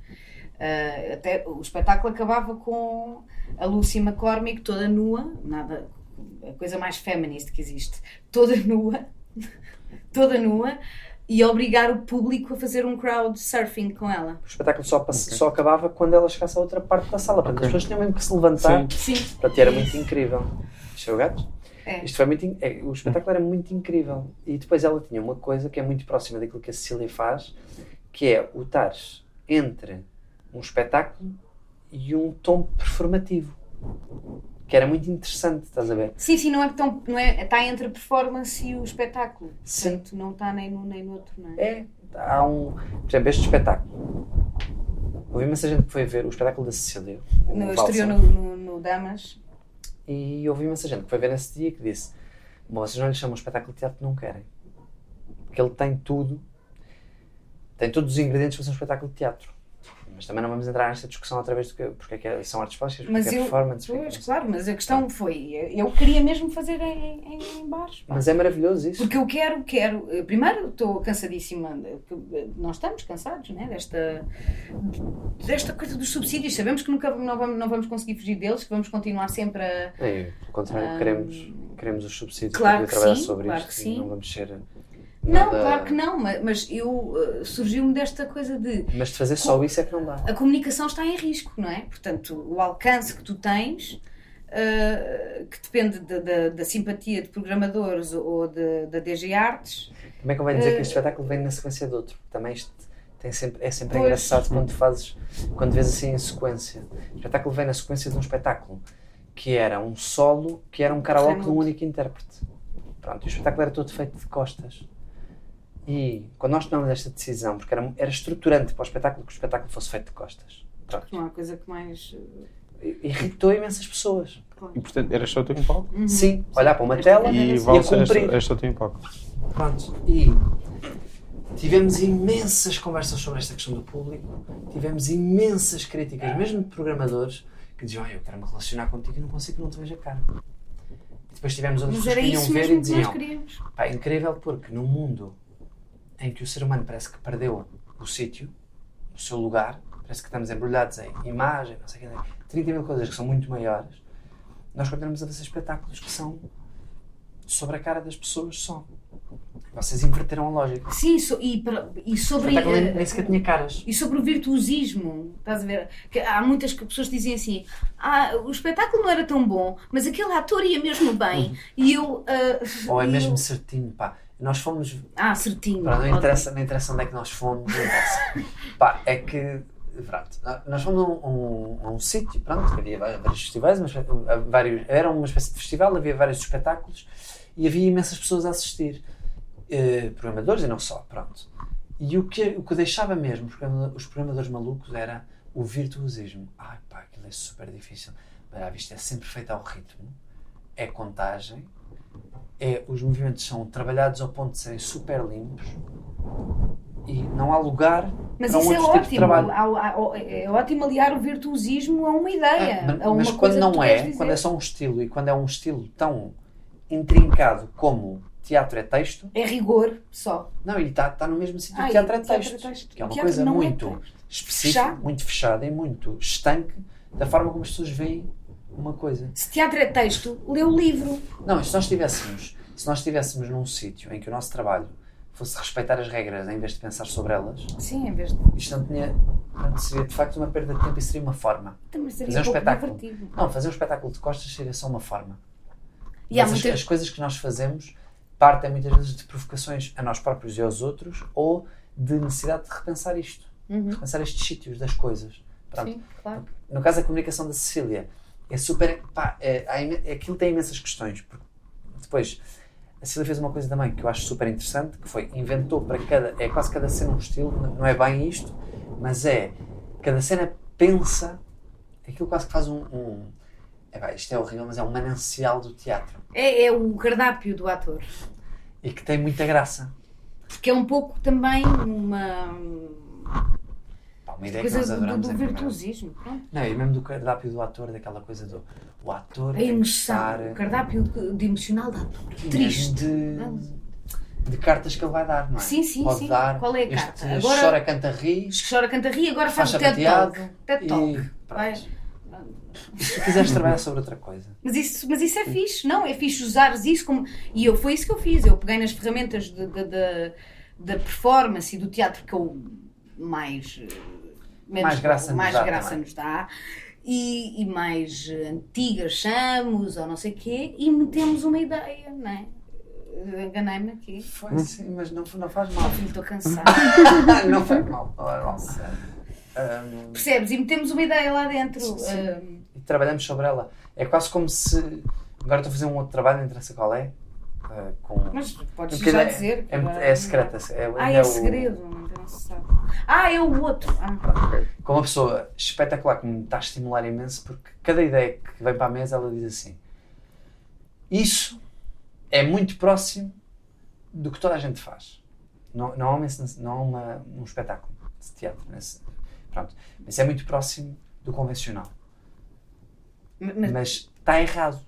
[0.58, 3.22] Ah, até o espetáculo acabava com
[3.56, 5.88] a Lucy McCormick toda nua, nada,
[6.42, 8.00] a coisa mais feminist que existe,
[8.32, 9.06] toda nua,
[10.12, 10.78] toda nua,
[11.28, 14.40] e obrigar o público a fazer um crowd surfing com ela.
[14.42, 17.42] O espetáculo só, pass- só acabava quando ela chegasse a outra parte da sala.
[17.42, 17.66] Portanto, Ok.
[17.66, 18.86] as pessoas tinham mesmo que se levantar.
[18.92, 19.14] Sim.
[19.14, 19.24] Sim.
[19.34, 20.42] Portanto, era muito incrível.
[21.06, 21.46] É o gato?
[21.84, 22.04] É.
[22.04, 24.26] Isto foi muito, in- é, o espetáculo era muito incrível.
[24.46, 27.54] E depois ela tinha uma coisa que é muito próxima daquilo que a Cecília faz,
[28.12, 30.04] que é o estares entre
[30.52, 31.30] um espetáculo
[31.92, 33.54] e um tom performativo.
[34.68, 36.12] Que era muito interessante, estás a ver?
[36.16, 37.02] Sim, sim, não é tão.
[37.08, 39.50] Não é, está entre a performance e o espetáculo.
[39.64, 39.92] Sim.
[39.92, 41.62] Portanto, não está nem num nem no outro, não é?
[41.62, 42.72] É, há um.
[42.72, 44.28] Por exemplo, este espetáculo.
[45.30, 47.20] Houve imensa gente que foi ver o espetáculo da Cecília.
[47.46, 49.40] No, estreou no, no, no Damas.
[50.06, 52.12] E houve imensa gente que foi ver nesse dia que disse:
[52.68, 54.44] Bom, vocês não lhe chamam espetáculo de teatro, não querem.
[55.46, 56.40] Porque ele tem tudo,
[57.78, 59.57] tem todos os ingredientes para ser um espetáculo de teatro.
[60.18, 62.42] Mas também não vamos entrar nesta discussão outra vez do que porque é que é-
[62.42, 63.42] são artes plásticas, porque Mas é eu.
[63.42, 63.92] performance.
[63.92, 65.70] é Pois, que- claro, mas a questão foi.
[65.72, 68.02] Eu queria mesmo fazer em, em, em bares.
[68.08, 69.02] Mas é maravilhoso isso.
[69.02, 70.08] Porque eu quero, quero.
[70.10, 71.78] eh, Primeiro, estou cansadíssima.
[72.08, 73.66] que, eh, Nós estamos cansados, né?
[73.68, 74.26] Desta,
[75.46, 76.54] desta coisa dos subsídios.
[76.56, 79.92] Sabemos que nunca não vamos, não vamos conseguir fugir deles, que vamos continuar sempre a.
[79.98, 83.68] É, pelo contrário, queremos, queremos os subsídios claro para trabalhar sim, sobre claro isto.
[83.68, 83.98] que sim.
[83.98, 84.58] Não vamos ser.
[85.22, 89.36] Não, nada- claro que não, mas, eu eh, surgiu-me desta coisa de Mas de fazer
[89.36, 90.14] só isso é que não dá.
[90.14, 91.80] a comunicação está em risco, não é?
[91.82, 94.00] Portanto, o alcance que tu tens,
[94.50, 100.36] eh, que depende da, da- da simpatia de programadores ou de- da DG Artes, Também
[100.36, 102.16] convém dizer que Eh, este espetáculo vem na sequência de outro.
[102.30, 102.72] Também isto
[103.20, 104.04] tem sempre, é sempre Pois.
[104.06, 105.16] engraçado quando fazes,
[105.56, 106.82] quando vês assim em sequência.
[107.12, 108.80] O espetáculo vem na sequência de um espetáculo
[109.34, 112.40] que era um solo, que era um karaoke de um único intérprete.
[113.00, 114.82] Pronto, e o espetáculo era todo feito de costas.
[115.88, 119.34] E quando nós tomamos esta decisão, porque era, era estruturante para o espetáculo que o
[119.34, 120.66] espetáculo fosse feito de costas.
[120.86, 121.06] Pronto.
[121.10, 122.14] não há coisa que mais.
[123.02, 124.42] Irritou imensas pessoas.
[124.56, 124.74] claro.
[124.76, 125.88] E portanto, eras só tu em palco?
[125.96, 126.06] Uhum.
[126.06, 128.28] Sim, olhar para uma tela E era Valsa, eras, cumprir.
[128.28, 129.00] eras só tu em palco.
[129.54, 130.26] Pronto, e
[131.56, 137.44] tivemos imensas conversas sobre esta questão do público, tivemos imensas críticas, mesmo de programadores,
[137.76, 139.94] que diziam: "Ai, Eu quero me relacionar contigo e não consigo que não te veja
[139.94, 140.20] a cara.
[141.30, 143.12] E depois tivemos outras Mas pessoas era que isso ver e mesmo que nós diziam:
[143.12, 143.62] queríamos.
[143.74, 145.34] Pá, é incrível porque no mundo
[146.20, 147.66] em que o ser humano parece que perdeu
[147.98, 148.52] o sítio,
[149.14, 152.84] o seu lugar, parece que estamos embrulhados em imagem, não sei o que, 30 mil
[152.84, 154.02] coisas que são muito maiores,
[154.74, 156.38] nós continuamos a fazer espetáculos que são
[157.46, 158.84] sobre a cara das pessoas só.
[159.74, 160.90] Vocês inverteram a lógica.
[160.90, 161.62] Sim, so- e,
[162.04, 162.50] e sobre.
[162.52, 163.84] nem, eh, nem sequer tinha caras.
[163.86, 165.88] E sobre o virtuosismo, estás a ver?
[166.10, 167.64] Que há muitas que- pessoas dizem assim:
[167.98, 171.56] ah, o espetáculo não era tão bom, mas aquele ator ia mesmo bem.
[171.76, 172.24] E eu.
[172.26, 172.58] ah,
[172.88, 174.16] Ou é mesmo certinho, pá.
[174.40, 174.96] Nós fomos.
[175.14, 175.84] Ah, certinho.
[175.84, 178.20] Pá, não, interessa, não interessa onde é que nós fomos, não interessa.
[178.78, 179.60] pá, é que.
[180.06, 180.28] Pronto,
[180.68, 183.92] nós fomos a um, um, um sítio, pronto, que havia vários festivais, mas,
[184.48, 187.08] vários, era uma espécie de festival, havia vários espetáculos
[187.56, 189.02] e havia imensas pessoas a assistir.
[189.70, 191.48] Eh, programadores e não só, pronto.
[192.00, 196.48] E o que, o que deixava mesmo os programa- os programadores malucos era o virtuosismo.
[196.58, 198.12] Ai pá, aquilo é super difícil.
[198.50, 200.08] Mas à vista é sempre feito ao ritmo,
[200.74, 201.64] é contagem,
[202.58, 205.66] é os movimentos são trabalhados ao ponto de serem super limpos
[207.06, 209.26] e não há lugar Mas para um isso é outro tipo de ótimo.
[209.26, 209.50] trabalho.
[209.76, 212.72] Há- há- É ótimo aliar o virtuosismo a uma ideia.
[212.72, 215.28] É, mas a uma mas quando não é, quando é só um estilo e quando
[215.28, 216.32] é um estilo tão
[216.90, 220.50] intrincado como teatro é texto, É rigor só.
[220.64, 222.62] não, e está tá no mesmo sítio Ah, que e teatro é teatro é texto,
[222.68, 222.94] texto.
[222.96, 224.14] que é uma Teatro coisa é muito texto.
[224.28, 225.02] específica, Fechado.
[225.02, 226.74] muito fechada e muito estanque
[227.14, 228.28] da forma como as pessoas veem
[228.70, 229.30] uma coisa.
[229.34, 231.20] Se teatro é texto, lê o livro.
[231.46, 234.88] Não, se nós estivéssemos, se nós estivéssemos num sítio em que o nosso trabalho
[235.32, 238.38] fosse respeitar as regras em vez de pensar sobre elas, Sim, em vez de.
[238.56, 239.14] isto não tinha,
[239.54, 241.78] não seria de facto uma perda de tempo e seria uma forma.
[241.90, 242.94] Também seria Fazer um pouco espetáculo.
[242.96, 243.30] divertido.
[243.36, 245.38] Não, fazer um espetáculo de costas seria só uma forma.
[246.30, 247.94] E há Mas as, muita- as coisas que nós fazemos
[248.38, 251.66] partem muitas vezes de provocações a nós próprios e aos outros ou
[251.96, 255.42] de necessidade de repensar isto, de repensar estes sítios das coisas.
[255.70, 255.88] Pronto.
[255.88, 255.94] Uhum.
[255.94, 256.44] Sim, claro.
[256.70, 258.08] No caso da comunicação da Cecília,
[258.50, 259.02] é super.
[259.12, 261.24] Pá, é, há imen- aquilo tem imensas questões.
[262.00, 262.40] Depois,
[263.02, 265.98] a Cecília fez uma coisa também que eu acho super interessante, que foi inventou para
[266.06, 266.34] cada.
[266.42, 268.54] É quase cada cena um estilo, não- não é bem isto,
[269.00, 269.52] mas é.
[270.02, 271.38] Cada cena pensa.
[272.06, 272.84] Aquilo quase que faz um.
[272.92, 273.26] um
[273.92, 276.18] é, pá, isto é horrível, mas é um manancial do teatro.
[276.34, 278.02] É, é o cardápio do ator.
[278.82, 279.90] E que tem muita graça.
[280.46, 282.54] Porque é um pouco também uma
[284.24, 285.54] Pá, uma ideia coisa que nós do, adoramos do em primeiro.
[285.54, 286.10] virtuosismo.
[286.22, 286.44] Pronto.
[286.52, 288.62] Não, e mesmo do cardápio do ator, daquela coisa do.
[289.02, 289.56] O ator.
[289.56, 290.16] A emoção.
[290.16, 292.32] estar- O cardápio de, de emocional da ator.
[292.44, 292.94] E Triste.
[293.04, 293.38] De,
[294.50, 295.60] de cartas que ele vai dar, não é?
[295.60, 296.28] Sim, sim, Pode sim.
[296.28, 296.58] dar.
[296.58, 297.26] Qual é a carta?
[297.36, 298.48] Agora- chora, canta, ri.
[298.68, 300.40] Chora, canta, ri, agora faz, Faz o TED Talk.
[300.66, 301.12] TED e Talk.
[301.12, 301.30] pronto.
[301.48, 301.74] Vai.
[302.96, 304.48] Se quiseres trabalhar sobre outra coisa.
[304.62, 306.06] Mas isso, mas isso é fixe, não?
[306.06, 307.24] É fixe usares isso como.
[307.54, 308.44] E eu, foi isso que eu fiz.
[308.44, 310.32] Eu peguei nas ferramentas de- de- de-
[310.78, 312.62] da performance e do teatro que eu
[313.18, 313.80] mais.
[313.82, 313.86] eh,
[314.68, 316.48] menos- Mais graça nos mais dá graça nos dá.
[317.04, 322.10] E, e mais eh, antigas chamamos ou não sei o quê e metemos uma ideia,
[322.10, 322.44] não é?
[323.34, 324.22] Eh, Enganei-me aqui.
[324.22, 325.90] Foi sim, mas não, não faz mal.
[325.90, 326.70] Oh, estou cansada.
[327.48, 328.14] não faz mal.
[328.16, 328.98] Não faz mal.
[329.56, 330.50] Ahm, Percebes?
[330.52, 331.80] E metemos uma ideia lá dentro.
[331.80, 332.28] Sim, sim.
[332.28, 333.70] Ahm, e trabalhamos sobre ela.
[333.96, 335.02] É quase como se.
[335.42, 337.10] Agora estou a fazer um outro trabalho, não interessa qual é.
[337.64, 338.18] ah, com...
[338.32, 339.66] mas podes já é, dizer.
[339.68, 340.56] é, agora- é secreta.
[340.72, 341.84] É, Ah, é o- segredo,
[342.18, 342.62] não se sabe.
[343.06, 343.94] Ah, é o outro.
[344.00, 344.64] Ah.
[344.82, 348.74] com uma pessoa espetacular que me está a estimular imenso, porque cada ideia que vem
[348.76, 349.76] para a mesa ela diz assim:
[351.10, 351.60] Isso
[352.30, 353.32] é muito próximo
[354.12, 355.22] do que toda a gente faz.
[355.74, 356.26] Não, não há, uma,
[356.58, 358.64] não há uma- um espetáculo de teatro.
[358.70, 359.00] Nesse,
[359.52, 359.74] pronto.
[360.04, 361.86] Mas é muito próximo do convencional.
[363.40, 364.80] Mas- está errado.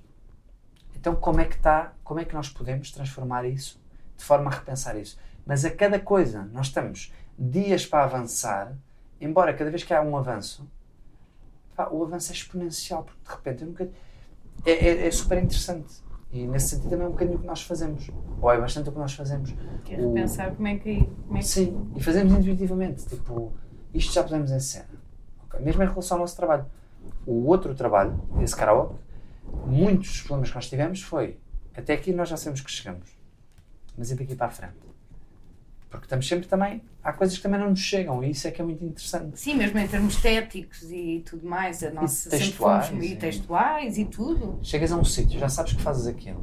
[0.97, 1.93] Então, como é que está?
[2.05, 3.81] Como é que nós podemos transformar isso
[4.17, 5.19] de forma a repensar isso?
[5.47, 8.75] Mas a cada coisa, nós estamos dias para avançar,
[9.21, 10.69] embora cada vez que há um avanço,
[11.75, 13.89] pá, o avanço é exponencial, porque de repente eu nunca.
[14.67, 16.03] É, é- é super interessante.
[16.33, 18.09] E nesse sentido também é um bocadinho o que nós fazemos.
[18.41, 19.53] Ou é bastante o que nós fazemos.
[19.85, 21.05] Quero O- pensar como é que.
[21.27, 21.47] Como é que...
[21.47, 23.05] Sim, e fazemos intuitivamente.
[23.07, 23.53] Tipo,
[23.95, 24.89] isto já pusemos em cena.
[25.45, 25.59] Ok?
[25.61, 26.67] Mesmo em relação ao nosso trabalho.
[27.27, 28.95] O outro trabalho, esse karaoke,
[29.67, 31.39] muitos dos problemas que nós tivemos foi
[31.75, 33.11] até aqui nós já sabemos que chegamos.
[33.97, 34.90] Mas e daqui para a frente?
[35.91, 36.81] Porque estamos sempre também.
[37.03, 39.39] Há coisas que também não nos chegam e isso é que é muito interessante.
[39.39, 43.17] Sim, mesmo em termos estéticos e tudo mais, a nossa sempre textuais, fomos- e e-
[43.17, 44.59] textuais e tudo.
[44.63, 46.41] Chegas a um sítio, já sabes que fazes aquilo.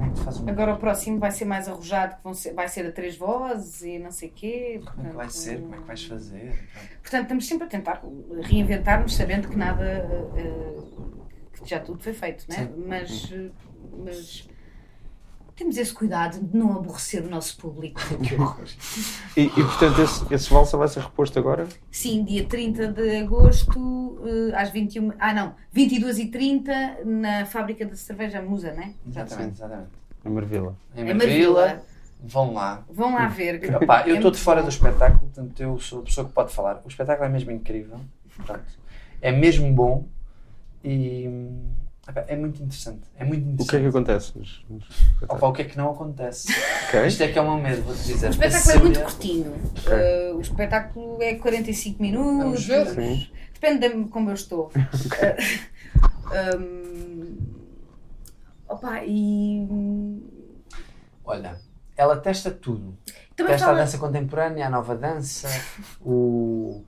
[0.00, 3.16] É fazes Agora o próximo vai ser mais arrojado, que ser- vai ser a três
[3.16, 4.80] vozes e não sei o quê.
[4.94, 5.60] Como é que vai ser?
[5.62, 6.68] Como é que vais fazer?
[7.02, 8.02] Portanto, estamos sempre a tentar
[8.42, 9.82] reinventar-nos, sabendo que nada.
[10.36, 10.76] eh,
[11.62, 12.70] que já tudo foi feito, né?
[12.86, 13.50] Mas, eh,
[14.04, 14.48] mas
[15.56, 18.00] temos esse cuidado de não aborrecer o nosso público.
[19.36, 21.66] E, e, portanto, esse, esse valsa vai ser reposto agora?
[21.90, 25.12] Sim, dia 30 de agosto, eh, às 21.
[25.18, 28.94] Ah, não, 22h30 na fábrica de cerveja Musa, né?
[29.06, 29.90] Exatamente, exatamente.
[30.24, 30.76] Na Marvila.
[30.96, 31.82] Em É Marvila,
[32.22, 32.82] vão lá.
[32.90, 33.62] Vão lá ver.
[33.62, 34.68] Epá, eu é estou muito de fora bom.
[34.68, 36.80] do espetáculo, portanto eu sou a pessoa que pode falar.
[36.84, 38.00] O espetáculo é mesmo incrível,
[38.36, 38.64] portanto,
[39.20, 40.08] é mesmo bom
[40.82, 41.28] e
[42.14, 43.02] é muito interessante.
[43.16, 43.70] É muito O interessante.
[43.70, 44.32] que é que acontece?
[45.28, 46.48] Opa, o que é que não acontece?
[46.88, 47.06] Ok.
[47.06, 48.28] Isto é que é o meu medo, vou-te dizer.
[48.28, 49.52] O espetáculo é muito curtinho.
[49.86, 52.66] Eh, o espetáculo é 45 minutos.
[52.66, 53.30] Vamos.
[53.54, 54.70] Depende de como eu estou.
[56.32, 57.36] Eh, hum,
[58.68, 59.64] opa, e.
[61.24, 61.56] Olha,
[61.96, 62.98] ela testa tudo.
[63.36, 65.48] Também Testa fala a dança contemporânea, a nova dança,
[66.00, 66.84] o,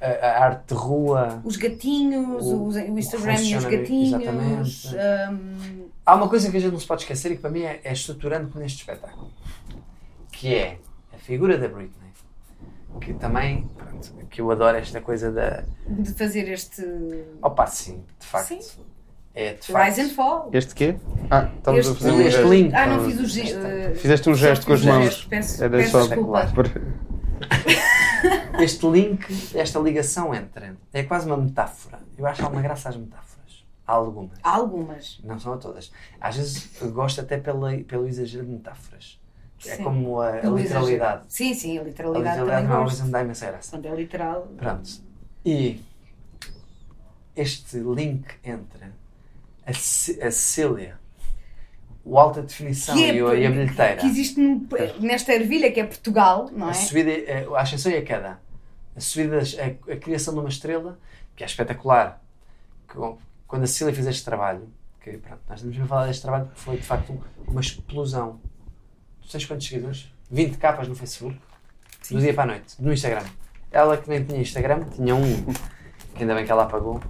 [0.00, 1.40] a, a arte de rua.
[1.44, 4.22] os gatinhos, O- o, o Instagram e os gatinhos.
[4.22, 4.88] exatamente.
[5.32, 7.62] hum, Há uma coisa que a gente não se pode esquecer e que para mim
[7.62, 9.30] é, é estruturante neste espetáculo,
[10.30, 10.78] que é
[11.14, 12.06] a figura da Britney.
[13.00, 15.64] Que também, pronto, que eu adoro esta coisa da.
[15.86, 16.82] de fazer este.
[17.42, 18.46] Opa, sim, de facto.
[18.48, 18.60] Sim.
[19.34, 19.86] é de facto.
[19.88, 20.48] Rise and Fall.
[20.52, 20.96] Este quê?
[21.30, 22.48] Ah, estamos a Este- fazer um este gesto.
[22.48, 22.74] link.
[22.74, 25.04] Ah, não fiz o ge- eh, Fizeste um gesto com as o mãos.
[25.04, 25.28] gesto.
[25.28, 26.46] Peço, Era peço só desculpa.
[28.62, 30.72] Este link, esta ligação entre.
[30.92, 31.98] É quase uma metáfora.
[32.16, 33.64] Eu acho que há uma graça às metáforas.
[33.86, 34.38] Há algumas.
[34.42, 35.20] Há algumas.
[35.24, 35.92] Não são a todas.
[36.20, 39.20] Às vezes gosto até pela, pelo exagero de metáforas.
[39.66, 39.84] É Sim.
[39.84, 41.22] como a, a literalidade.
[41.28, 43.70] Sim, sim, a A literalidade, literalidade também não é que me dá imensa graça.
[43.70, 44.48] Quando é literal.
[44.56, 44.90] Pronto.
[45.44, 45.80] E
[47.34, 48.84] este link entre
[49.66, 50.98] a, a Cecília,
[52.04, 54.40] o alta definição é, e, o- e a bilheteira, que existe
[55.00, 56.74] nesta ervilha que é Portugal, não a é?
[56.74, 58.38] subida, a, a ascensão e a queda,
[58.96, 60.98] a subida, a, a criação de uma estrela,
[61.34, 62.20] que é espetacular.
[62.88, 62.94] Que,
[63.46, 64.68] quando a Cecília fez este trabalho,
[65.00, 67.20] que pronto, nós estamos a falar deste trabalho porque foi de facto um-
[67.50, 68.40] uma explosão.
[69.22, 70.12] Tu tens quantos seguidores?
[70.30, 71.38] 20 capas no Facebook?
[72.10, 73.24] Do dia para a noite, no Instagram.
[73.70, 75.44] Ela que nem tinha Instagram, tinha um,
[76.14, 77.00] que ainda bem que ela apagou.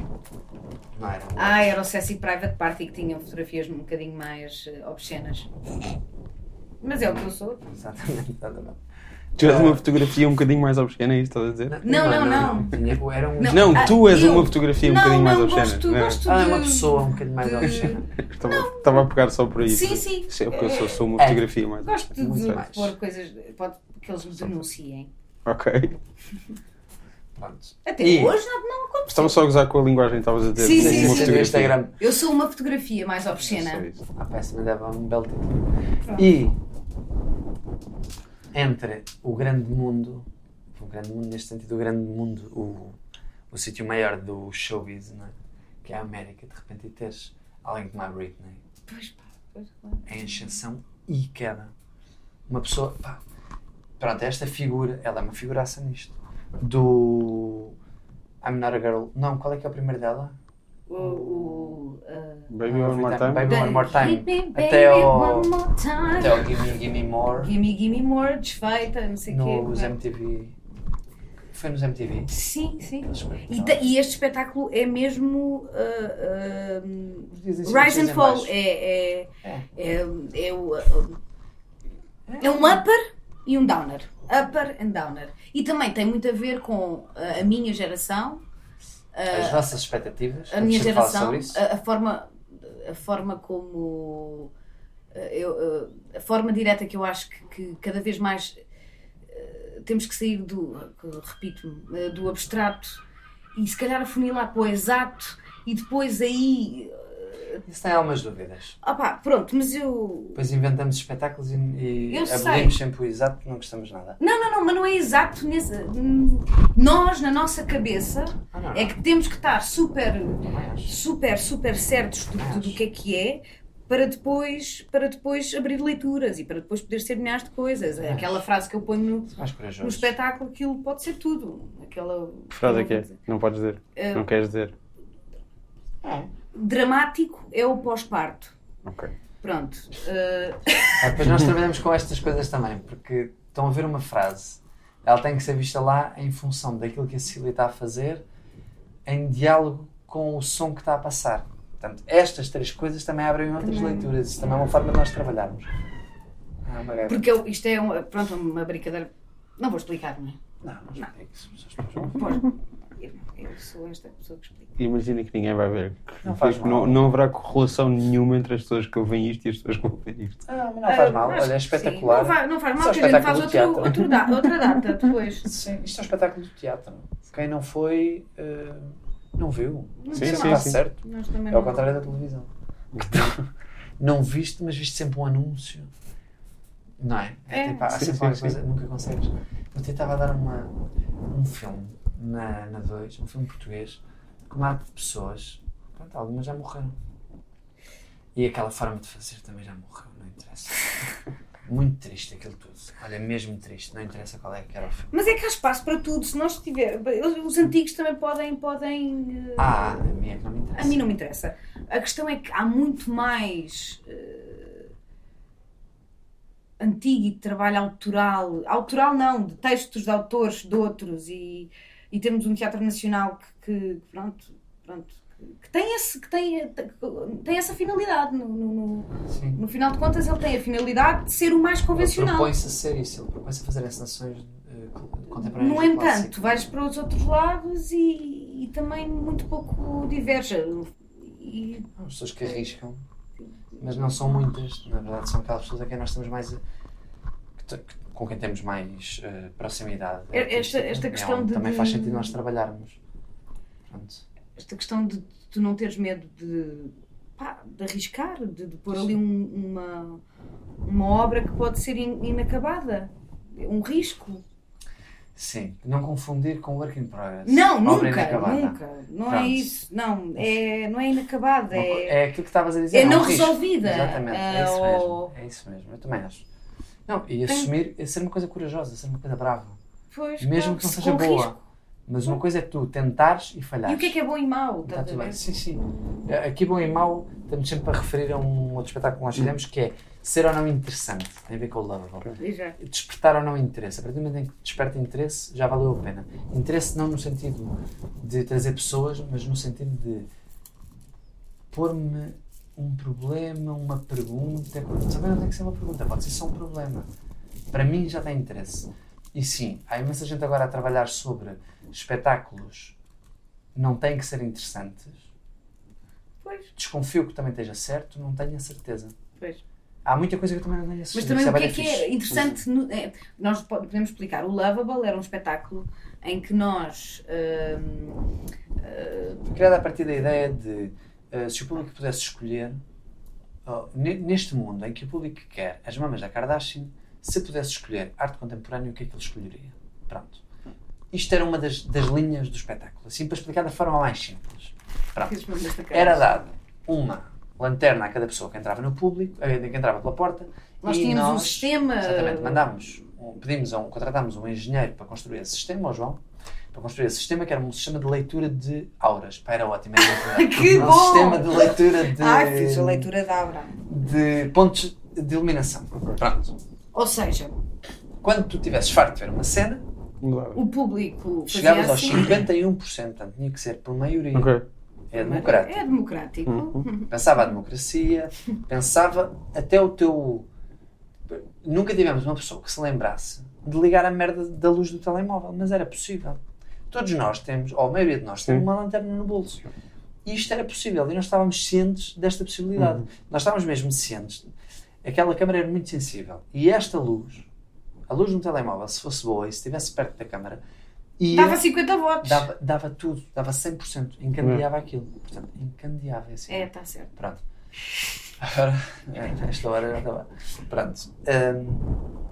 [0.98, 1.28] Não era um.
[1.36, 5.48] Ah, era o Sassy Private Party que tinha fotografias um bocadinho mais eh, obscenas.
[6.82, 7.58] Mas é o que eu sou.
[7.72, 8.76] Exatamente, exatamente.
[9.36, 11.80] Tu és uma fotografia um bocadinho mais obscena, é isso que estás a dizer?
[11.84, 12.66] Não, não, não.
[12.70, 13.40] Tinha- Era um.
[13.42, 13.52] Não.
[13.52, 15.66] Não, Ah, tu és eu- uma fotografia um não, bocadinho mais não, obscena.
[15.66, 16.50] gosto, Não, gosto Ah, é de...
[16.52, 18.02] uma pessoa um bocadinho mais obscena.
[18.30, 19.68] Estava, estava a pegar só por aí.
[19.68, 20.24] Sim, sim.
[20.26, 21.26] Isso é o que eu sou, sou uma É.
[21.28, 22.68] fotografia mais Gosto de, Muito de mais.
[22.68, 25.08] pôr coisas pode, que eles me denunciem.
[25.44, 25.90] Ok.
[27.38, 27.58] Pronto.
[27.86, 29.06] Até E- hoje não, não aconteceu.
[29.08, 30.66] Estava só a gozar com a linguagem que estavas a dizer.
[30.66, 31.02] Sim, de sim, uma sim.
[31.02, 31.42] no fotografia.
[31.42, 31.84] Instagram.
[32.00, 33.86] Eu sou uma fotografia mais Só obscena.
[33.86, 34.06] isso.
[34.18, 36.18] A peça me dava um belo título.
[36.18, 36.50] E
[38.56, 40.24] entre o grande mundo,
[40.80, 42.94] o grande mundo neste sentido, o grande mundo, o,
[43.52, 45.28] o sítio maior do showbiz, não é?
[45.84, 48.54] que é a América, de repente e teres alguém como a Britney
[48.86, 49.98] Pois pá, pois claro.
[50.08, 51.68] em ascensão e queda.
[52.48, 53.20] Uma pessoa, pá,
[53.98, 56.14] pronto, esta figura, ela é uma figuraça nisto.
[56.62, 57.74] Do
[58.42, 60.32] I'm Not a Girl, não, qual é que é o primeiro dela?
[60.88, 61.65] O, o,
[62.50, 63.32] Baby One More Time.
[63.32, 64.22] Baby One More Time.
[64.24, 65.40] Me, Até ao-.
[65.40, 67.44] Até o Gimme Gimme More.
[67.44, 69.60] Gimme, gimme more, desfeita, não sei o quê.
[69.62, 70.48] nos MTV.
[71.52, 72.24] Foi nos MTV.
[72.28, 73.04] Sim, sim.
[73.48, 78.44] E, e este espetáculo é mesmo uh, uh, Rise and Fall.
[78.46, 78.58] É,
[79.22, 79.60] é, É.
[79.76, 79.94] é,
[80.48, 80.76] é, o,
[82.42, 83.14] é um upper
[83.46, 84.02] e um downer.
[84.24, 85.28] Upper and downer.
[85.54, 87.08] E também tem muito a ver com uh,
[87.40, 88.40] a minha geração,
[89.14, 90.52] As nossas expectativas.
[90.52, 92.28] a minha geração, a, a forma,
[92.88, 94.52] a forma como
[95.14, 98.58] uh, eu, uh, a forma direta que eu acho que, que cada vez mais
[99.22, 100.72] uh, temos que sair do,
[101.22, 103.04] repito-me, uh, do abstrato
[103.56, 106.90] e se calhar afunilar para o exato e depois aí,
[107.68, 108.78] Isso tem algumas dúvidas.
[108.82, 113.48] ah pá, pronto, mas eu Depois inventamos espetáculos e, e abolimos sempre o exato porque
[113.48, 114.16] não gostamos nada.
[114.20, 115.72] não, não, não, mas não é exato nesse,
[116.76, 118.76] nós na nossa cabeça Ah, não, não.
[118.76, 120.14] é que temos que estar super
[120.72, 120.88] acho.
[120.88, 123.42] super, super certos do, do, do que é que é
[123.88, 128.00] para depois, para depois abrir leituras e para depois poder ser milhares de coisas.
[128.00, 129.26] É aquela frase que eu ponho no,
[129.80, 131.68] no espetáculo, aquilo pode ser tudo.
[131.80, 133.04] Aquela, Que frase é que é?
[133.28, 133.80] Não podes dizer.
[133.94, 134.12] É.
[134.12, 134.74] Não queres dizer.
[136.02, 136.24] É.
[136.58, 138.56] Dramático é o pós-parto.
[138.84, 139.08] Ok.
[139.42, 139.78] Pronto.
[140.06, 140.54] Eh,
[141.02, 144.60] É, depois nós trabalhamos com estas coisas também, porque estão a ver uma frase,
[145.04, 148.24] ela tem que ser vista lá em função daquilo que a Cecília está a fazer,
[149.06, 151.46] em diálogo com o som que está a passar.
[151.78, 154.30] Portanto, estas três coisas também abrem outras leituras.
[154.30, 155.64] Isso também é uma forma de nós trabalharmos.
[156.68, 159.10] Ah, porque eu- isto é uma, pronto, uma brincadeira.
[159.58, 160.32] Não vou explicar, não é?
[160.64, 162.36] Não, não as pessoas não- Pois,
[163.38, 164.82] eu, sou esta pessoa que explica.
[164.82, 165.92] Imagina que ninguém vai ver.
[166.24, 166.86] Não faz não, mal.
[166.86, 170.24] não haverá correlação nenhuma entre as pessoas que ouvem isto e as pessoas que ouvem
[170.24, 170.44] isto.
[170.48, 171.56] Ah, mas não faz mal, Ah, olha, é sim.
[171.56, 172.18] espetacular.
[172.18, 174.92] Não, faz, não faz mal, Só que a gente faz outro, outro da- outra data
[174.94, 175.42] depois.
[175.46, 176.92] Sim, isto é um espetáculo de teatro.
[177.32, 178.72] Quem não foi, eh,
[179.36, 179.86] não viu.
[180.04, 180.56] Não Sim, sim, mal.
[180.56, 181.08] Está certo.
[181.08, 182.44] Nós também É ao não- contrário da televisão.
[184.00, 185.82] não viste, mas viste sempre um anúncio.
[186.98, 187.32] Não é?
[187.48, 187.68] É.
[187.68, 188.40] tipo, há Sim, sempre sim, uma sim.
[188.40, 189.30] coisa nunca consegues.
[189.74, 190.66] Eu tentava dar uma,
[191.38, 191.86] um filme
[192.20, 194.02] na, na 2, um filme português,
[194.48, 195.62] com uma de pessoas.
[195.96, 196.92] Pronto, algumas já morreram.
[198.34, 200.70] E aquela forma de fazer também já morreu, não interessa.
[201.68, 202.74] Muito triste aquilo tudo.
[203.02, 205.08] Olha, mesmo triste, não interessa qual é que era o filme.
[205.10, 206.24] Mas é que há espaço para tudo.
[206.24, 207.00] Se nós tiver,
[207.44, 209.48] os antigos também podem, podem.
[209.50, 210.80] eh, Ah, a minha é que não me interessa.
[210.80, 211.56] A mim não me interessa.
[211.90, 214.86] A questão é que há muito mais eh,
[216.80, 218.62] antigo e de trabalho autoral.
[218.66, 221.68] Autoral não, de textos de autores de outros e,
[222.10, 224.44] e temos um teatro nacional que, que, pronto,
[224.84, 225.12] pronto,
[225.60, 226.66] que tem, esse, que tem,
[227.44, 228.34] tem essa finalidade.
[228.36, 229.04] No, no,
[229.58, 232.36] no- final de contas, ele tem a finalidade de ser o mais Ele convencional.
[232.36, 234.38] propõe-se a ser isso, ele propõe-se a fazer encenações
[234.68, 234.88] eh,
[235.28, 235.74] contemporâneas.
[235.76, 240.56] No entanto, vais para os outros lados e, e também muito pouco diverge.
[241.38, 242.94] e As pessoas que arriscam,
[243.82, 244.86] mas não são muitas.
[244.86, 246.48] Na verdade, são aquelas pessoas a quem nós temos mais.
[247.58, 250.22] que te- que- com quem temos mais eh, proximidade.
[250.32, 250.86] É, esta- artística.
[250.88, 252.98] esta questão é de- Também faz sentido nós trabalharmos.
[253.90, 254.14] Pronto.
[254.56, 256.90] esta questão de tu não teres medo de,
[257.36, 260.20] pá, de arriscar, de, de pôr ali um- uma,
[260.78, 263.10] uma obra que pode ser in- inacabada.
[263.58, 264.42] Um risco.
[265.34, 267.52] Sim, não confundir com work in progress.
[267.52, 268.60] Não, Obra nunca, inacabada.
[268.62, 268.86] nunca.
[269.10, 269.34] Não Pronto.
[269.44, 269.94] é isso.
[269.94, 271.76] Não, é, não é inacabada.
[271.76, 272.98] É, É aquilo que estavas a dizer.
[273.02, 273.42] é um não risco.
[273.44, 273.90] resolvida.
[273.92, 275.32] Exatamente, é Ah, isso ou- mesmo.
[275.36, 276.46] É isso mesmo, eu também acho.
[277.06, 279.66] Não, e Tem- assumir é ser uma coisa corajosa, ser uma coisa brava.
[280.14, 281.36] Pois, Mesmo claro, que não se- seja boa.
[281.46, 281.66] risco.
[282.08, 283.92] Mas uma coisa é tu tentares e falhares.
[283.92, 284.82] E o que é que é bom e mau?
[284.84, 285.32] Está tudo bem.
[285.32, 285.80] Sim, sim.
[286.28, 289.34] É, Aqui, bom e mau, estamos sempre a referir a um outro espetáculo que nós
[289.36, 289.92] fizemos que é
[290.22, 291.28] ser ou não interessante.
[291.48, 292.30] Tem a ver com o lovable.
[292.46, 292.84] Exato.
[292.86, 293.98] Despertar ou não interesse.
[293.98, 296.24] A partir do momento em que desperta interesse, já valeu a pena.
[296.54, 297.76] Interesse não no sentido
[298.22, 300.26] de trazer pessoas, mas no sentido de
[301.72, 302.32] pôr-me
[302.76, 304.80] um problema, uma pergunta.
[305.12, 307.04] Também não tem que ser uma pergunta, pode ser só um problema.
[307.70, 308.92] Para mim já tem interesse.
[309.34, 311.50] E sim, há imensa gente agora a trabalhar sobre
[311.90, 312.96] espetáculos
[313.76, 315.06] não têm que ser interessantes.
[316.42, 319.08] Pois, Desconfio que também esteja certo, não tenho a certeza.
[319.38, 319.62] pois.
[320.04, 321.52] Há muita coisa que eu também não tenho a Mas certeza.
[321.52, 324.44] também isso o que é que é interessante, no- é, nós po- podemos explicar.
[324.44, 325.84] O Lovable era um espetáculo
[326.22, 327.24] em que nós.
[327.28, 328.36] hum,
[328.70, 330.92] hum, Foi criada a partir da ideia de
[331.30, 332.72] eh, se o público pudesse escolher,
[333.66, 336.84] oh, ne- neste mundo em que o público quer as mamas da Kardashian,
[337.20, 339.72] se pudesse escolher arte contemporânea, o que é que ele escolheria?
[340.08, 340.44] Pronto.
[341.12, 343.06] Isto era uma das, das linhas do espetáculo.
[343.06, 344.74] Assim, para explicar da forma mais simples.
[345.14, 345.28] Pronto.
[345.90, 346.50] Era dado
[346.86, 347.24] uma
[347.58, 350.46] lanterna a cada pessoa que entrava no público, que entrava pela porta.
[350.82, 351.94] Nós tínhamos um nós, sistema.
[351.96, 356.18] Exatamente, mandámos, um- pedimos a um, contratámos um engenheiro para construir esse sistema, ao João,
[356.76, 359.38] para construir esse sistema que era um sistema de leitura de auras.
[359.38, 359.94] Pá, era ótimo.
[359.98, 360.92] Era Que um bom!
[360.92, 363.64] sistema de leitura de, Ai, fiz a leitura da Abraham.
[363.90, 365.86] de pontos de iluminação.
[365.86, 366.56] Pronto.
[366.92, 367.50] Ou seja,
[368.22, 369.80] Quando tu estivesses farto de ver uma cena,
[370.20, 372.12] o público fazia chegavas aos assim.
[372.24, 374.38] 51%, portanto tinha que ser por maioria.
[374.38, 374.62] Ok.
[375.12, 375.78] É democrático.
[375.78, 376.50] É democrático.
[376.50, 377.06] Uhum.
[377.08, 378.28] Pensava a democracia,
[378.68, 380.44] pensava até o teu.
[381.64, 385.52] Nunca tivemos uma pessoa que se lembrasse de ligar a merda da luz do telemóvel,
[385.56, 386.36] mas era possível.
[386.90, 388.62] Todos nós temos, ou a maioria de nós, tem Sim.
[388.62, 389.62] uma lanterna no bolso.
[390.24, 393.00] E isto era possível, e nós estávamos cientes desta possibilidade.
[393.00, 393.06] Uhum.
[393.30, 394.46] Nós estávamos mesmo cientes.
[395.04, 396.42] Aquela câmara era muito sensível.
[396.52, 397.44] E esta luz,
[398.08, 400.60] a luz um telemóvel, se fosse boa e se estivesse perto da câmara,
[401.18, 402.28] ia, Dava 50 votos.
[402.28, 405.06] dava, dava tudo, dava 100%, encandeava aquilo.
[405.06, 406.52] Portanto, encandeava assim.
[406.52, 407.10] É, está certo.
[407.16, 407.42] Pronto.
[408.40, 408.74] Agora,
[409.14, 410.28] é, esta hora já estava.
[410.68, 411.00] Pronto.
[411.26, 412.25] Hum,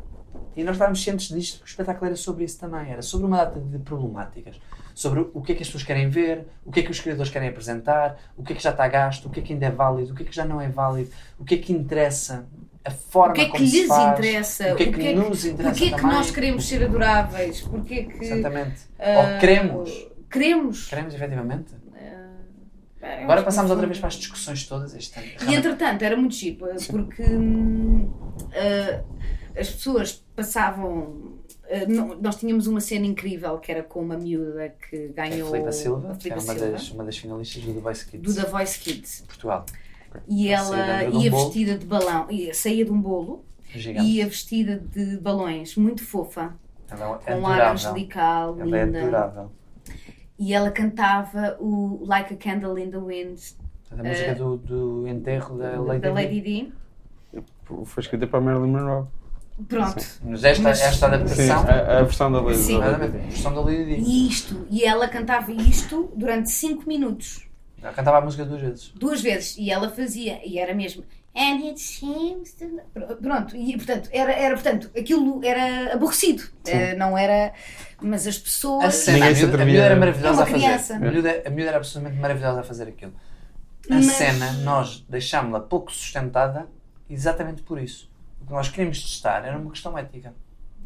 [0.57, 2.91] e nós estávamos cientes disto, porque o espetáculo era sobre isso também.
[2.91, 4.61] Era sobre uma data de problemáticas.
[4.95, 7.31] Sobre o que é que as pessoas querem ver, o que é que os criadores
[7.31, 9.71] querem apresentar, o que é que já está gasto, o que é que ainda é
[9.71, 12.47] válido, o que é que já não é válido, o que é que interessa,
[12.85, 14.73] a forma O que é que lhes faz, interessa?
[14.73, 16.17] o que é que, nos interessa Porquê que também.
[16.17, 17.61] nós queremos ser adoráveis?
[17.63, 18.25] Porquê que.
[18.25, 18.83] Exatamente.
[18.99, 20.07] ah, Ou queremos.
[20.31, 20.89] Queremos.
[20.89, 21.75] Queremos, efetivamente.
[23.05, 24.95] Ah, eu Agora que no outra vez para as discussões todas.
[24.95, 25.51] Este ano.
[25.51, 28.13] E entretanto, era muito chipo, porque hum,
[28.53, 29.03] ah,
[29.57, 31.35] as pessoas passavam.
[31.89, 35.51] não- nós tínhamos uma cena incrível que era com uma miúda que é a ganhou.
[35.51, 38.35] Filipa Silva, a que era uma Silva, das, uma das finalistas do The Voice Kids
[38.35, 39.25] do The Voice Kids.
[39.27, 39.65] Portugal.
[40.29, 40.77] E ela
[41.11, 41.45] um ia bolo.
[41.47, 44.07] vestida de balão, ia, saía de um bolo, Gigante.
[44.07, 46.55] ia vestida de balões, muito fofa,
[46.89, 49.01] Ela é com um ar angelical, Ela é linda.
[49.03, 49.51] adorável.
[50.39, 53.39] E ela cantava o Like a Candle in the Wind
[53.91, 56.73] A música do, do enterro da Lady, Eh, da Lady Di.
[57.33, 57.43] Di.
[57.87, 59.07] Foi escrita para Marilyn Monroe.
[59.69, 60.05] Pronto.
[60.25, 61.59] Mas esta, Mas- esta Sim, adaptação.
[61.69, 62.59] a, a versão da Lady.
[62.59, 62.83] Sim.
[62.83, 64.03] a versão da Lady Di.
[64.03, 67.47] E isto, e ela cantava isto durante 5 minutos,
[67.83, 68.93] Ela cantava a música duas vezes.
[68.97, 71.05] duas vezes, e ela fazia, e era mesmo.
[71.37, 72.65] And it seems to...
[73.21, 77.53] Pronto, e portanto, era, era, portanto, aquilo era aborrecido, Eh, não era.
[78.01, 78.95] Mas as A pessoas.
[78.95, 80.59] cena, a Ninguém se miúda, a miúda era É maravilhosa uma a fazer.
[80.65, 80.95] criança.
[80.95, 83.13] A miúda, a miúda era absolutamente maravilhosa a fazer aquilo.
[83.91, 86.67] A Mas- cena, nós deixámos-la pouco sustentada
[87.11, 88.09] exatamente por isso.
[88.45, 90.35] O que nós queríamos testar era uma questão ética.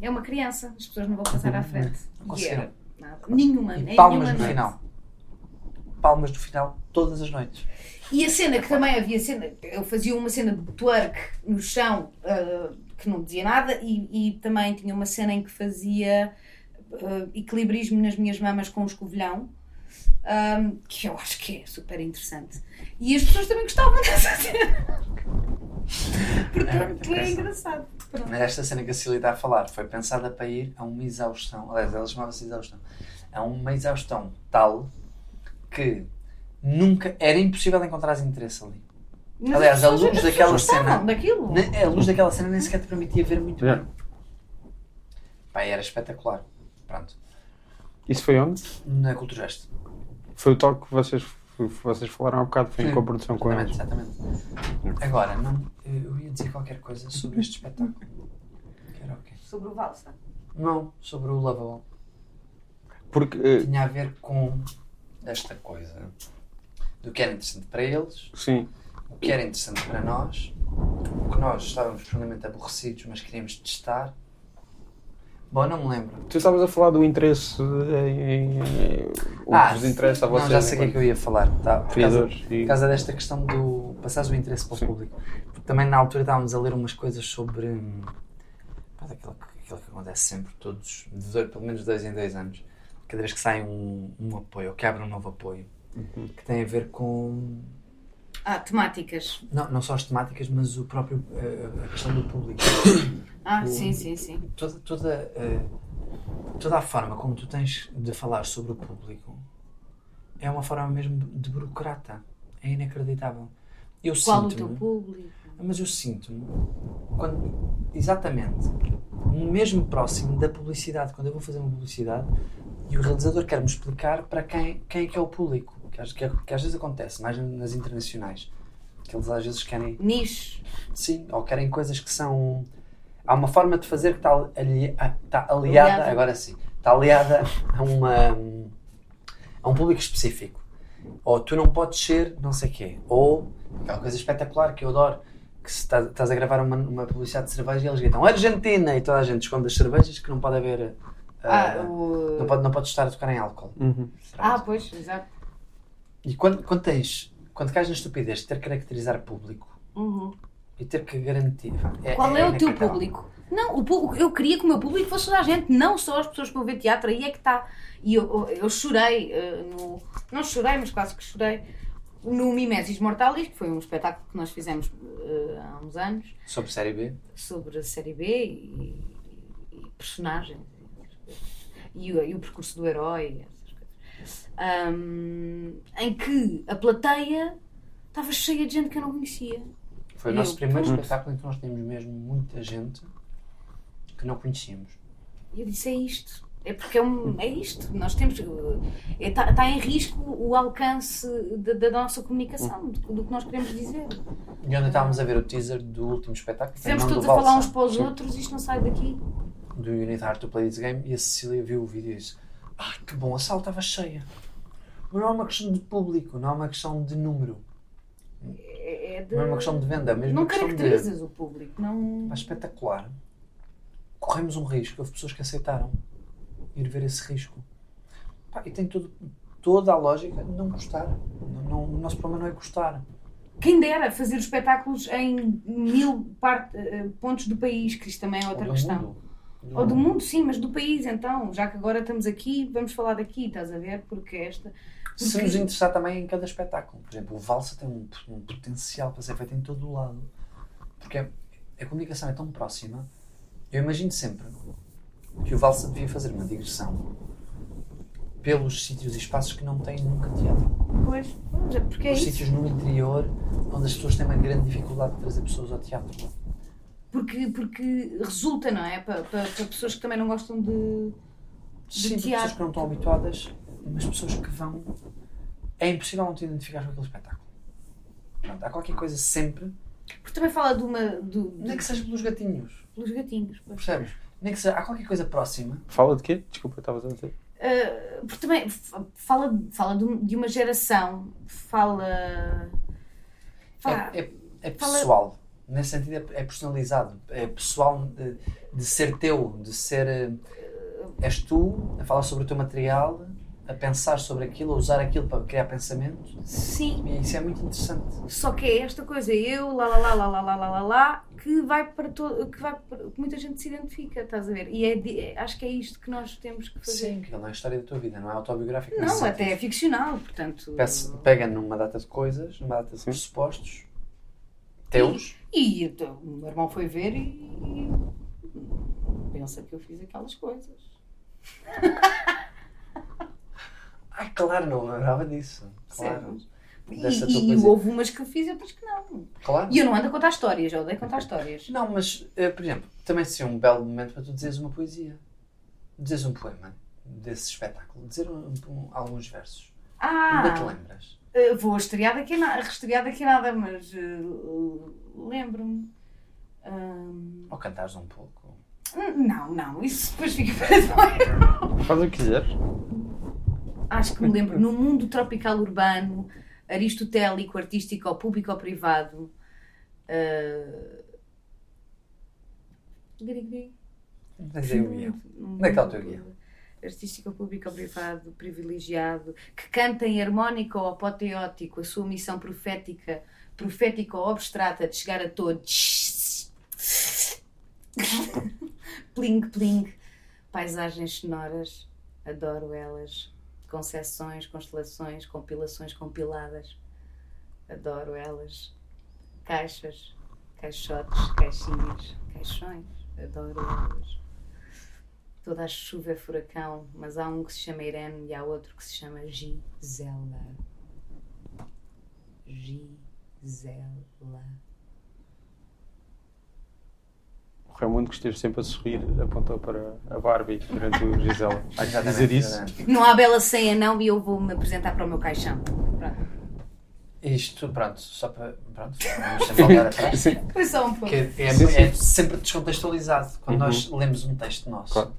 [0.00, 1.98] É uma criança, as pessoas não vão passar à frente.
[2.20, 2.70] Não E conseguiram.
[3.28, 4.50] Nenhuma, E nem palmas nenhuma no noite.
[4.50, 4.82] final.
[6.00, 7.66] Palmas no final todas as noites.
[8.12, 12.12] E a cena que também havia cena, eu fazia uma cena de twerk no chão
[12.24, 16.32] ah, que não dizia nada e, e também tinha uma cena em que fazia
[16.92, 19.48] ah, equilibrismo nas minhas mamas com o escovilhão,
[20.24, 22.62] ah, que eu acho que é super interessante.
[23.00, 25.02] E as pessoas também gostavam dessa cena.
[26.52, 27.86] Portanto, é engraçado.
[28.10, 28.28] Pronto.
[28.28, 31.02] Mas esta cena que a Cília está a falar foi pensada para ir a uma
[31.04, 31.70] exaustão.
[31.70, 32.78] Aliás, ela chamava-se exaustão.
[33.32, 34.88] A uma exaustão tal
[35.70, 36.04] que
[36.62, 38.82] nunca, era impossível encontrar interesse ali.
[39.40, 41.52] Mas Aliás, a luz daquela cena- daquilo.
[41.84, 43.82] A luz daquela cena nem sequer te permitia ver muito Yeah.
[43.84, 43.92] bem.
[45.52, 46.44] Pá, era espetacular.
[46.86, 47.14] Pronto.
[48.08, 48.62] Isso foi onde?
[48.86, 49.68] Na Cultura Gesto.
[50.34, 51.24] Foi o toque que vocês,
[51.66, 53.72] vocês falaram há bocado, foi em coprodução com eles.
[53.74, 55.04] Exatamente, exatamente.
[55.04, 57.94] Agora, não, eu ia dizer qualquer coisa sobre este espetáculo.
[58.94, 59.34] Que era o quê?
[59.38, 60.14] Sobre o Valsa.
[60.54, 61.82] Não, sobre o Lovable.
[63.10, 64.60] Porque, eh, Tinha a ver com
[65.24, 66.10] esta coisa.
[67.02, 68.68] Do que era interessante para eles, sim,
[69.08, 74.14] o que era interessante para nós, o que nós estávamos profundamente aborrecidos, mas queríamos testar.
[75.50, 76.10] Bom, não me lembro.
[76.28, 78.60] tu estavas a falar do interesse em.
[79.46, 81.02] o que vos interessa a Ah, não, vocês já sei o que é que eu
[81.02, 81.48] ia falar.
[81.62, 81.80] Tá?
[81.80, 82.40] Por, causa, criadores.
[82.42, 82.66] por E...
[82.66, 84.86] causa desta questão do passares o interesse para o Sim.
[84.86, 85.20] público.
[85.46, 88.02] Porque também na altura estávamos a ler umas coisas sobre hum,
[88.98, 89.28] aquilo, que,
[89.64, 92.62] aquilo que acontece sempre, todos, de dois- pelo menos dois em dois anos.
[93.08, 95.64] Cada vez que sai um, um apoio, ou que abre um novo apoio,
[95.96, 96.28] Uhum.
[96.28, 97.58] que tem a ver com
[98.50, 99.44] Ah, temáticas.
[99.52, 102.58] não, não só as temáticas, mas o próprio eh, a questão do público.
[103.44, 104.40] Ah, O- sim, sim, sim.
[104.56, 105.60] toda, toda, eh,
[106.58, 109.36] toda a forma como tu tens de falar sobre o público
[110.40, 112.24] é uma forma mesmo de burocrata.
[112.62, 113.48] É inacreditável.
[114.02, 115.28] Eu Qual o teu público?
[115.62, 116.46] mas eu sinto-me
[117.18, 117.52] quando
[117.94, 118.66] exatamente
[119.26, 122.26] mesmo próximo da publicidade, quando eu vou fazer uma publicidade
[122.88, 126.02] e o realizador quer me explicar para quem, quem é que é o público, que,
[126.02, 128.50] às- que, é- que às vezes acontece, mais nas internacionais,
[129.04, 130.62] que eles às vezes querem Nicho.
[130.94, 132.64] Sim, ou querem coisas que são.
[133.26, 134.94] Há uma forma de fazer que está, ali...
[134.98, 136.10] ah, está aliada, Aliada.
[136.10, 137.42] agora sim, está aliada
[137.76, 138.28] a, uma,
[139.62, 140.60] a um público específico.
[141.24, 142.98] Ou tu não podes ser não sei quê.
[143.08, 145.18] Ou aquela coisa espetacular que eu adoro,
[145.62, 148.96] que se estás, estás a gravar uma, uma publicidade de cerveja e eles gritam Argentina
[148.96, 150.94] e toda a gente esconde as cervejas que não pode haver.
[151.44, 152.36] ah, Ah, o...
[152.38, 153.72] não, pode, não pode estar a tocar em álcool.
[153.78, 154.08] Uhum.
[154.38, 155.26] ah, pois, exato.
[156.28, 157.34] E quando, quando tens.
[157.54, 159.66] Quando cais na estupidez de ter que caracterizar público
[159.96, 160.32] Uhum.
[160.78, 161.72] e ter que garantir.
[162.14, 163.28] Qual é, o teu público?
[163.50, 166.20] Não, o público, eu queria que o meu público fosse toda a gente, não só
[166.20, 167.66] as pessoas que vão ver teatro, aí é que está.
[168.04, 170.00] E eu, eu, eu chorei, eh, no,
[170.30, 171.62] não chorei, mas quase que chorei,
[172.22, 176.70] no Mimesis Mortalis, que foi um espetáculo que nós fizemos eh, há uns anos, Sobre
[176.70, 177.14] série B.
[177.34, 179.02] sobre a série B e,
[179.72, 180.60] e personagens
[181.96, 183.44] e e, o, e o percurso do herói,
[184.56, 187.56] Ahm, em que a plateia
[188.08, 189.62] estava cheia de gente que eu não conhecia.
[190.16, 193.00] Foi o Eu- nosso primeiro espetáculo em que nós tínhamos mesmo muita gente
[194.16, 194.90] que não conhecíamos.
[195.54, 196.46] E eu disse: é isto.
[196.64, 197.96] É porque é, um- é isto.
[197.96, 198.38] Nós temos.
[199.20, 201.26] Está tá em risco o alcance
[201.58, 204.06] da, da nossa comunicação, do, do que nós queremos dizer.
[204.66, 207.34] E onde estávamos a ver o teaser do último espetáculo, Estivemos não todos do a
[207.36, 209.16] falar uns para os outros, isto não sai daqui.
[209.76, 212.36] do Need Heart to Play This Game, e a Cecília viu o vídeo e disse:
[212.78, 214.24] Ah, que bom, a sala estava cheia.
[215.10, 217.58] Mas não é uma questão de público, não é uma questão de número,
[218.60, 220.74] É, é de- não é uma questão de venda, é mesmo não questão de.
[220.76, 221.80] caracterizas o público.
[221.82, 222.26] Não...
[222.28, 223.10] Mas espetacular.
[224.20, 225.90] Corremos um risco, houve pessoas que aceitaram
[226.76, 227.58] ir ver esse risco.
[228.50, 229.10] Pá, e tem tudo,
[229.60, 231.06] toda a lógica de não gostar.
[231.68, 233.02] Não, o nosso problema não é gostar.
[233.60, 238.42] Quem dera fazer os espetáculos em mil par- eh, pontos do país, que isto também
[238.44, 238.96] é outra Ou questão.
[239.02, 239.16] mundo.
[239.74, 241.52] Ou do mundo, sim, mas do país então.
[241.52, 244.02] Já que agora estamos aqui, vamos falar daqui, estás a ver?
[244.08, 244.72] Porque esta.
[245.16, 247.02] Se porque- nos interessar também em cada espetáculo.
[247.02, 250.22] Por exemplo, o Valsa tem um, um potencial para ser feito em todo o lado.
[251.00, 251.28] Porque a,
[251.80, 253.04] a comunicação é tão próxima.
[253.72, 254.46] Eu imagino sempre
[255.44, 257.16] que o Valsa devia fazer uma digressão
[258.42, 260.70] pelos sítios e espaços que não têm nunca teatro.
[261.04, 262.30] Pois, pois, é porque é Os isso.
[262.30, 263.28] sítios no interior
[263.72, 266.28] onde as pessoas têm uma grande dificuldade de trazer pessoas ao teatro.
[267.10, 269.00] Porque, porque resulta, não é?
[269.00, 271.12] Para, para, para pessoas que também não gostam de.
[271.88, 272.30] Sim, para teatro.
[272.30, 273.54] pessoas que não estão habituadas,
[273.86, 274.84] mas pessoas que vão.
[275.80, 277.48] É impossível não te identificar com aquele espetáculo.
[278.42, 279.72] Pronto, há qualquer coisa sempre,
[280.22, 281.06] Porque também fala de uma.
[281.22, 282.84] Do, nem que seja pelos gatinhos.
[282.94, 283.60] pelos gatinhos.
[283.64, 283.76] pois.
[283.84, 284.10] Percebes?
[284.42, 285.80] Nem que seja, há qualquer coisa próxima.
[285.88, 286.44] Fala de quê?
[286.50, 287.34] Desculpa, estavas a dizer.
[287.58, 292.70] Uh, porque também fala, fala de, um- de uma geração, fala.
[293.80, 294.32] fala É, é,
[294.62, 295.38] é fala- pessoal.
[295.68, 297.20] Nesse sentido, é, é personalizado.
[297.28, 298.36] É pessoal de,
[298.72, 300.06] de ser teu, de ser.
[300.06, 300.30] eh,
[301.20, 303.26] És tu a falar sobre o teu material,
[303.66, 306.38] a pensar sobre aquilo, a usar aquilo para criar pensamento.
[306.44, 308.32] sim, E isso é muito interessante.
[308.32, 311.24] só que é esta coisa, eu, lá, lá, lá, lá, lá, lá, lá, lá, lá,
[311.42, 314.68] que vai para todo, que vai para, que muita gente se identifica, estás a ver?
[314.68, 316.96] E é, de- é- acho que é isto que nós temos que fazer.
[317.14, 318.98] Sim, que não é a história da tua vida, não é autobiográfico.
[319.00, 319.60] nesse Não, até é sentido.
[319.60, 320.72] ficcional, portanto.
[320.76, 323.84] Peça- Pega numa data de coisas, numa data de pressupostos
[324.88, 325.32] teus.
[325.32, 327.18] E então, o meu irmão foi ver e,
[327.64, 327.90] e
[329.32, 330.76] pensa que eu fiz aquelas coisas.
[334.10, 335.70] Ai, claro, não lembrava disso.
[335.88, 336.20] Claro.
[336.20, 336.48] Percebes?
[337.02, 339.28] Dessa tua E, e houve umas que eu fiz e outras que não.
[339.44, 339.68] Claro.
[339.72, 341.68] E eu não ando a contar histórias, eu odeio contar histórias.
[341.68, 345.16] Não, mas, eh, por exemplo, também seria um belo momento para tu dizeres uma poesia.
[345.98, 346.74] Dizeres um poema
[347.04, 348.06] desse espetáculo.
[348.08, 349.72] Dizer um- um- alguns versos.
[350.00, 351.18] Ainda te Ah, lembras?
[351.34, 352.62] eh, vou estrear daqui a nada,
[353.02, 354.18] daqui a nada, mas eh,
[355.26, 355.90] lembro-me.
[356.64, 358.56] Ahm, Ou cantares um pouco?
[359.16, 361.86] não, não, isso depois fica para depois.
[361.86, 362.48] Faz o que quiseres.
[363.90, 366.28] Acho que me lembro, no mundo tropical urbano,
[366.68, 369.30] aristotélico, artístico, público ou privado.
[370.08, 370.98] Uh...
[374.54, 375.14] Mas eu ia.
[375.40, 376.22] Onde é que está teu guia?
[376.82, 383.22] Artístico, público ou privado, privilegiado, que canta em harmónico ou apoteótico a sua missão profética,
[383.58, 386.50] profética ou abstrata de chegar a todos.
[389.14, 389.92] pling, pling.
[390.50, 391.86] Paisagens sonoras,
[392.24, 393.34] adoro elas.
[393.68, 396.78] Concessões, constelações, compilações compiladas,
[397.68, 398.74] adoro elas.
[399.44, 400.16] Caixas,
[400.58, 402.86] caixotes, caixinhas, caixões,
[403.18, 404.18] adoro elas.
[405.42, 408.74] Toda a chuva é furacão, mas há um que se chama Irene e há outro
[408.76, 410.56] que se chama Gisela.
[412.46, 413.07] Gisela.
[417.68, 421.62] O Raimundo que esteve sempre a sorrir apontou para a Barbie durante o Gisela.
[421.78, 422.64] Há que dizer isso.
[422.88, 425.58] Não há bela ceia, não, e eu vou me apresentar para o meu caixão.
[425.60, 426.38] Pronto.
[427.22, 428.52] Isto, pronto, só para.
[428.74, 430.20] Pronto, vamos sempre voltar atrás.
[430.20, 430.36] Sim.
[430.52, 431.06] Foi só um pouco.
[431.08, 431.76] Que é, Sim, sim.
[431.76, 433.66] é sempre descontextualizado quando Uhum.
[433.66, 434.92] nós lemos um texto nosso.
[434.94, 435.12] Claro.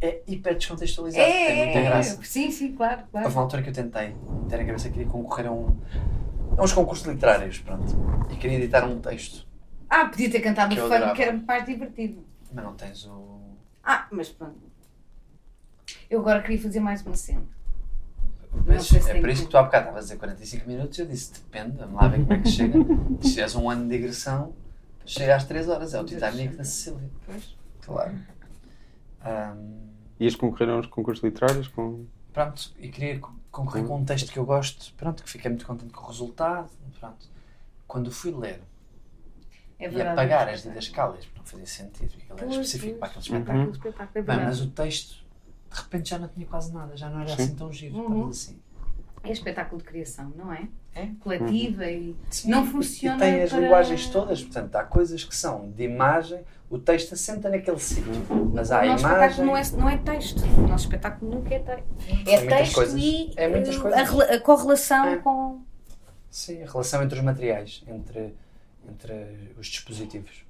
[0.00, 1.24] É hiper descontextualizado.
[1.24, 2.20] tem muita É, graça.
[2.24, 3.26] sim, sim, claro, claro.
[3.26, 4.14] Houve uma altura que eu tentei
[4.48, 5.76] ter a cabeça que queria concorrer a, um,
[6.56, 7.94] a uns concursos literários, pronto.
[8.30, 9.46] E queria editar um texto.
[9.88, 12.24] Ah, podia ter cantado Que o funk, que era mais divertido.
[12.52, 13.40] Mas não tens o.
[13.84, 14.58] Ah, mas pronto.
[16.08, 17.42] Eu agora queria fazer mais uma cena.
[18.66, 21.02] Mas se é por isso que- tu há bocado estavas a dizer 45 minutos e
[21.02, 22.78] eu disse: depende, vamos lá ver como é que chega.
[23.22, 24.54] Se fizeres um ano de digressão,
[25.06, 25.94] chega às 3 horas.
[25.94, 27.10] É o Titanic da Cecília.
[27.26, 27.56] Pois.
[27.80, 28.14] Claro.
[29.24, 29.78] Ahm,
[30.20, 32.04] Ias concorrer a uns concursos literários com.
[32.32, 33.20] pronto, e queria
[33.52, 34.92] concorrer com um texto que eu gosto.
[34.94, 36.68] Pronto, que fiquei muito contente com o resultado.
[36.98, 37.28] Pronto.
[37.86, 38.60] Quando fui ler
[39.78, 40.08] É e verdade.
[40.10, 43.70] apagar as didascálias, porque não fazia sentido, porque aquilo era específico para aquele espetáculo.
[43.70, 45.22] Espetáculo, é Bem, mas o texto,
[45.70, 47.42] de repente, já não tinha quase nada, já não era Sim.
[47.42, 47.94] assim tão giro.
[47.96, 48.02] Uhum.
[48.02, 48.60] Estamos assim.
[49.24, 50.66] É espetáculo de criação, não é?
[50.94, 51.08] É?
[51.20, 52.14] Coletiva e.
[52.28, 55.84] Sim, Não funciona E tem as para- linguagens todas, portanto, há coisas que são de
[55.84, 58.10] imagem, o texto assenta naquele sítio,
[58.52, 59.26] mas há o nosso imagem.
[59.28, 60.42] espetáculo não é, não é texto.
[60.44, 61.86] O nosso espetáculo nunca é texto.
[62.28, 63.00] É, muitas texto coisas.
[63.02, 64.00] e É muitas eh, coisas.
[64.20, 65.16] A, a correlação É.
[65.16, 65.60] com.
[66.30, 68.34] Sim, a relação entre os materiais, entre,
[68.90, 69.14] entre
[69.58, 70.44] os dispositivos.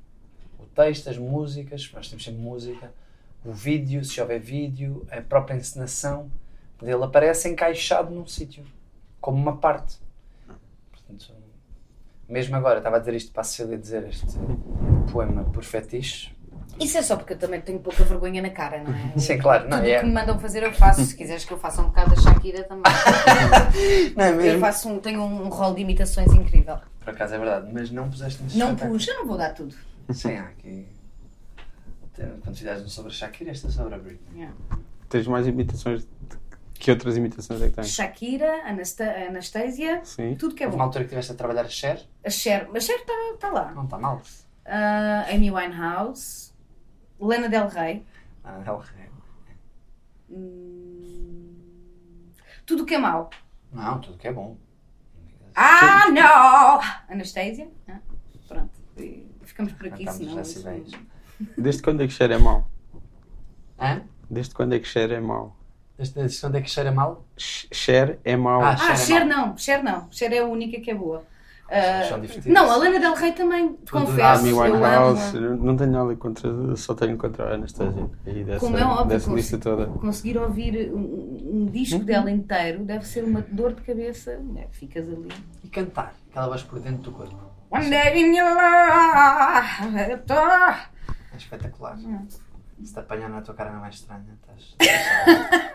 [0.59, 2.93] O texto, as músicas, nós temos sempre música,
[3.45, 6.31] o vídeo, se houver vídeo, a própria encenação,
[6.83, 8.65] ele aparece encaixado num sítio,
[9.21, 9.97] como uma parte.
[10.91, 11.33] Portanto,
[12.29, 14.27] mesmo agora, estava a dizer isto para a Cecília dizer este
[15.13, 16.33] poema por fetiche.
[16.81, 19.19] Isso é só porque eu também tenho pouca vergonha na cara, não é?
[19.19, 19.97] Sim, claro, não Tudo é.
[19.99, 21.05] o que me mandam fazer eu faço.
[21.05, 22.83] Se quiseres que eu faça um bocado da Shakira também.
[24.17, 24.61] Não é Eu mesmo?
[24.61, 26.79] faço um, tenho um rol de imitações incrível.
[27.01, 29.75] Por acaso é verdade, mas não puseste Não pus, eu não vou dar tudo.
[30.11, 30.87] Sim, há aqui.
[32.43, 34.41] Quando fizeres um sobre a Shakira, este é sobre a Britney.
[34.41, 34.57] Yeah.
[35.09, 36.03] Tens mais imitações.
[36.03, 36.42] de-
[36.75, 37.89] Que outras imitações é que tens?
[37.91, 40.35] Shakira, Anasta Anastasia, Sim.
[40.35, 40.89] tudo que é Houve uma bom.
[40.89, 43.71] altura que estiveste a trabalhar a Cher, A Cher, a Cher está tá lá.
[43.73, 44.21] não está mal.
[44.65, 46.53] Ah, Amy Winehouse,
[47.21, 48.05] Lana Del Rey,
[48.45, 49.13] Ah, é horrível.
[50.31, 51.55] hum,
[52.67, 53.31] tudo o que é mau.
[53.73, 54.57] Não, tudo que é bom.
[55.55, 56.81] Ah, não!
[57.15, 58.01] Anastasia, ah,
[58.49, 58.71] pronto.
[59.45, 60.85] Ficamos por aqui, Estamos senão.
[61.59, 62.69] Desde quando é que Cher é mau?
[63.79, 64.03] Hã?
[64.31, 65.57] Desde quando é que Cher é mau?
[66.03, 67.25] Este onde é que cheira mal?
[67.37, 68.61] Cher é mau.
[68.63, 70.09] Ah, Ah, Cher é não, Cher não.
[70.11, 71.23] Cher é a única que é boa.
[71.75, 72.47] Ah, divertidos.
[72.53, 74.41] não, a Lana Del Rey também, confesso.
[74.41, 75.57] Amy eu amo.
[75.65, 78.11] não tenho nada contra, só tenho contra a Anastasia.
[78.27, 79.87] Aí dessa, Como é óbvio, dessa lista toda.
[79.87, 82.05] Conseguir ouvir um, um disco Uhum.
[82.05, 84.37] dela inteiro deve ser uma dor de cabeça.
[84.37, 84.67] né?
[84.71, 85.29] Ficas ali.
[85.65, 87.37] E cantar, aquela voz por dentro do corpo.
[87.71, 89.97] One day in your life.
[91.33, 91.97] É espetacular.
[91.97, 92.27] Hum.
[92.85, 94.77] Se te apanhar na tua cara não é mais estranha, estás.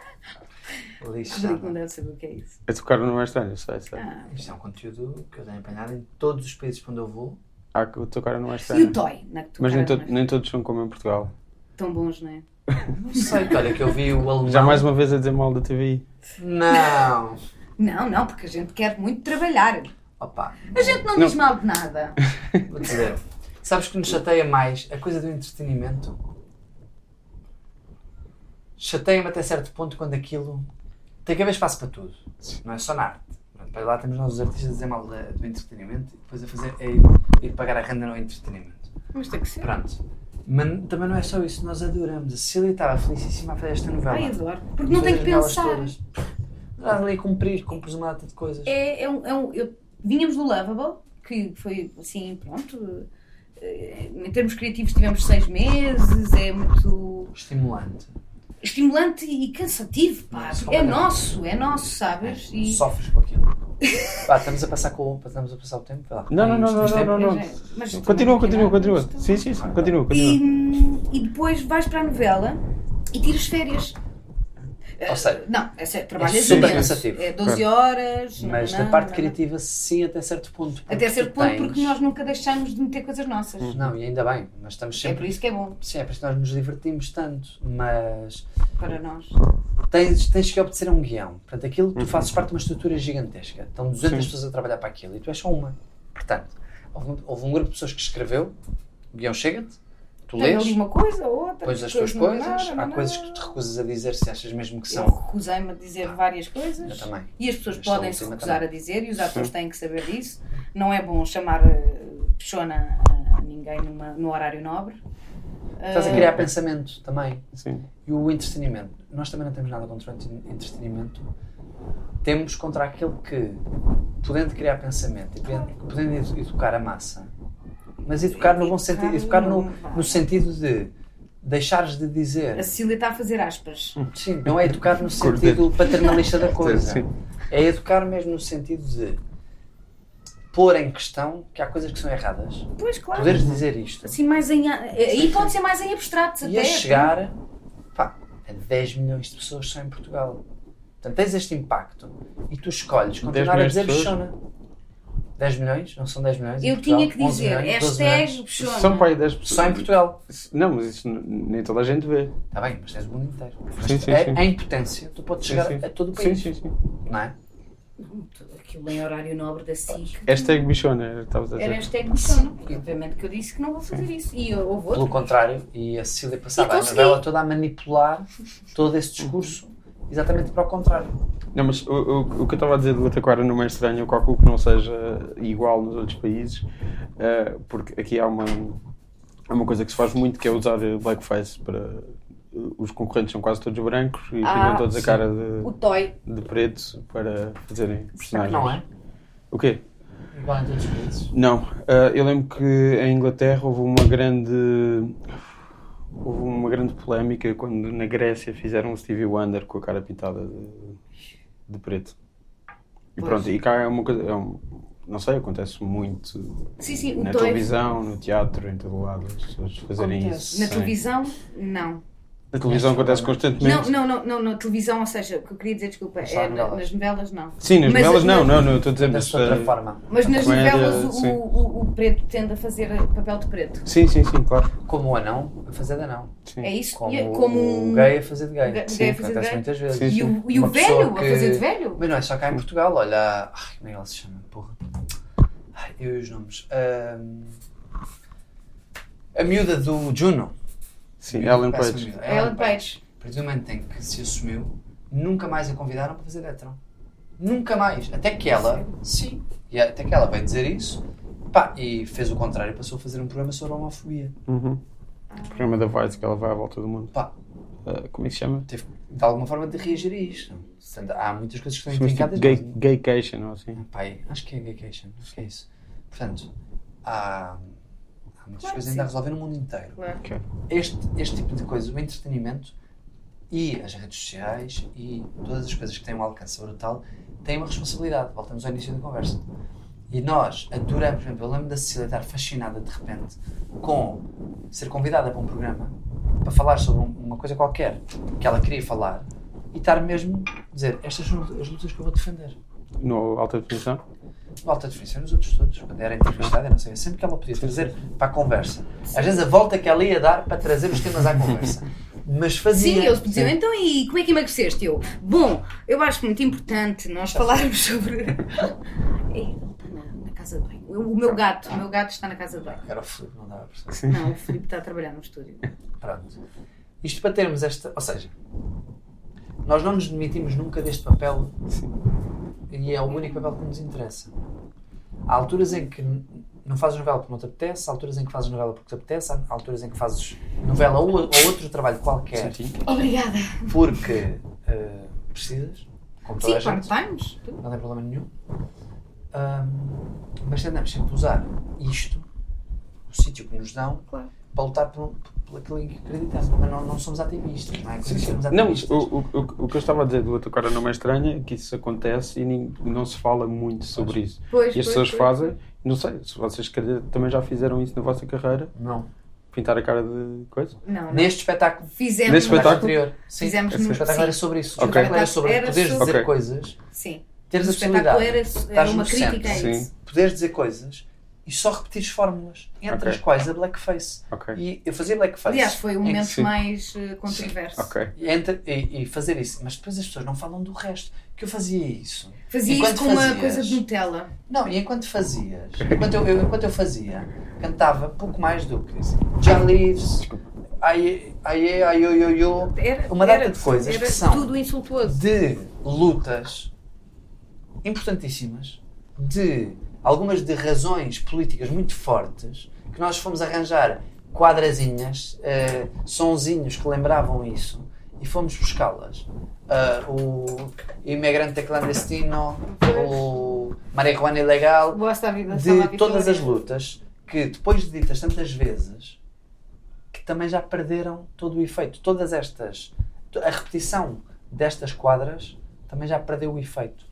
[1.13, 1.47] lixada.
[1.47, 2.59] Rodrigo não deve saber o que é isso.
[2.68, 3.99] A tocar não é estranho, sei, sei.
[3.99, 4.26] Ah.
[4.36, 7.07] Isto é um conteúdo que eu tenho apanhado em todos os países para onde eu
[7.07, 7.38] vou.
[7.74, 8.88] Ah, que o tocar não é E estranho.
[8.88, 9.28] o Toy?
[9.32, 10.05] Na que tu Mas nem, to- é?
[10.07, 11.32] nem todos são como em Portugal.
[11.76, 12.41] Tão bons, não é?
[13.01, 14.49] Não sei, que olha, que eu vi o alemão.
[14.49, 16.05] Já mais uma vez a dizer mal da TVI.
[16.39, 17.36] Não!
[17.78, 19.82] Não, não, porque a gente quer muito trabalhar.
[20.20, 21.26] Opa, A gente não, Não.
[21.26, 22.13] diz mal de nada.
[22.70, 23.15] vou dizer.
[23.61, 26.18] Sabes que nos chateia mais a coisa do entretenimento?
[28.78, 30.64] Chateia-me até certo ponto quando aquilo
[31.26, 32.14] tem que haver espaço para tudo.
[32.64, 33.22] Não é só na arte.
[33.74, 35.16] Para lá temos nós os artistas a dizer mal do
[35.46, 37.02] entretenimento e depois a fazer é ir,
[37.44, 38.92] ir pagar a renda no entretenimento.
[39.14, 39.62] Mas tem que ser.
[39.62, 40.06] Pronto.
[40.48, 42.34] Mas também não é só isso, nós adoramos.
[42.34, 44.16] A Cecília estava felicíssima a fazer esta novela.
[44.16, 44.62] Ai, adoro.
[44.78, 45.86] Porque não tem que pensar.
[46.78, 48.66] Nada ali a cumprir, cumpres uma data de coisas.
[48.66, 49.74] É, é um, é um- eu,
[50.04, 53.06] vínhamos do Lovable, que foi assim, pronto.
[53.60, 58.08] eh, Em termos criativos tivemos seis meses, é muito Estimulante.
[58.62, 60.47] Estimulante e cansativo, pá.
[60.47, 60.89] É completamente.
[60.89, 62.49] nosso, é nosso, sabes?
[62.53, 63.58] E Sofres com aquilo.
[64.28, 66.03] Vá, estamos a passar com estamos a passar o tempo.
[66.10, 66.26] Lá.
[66.32, 67.36] Não, não, não, não, não, não.
[67.78, 69.22] Mas estou Continua, continua, maquinar, continua.
[69.22, 69.70] Sim, sim, sim.
[69.70, 70.34] Continua, continua.
[71.14, 72.58] E, e depois vais para a novela
[73.14, 73.93] e tiras férias.
[75.10, 76.74] Ou seja, Não, é sério, trabalhas super imenso.
[76.74, 77.22] cansativo.
[77.22, 78.41] É 12 horas.
[78.41, 79.16] mas não, da não, parte não.
[79.16, 80.84] criativa, sim, até certo ponto.
[80.89, 83.76] Até certo ponto, tens- porque nós nunca deixamos de meter coisas nossas.
[83.76, 85.18] Não, e ainda bem, nós estamos É sempre.
[85.18, 88.48] por isso que é bom Sim, é por isso que nós nos divertimos tanto, mas
[88.80, 89.28] para nós.
[89.91, 91.39] tens, tens que obedecer a um guião.
[91.45, 93.64] Portanto, aquilo tu fazes parte de uma estrutura gigantesca.
[93.64, 94.32] Estão 200 Sim.
[94.32, 95.76] pessoas a trabalhar para aquilo e tu és só uma.
[96.14, 96.48] Portanto,
[96.93, 98.52] houve um, houve um grupo de pessoas que escreveu,
[99.14, 99.76] o guião chega-te,
[100.28, 101.66] tu Tem lês, ali uma coisa ou outra.
[101.66, 104.30] pões as tuas coisas, nada, há não coisas que tu te recusas a dizer se
[104.30, 105.06] achas mesmo que Eu são.
[105.06, 106.90] recusei-me a dizer várias coisas.
[106.90, 107.24] Eu também.
[107.40, 108.68] E as pessoas Esta podem se recusar também.
[108.68, 110.42] a dizer e os atores têm que saber disso.
[110.76, 112.04] Não é bom chamar eh,
[112.38, 113.00] peixona
[113.38, 115.02] a ninguém numa- no horário nobre.
[115.80, 117.42] Estás a Eh, criar pensamento também.
[117.54, 117.84] Sim.
[118.06, 118.90] E o entretenimento.
[119.12, 121.22] Nós também não temos nada contra o entre- entretenimento.
[122.24, 123.54] Temos contra aquele que,
[124.26, 127.28] podendo criar pensamento e podendo, podendo edu- educar a massa,
[128.08, 130.88] mas educar no bom sentido, educar no, no sentido de
[131.41, 132.58] deixares de dizer.
[132.58, 133.95] A Cecília está a fazer aspas.
[134.16, 136.93] Sim, não é educar no sentido paternalista da coisa.
[136.93, 137.10] Sim.
[137.51, 139.18] É educar mesmo no sentido de
[140.51, 142.68] pôr em questão que há coisas que são erradas.
[142.80, 143.22] Pois, claro.
[143.22, 144.05] Poderes dizer isto.
[144.05, 144.68] Assim, mais em.
[144.70, 146.62] Aí pode ser mais em abstratos e até.
[146.62, 147.34] a chegar
[147.95, 148.16] pá,
[148.47, 150.45] a 10 milhões de pessoas só em Portugal.
[150.99, 152.10] Portanto, tens este impacto
[152.49, 154.34] e tu escolhes 10 continuar a dizer bichona.
[155.38, 155.96] 10 milhões?
[155.96, 156.64] Não são 10 milhões?
[156.64, 157.00] Eu Portugal?
[157.00, 158.80] tinha que 11 dizer milhões, 12 hashtag peixona.
[158.80, 159.50] São pai 10 pessoas.
[159.56, 160.24] Só em Portugal.
[160.52, 162.30] Não, mas isso nem toda a gente vê.
[162.48, 163.54] Está bem, mas tens o mundo inteiro.
[163.76, 164.32] Mas Sim, sim, é, sim.
[164.38, 165.86] Em potência, tu podes chegar Sim, sim.
[165.86, 166.42] a todo o Sim, país.
[166.42, 166.72] sim, sim.
[167.10, 167.34] Não é?
[168.60, 170.18] Aquilo em horário nobre da SIC.
[170.28, 171.76] Hashtag bichona, era estavas a Era dizer.
[171.98, 172.52] hashtag peixona.
[172.76, 174.36] Obviamente que eu disse que não vou fazer isso.
[174.36, 175.08] E eu- houve Pelo outro.
[175.08, 178.26] contrário, e a Cecília passava a novela toda a manipular
[178.76, 179.68] todo esse discurso
[180.12, 181.08] exatamente para o contrário.
[181.55, 183.99] Não, mas o, o, o que eu estava a dizer do Ataquara não é estranho,
[183.99, 184.93] eu calculo que não seja
[185.38, 186.66] igual nos outros países,
[187.18, 188.45] eh, porque aqui há uma,
[189.49, 192.03] há uma coisa que se faz muito que é usar blackface para.
[192.78, 195.30] Os concorrentes são quase todos brancos e Ah, pintam todos a cara
[195.64, 196.14] O de, Toy.
[196.26, 198.51] de preto para fazerem personagens.
[198.51, 198.82] Não é?
[199.51, 199.82] O quê?
[200.39, 201.32] Igual em todos os países.
[201.34, 201.68] Não.
[201.88, 204.51] Eh, eu lembro que em Inglaterra houve uma grande.
[206.26, 210.45] Houve uma grande polémica quando na Grécia fizeram o Stevie Wonder com a cara pintada
[210.45, 210.68] de,
[211.70, 212.15] de preto.
[213.15, 213.26] E Pois.
[213.28, 214.24] pronto, e cá é uma coisa.
[214.24, 214.59] é um-
[215.07, 216.28] não sei, acontece muito
[216.80, 220.43] Sim, sim, na televisão, no teatro, em todo lado, as pessoas fazerem Acontece.
[220.55, 220.59] isso.
[220.59, 221.24] Na sem- televisão,
[221.55, 222.03] não.
[222.58, 223.89] Na televisão acontece constantemente.
[223.91, 226.91] não, não, não, na televisão, ou seja, o que eu queria dizer, desculpa, é, nas
[226.91, 227.51] novelas não.
[227.60, 229.10] Sim, nas Mas- novelas não, não, não, eu estou a dizer.
[229.12, 230.01] Dessa outra eh, forma.
[230.10, 231.32] Mas nas Comédia, novelas o, sim.
[231.32, 233.82] o, o preto tende a fazer papel de preto.
[233.86, 234.72] Sim, sim, sim, claro.
[234.88, 236.30] Como o anão a fazer de anão.
[236.45, 236.62] Sim.
[236.62, 236.97] É isso?
[236.97, 238.84] Como, E é- como o gay a fazer de gay.
[238.88, 239.53] Sim, acontece gay.
[239.53, 239.97] muitas vezes.
[239.97, 241.95] Sim, E o, e velho a fazer de velho?
[241.99, 243.49] Mas não é só cá em Portugal, olha.
[243.53, 244.36] Ai, como é que ela se chama?
[244.49, 244.70] Porra.
[245.76, 246.68] Ai, eu e os nomes.
[249.39, 250.51] A miúda do Juno.
[251.28, 252.06] Sim, Ellen Page.
[252.06, 252.26] miúda.
[252.26, 253.04] Ellen Page.
[253.20, 254.80] A partir do momento em que se assumiu,
[255.12, 256.74] nunca mais a convidaram para fazer Detron.
[257.40, 258.12] Nunca mais.
[258.14, 258.86] Até que ela.
[259.04, 259.44] Sim.
[259.72, 261.04] E até que ela veio dizer isso.
[261.52, 264.32] Pá, e fez o contrário, passou a fazer um programa sobre a homofobia.
[264.48, 264.78] Uhum.
[265.38, 267.10] O programa da Vice que ela vai à volta do mundo.
[267.12, 267.32] Pá,
[267.86, 268.64] Eh, como é que se chama?
[268.68, 270.54] teve de alguma forma de reagir a isto.
[270.94, 272.40] Portanto, há muitas coisas que estão tipo intrincadas.
[272.40, 273.76] gay, mas- Gaycation ou assim.
[273.91, 275.70] Pai, acho que é gaycation, acho que é isso.
[276.10, 276.52] Portanto,
[277.04, 277.58] há, há
[278.48, 279.94] muitas Claro coisas ainda a resolver no mundo inteiro.
[279.95, 280.41] Claro.
[280.69, 282.74] Este, este tipo de coisas, o entretenimento
[283.52, 287.03] e as redes sociais e todas as coisas que têm um alcance brutal
[287.44, 288.34] têm uma responsabilidade.
[288.34, 289.40] Voltamos ao início da conversa.
[290.11, 293.38] E nós adoramos, por exemplo, eu lembro da Cecília estar fascinada de repente
[293.82, 294.22] com
[294.72, 295.91] ser convidada para um programa
[296.41, 297.99] para falar sobre um- uma coisa qualquer
[298.40, 299.26] que ela queria falar
[299.74, 302.57] e estar mesmo a dizer estas são as lutas que eu vou defender.
[303.01, 303.99] No Alta Definição?
[304.64, 307.38] No alta definição nos outros todos, quando era entrevistada, eu não sei, sempre que ela
[307.38, 308.85] podia trazer para a conversa.
[309.15, 311.85] Às vezes a volta que ela ia dar para trazer os temas à conversa.
[312.26, 313.01] Mas fazia.
[313.01, 314.84] Sim, eles diziam, então e como é que emagreceste?
[314.84, 318.26] Eu, bom, eu acho muito importante nós falarmos sobre.
[319.30, 320.84] É, ele está na, na casa de banho.
[320.88, 322.80] O, o meu gato, o meu gato está na casa de banho.
[322.88, 324.14] Era o Filipe, não dava para perceber.
[324.18, 325.59] Não, o Filipe está a trabalhar no estúdio.
[325.99, 326.39] Pronto.
[327.03, 327.91] Isto para termos esta.
[327.93, 328.30] Ou seja,
[329.65, 331.51] nós não nos demitimos nunca deste papel
[332.72, 334.31] e é o único papel que nos interessa.
[335.27, 336.02] Há alturas em que
[336.65, 338.95] não fazes novela porque não te apetece, há alturas em que fazes novela porque te
[338.95, 342.73] apetece, há alturas em que fazes novela ou, ou outro trabalho qualquer Sim, sim.
[342.85, 343.38] Obrigada.
[343.72, 344.38] porque
[344.68, 345.88] eh, precisas,
[346.23, 347.39] como toda Sim, a gente, part-times.
[347.64, 348.26] não tem problema nenhum.
[349.34, 349.69] Ahm,
[350.49, 351.45] mas tentamos sempre usar
[351.80, 352.22] isto,
[353.11, 354.30] o sítio que nos dão, Claro.
[354.58, 355.14] Para lutar por,
[355.46, 356.50] por aquilo em que acreditamos.
[356.50, 358.02] Mas não, não somos ativistas, não é?
[358.02, 358.90] Somos Não, ativistas.
[358.90, 361.38] o, o, o, o que eu estava a dizer do outro cara não é estranha
[361.38, 364.42] é que isso acontece e nem, não se fala muito sobre isso.
[364.50, 365.18] Pois, E as pois, pessoas pois.
[365.20, 366.72] fazem, não sei, se vocês
[367.12, 369.06] também já fizeram isso na vossa carreira, Não.
[369.52, 370.76] pintar a cara de coisa.
[370.88, 371.14] Não, não.
[371.14, 372.34] Neste espetáculo Fizemos.
[372.34, 372.84] Neste no espetáculo?
[372.92, 373.14] anterior.
[373.30, 374.24] Sim, Fizemos o no- espetáculo sim.
[374.24, 374.82] era sobre isso.
[374.82, 374.90] O Ok.
[374.90, 376.26] espetáculo era sobre Era poderes sobre- dizer Ok.
[376.26, 377.22] coisas, Sim.
[377.50, 378.68] teres O a espetáculo possibilidade.
[378.72, 379.86] era, era uma crítica a isso.
[379.86, 379.92] Sim.
[380.06, 381.07] poderes dizer coisas
[381.48, 383.10] e só repetires fórmulas, entre Ok.
[383.10, 384.22] as quais a blackface.
[384.30, 384.53] Ok.
[384.57, 385.48] E eu fazia blackface.
[385.48, 386.41] Aliás, foi o que- momento sim.
[386.41, 387.80] mais eh, controverso.
[387.82, 388.10] Ok.
[388.18, 391.11] E, entre- e- e fazer isso, mas depois as pessoas não falam do resto.
[391.38, 392.34] Que eu fazia isso.
[392.49, 394.30] Fazia Enquanto isso com uma fazias- coisa de Nutella.
[394.49, 397.28] Não, e enquanto fazias, enquanto eu, eu- enquanto eu fazia,
[397.61, 398.94] cantava pouco mais do que
[399.41, 400.45] Já Leaves, Desculpa.
[400.82, 404.56] Aie, Aie, Aio, Yo, Yo, Era, Uma data era- de coisas era que são- tudo
[404.57, 405.18] insultuoso.
[405.19, 406.74] de lutas
[407.86, 408.82] importantíssimas,
[409.18, 409.74] de
[410.08, 414.02] algumas de razões políticas muito fortes, que nós fomos arranjar
[414.32, 417.86] quadrazinhas, eh, sonzinhos que lembravam isso,
[418.22, 419.28] e fomos buscá-las.
[419.68, 420.72] Ah, o
[421.04, 422.58] imigrante clandestino,
[423.06, 424.96] o marihuana ilegal,
[425.30, 429.20] vida de todas as lutas que depois de ditas tantas vezes
[430.14, 432.00] que também já perderam todo o efeito.
[432.00, 432.94] Todas estas,
[433.44, 435.58] a repetição destas quadras
[435.90, 437.06] também já perdeu o efeito.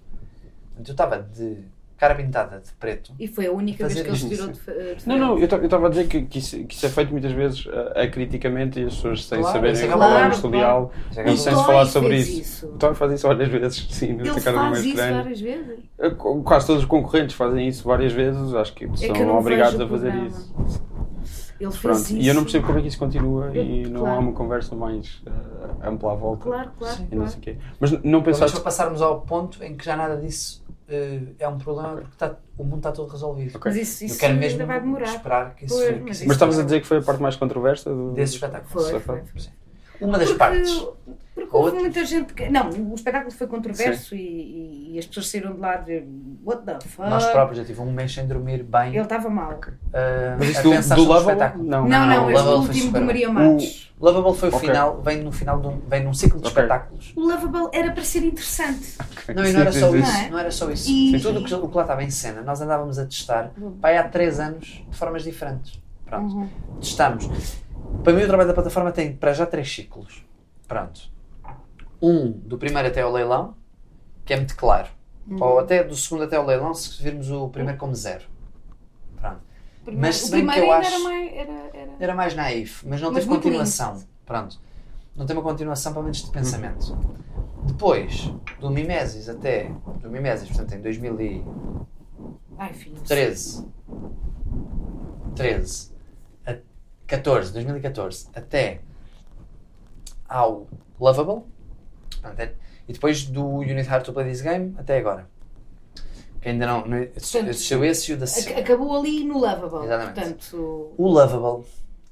[0.78, 3.14] Eu estava de cara pintada de preto.
[3.18, 4.60] E foi a única vez que ele se tirou de,
[5.06, 7.66] Não, não, eu estava a dizer que, que, isso, que isso é feito muitas vezes
[7.68, 11.22] uh, acriticamente e as pessoas sem Claro, saberem é qual é claro, o historial Já
[11.22, 11.38] e acabou.
[11.38, 12.42] sem se falar sobre fez isso.
[12.42, 12.68] isso.
[12.68, 15.16] O Toy faz isso várias vezes, sim, Ele Não é faz isso Estranho.
[15.16, 15.80] várias vezes.
[16.00, 19.26] Uh, Quase todos os concorrentes fazem isso várias vezes, acho que É que são eu
[19.28, 20.28] não obrigados a fazer programa.
[20.28, 20.54] isso.
[21.58, 21.98] Ele fez Pronto.
[22.00, 22.18] isso.
[22.18, 24.16] E eu não percebo como é que isso continua Eu- e não claro.
[24.18, 26.44] há uma conversa mais uh, ampla à volta.
[26.44, 26.96] Claro, claro.
[26.98, 27.08] Sim.
[27.12, 27.30] Não claro.
[27.32, 27.56] sei o quê.
[27.80, 28.56] Mas não pensaste.
[28.56, 32.36] para passarmos ao ponto em que já nada disso eh, é um problema porque está-
[32.58, 33.56] o mundo está todo resolvido.
[33.58, 33.62] Ok.
[33.72, 35.06] Mas isso, Eu isso quero ainda mesmo vai demorar.
[35.16, 37.36] esperar que isso, Pois, mas isso isso- Mas a dizer que foi a parte mais
[37.36, 38.12] controversa do...
[38.14, 38.70] desse espetáculo.
[38.70, 39.22] Foi, foi.
[39.24, 39.42] foi.
[40.02, 40.88] Uma das Porque- partes.
[41.46, 41.80] Porque houve Outra.
[41.82, 42.50] muita gente que.
[42.50, 46.04] Não, o espetáculo foi controverso e, e- as pessoas saíram de lá de
[46.44, 47.10] What the fuck?
[47.10, 48.90] Nós próprios já tive um mês sem dormir bem.
[48.94, 49.60] Ele estava mal.
[50.40, 51.32] Mas isso a do, pensar do sobre o Lovable?
[51.34, 51.64] espetáculo.
[51.66, 51.88] Não.
[51.88, 53.06] Não, não, o este Lovable foi último super do.
[53.06, 53.94] Maria Matos.
[54.00, 54.68] Lovable foi o Ok.
[54.70, 56.62] final, vem no final de um, vem num ciclo de Ok.
[56.62, 57.14] espetáculos.
[57.16, 58.98] O Lovable era para ser interessante.
[59.34, 60.42] Não, e não era só isso, Não é?
[60.42, 60.90] era só isso.
[60.92, 63.52] E- Tudo o que, o que lá estava em cena, nós andávamos a testar
[63.82, 65.82] pai, há 3 anos de formas diferentes.
[66.06, 66.36] Pronto.
[66.36, 66.50] Uhum.
[66.82, 67.28] Testamos.
[68.04, 70.26] Para mim o trabalho da plataforma tem para já três ciclos.
[70.68, 71.14] Pronto.
[72.02, 73.56] Um do primeiro até ao leilão,
[74.26, 74.90] que é muito claro.
[75.28, 75.38] Uhum.
[75.42, 78.24] Ou até do segundo até ao leilão, se virmos o primeiro como zero.
[79.20, 79.40] Pronto.
[79.84, 81.34] Primeiro- Mas se bem que eu acho- era mais.
[81.34, 81.92] Era, era...
[82.00, 84.04] Era mais naif, mas não Mas teve continuação.
[84.26, 84.60] Pronto.
[85.16, 86.98] Não tem uma continuação, pelo menos de pensamento.
[87.64, 89.72] Depois, do Mimesis até.
[90.02, 91.44] Do Mimesis, portanto, em 2013.
[92.58, 92.96] Ai, filho.
[95.36, 95.92] 13.
[96.46, 96.58] A
[97.08, 98.28] 14, 2014.
[98.36, 98.82] Até
[100.28, 100.68] ao
[101.00, 101.44] Lovable.
[102.38, 102.54] É-
[102.88, 105.28] E depois do You Need Heart to Play This Game até agora.
[106.42, 106.86] Que ainda não.
[106.86, 108.60] não existiu esse e o da Cecília.
[108.60, 109.86] Acabou ali no Lovable.
[109.86, 110.14] Exatamente.
[110.20, 111.66] Portanto, O Lovable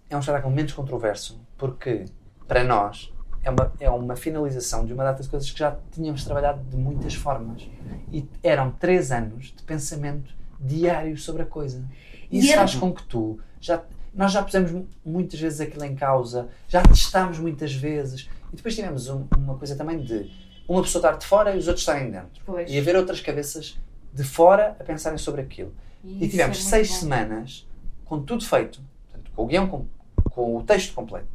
[0.09, 2.05] é um espetáculo menos controverso porque,
[2.47, 3.13] para nós,
[3.43, 6.75] é uma, é uma finalização de uma data de coisas que já tínhamos trabalhado de
[6.75, 7.67] muitas formas.
[8.11, 11.83] E eram três anos de pensamento diário sobre a coisa.
[12.31, 13.83] E Isso era- faz com que tu já.
[14.13, 18.75] Nós já pusemos mu- muitas vezes aquilo em causa, já testámos muitas vezes e depois
[18.75, 20.29] tivemos um- uma coisa também de
[20.67, 22.41] uma pessoa estar de fora e os outros estarem dentro.
[22.45, 22.69] Pois.
[22.71, 23.77] E haver outras cabeças
[24.13, 25.73] de fora a pensarem sobre aquilo.
[26.03, 26.95] E isso tivemos é seis bom.
[26.95, 27.67] semanas
[28.05, 28.79] com tudo feito,
[29.11, 29.85] portanto, com o guião, com,
[30.29, 31.27] com o texto completo,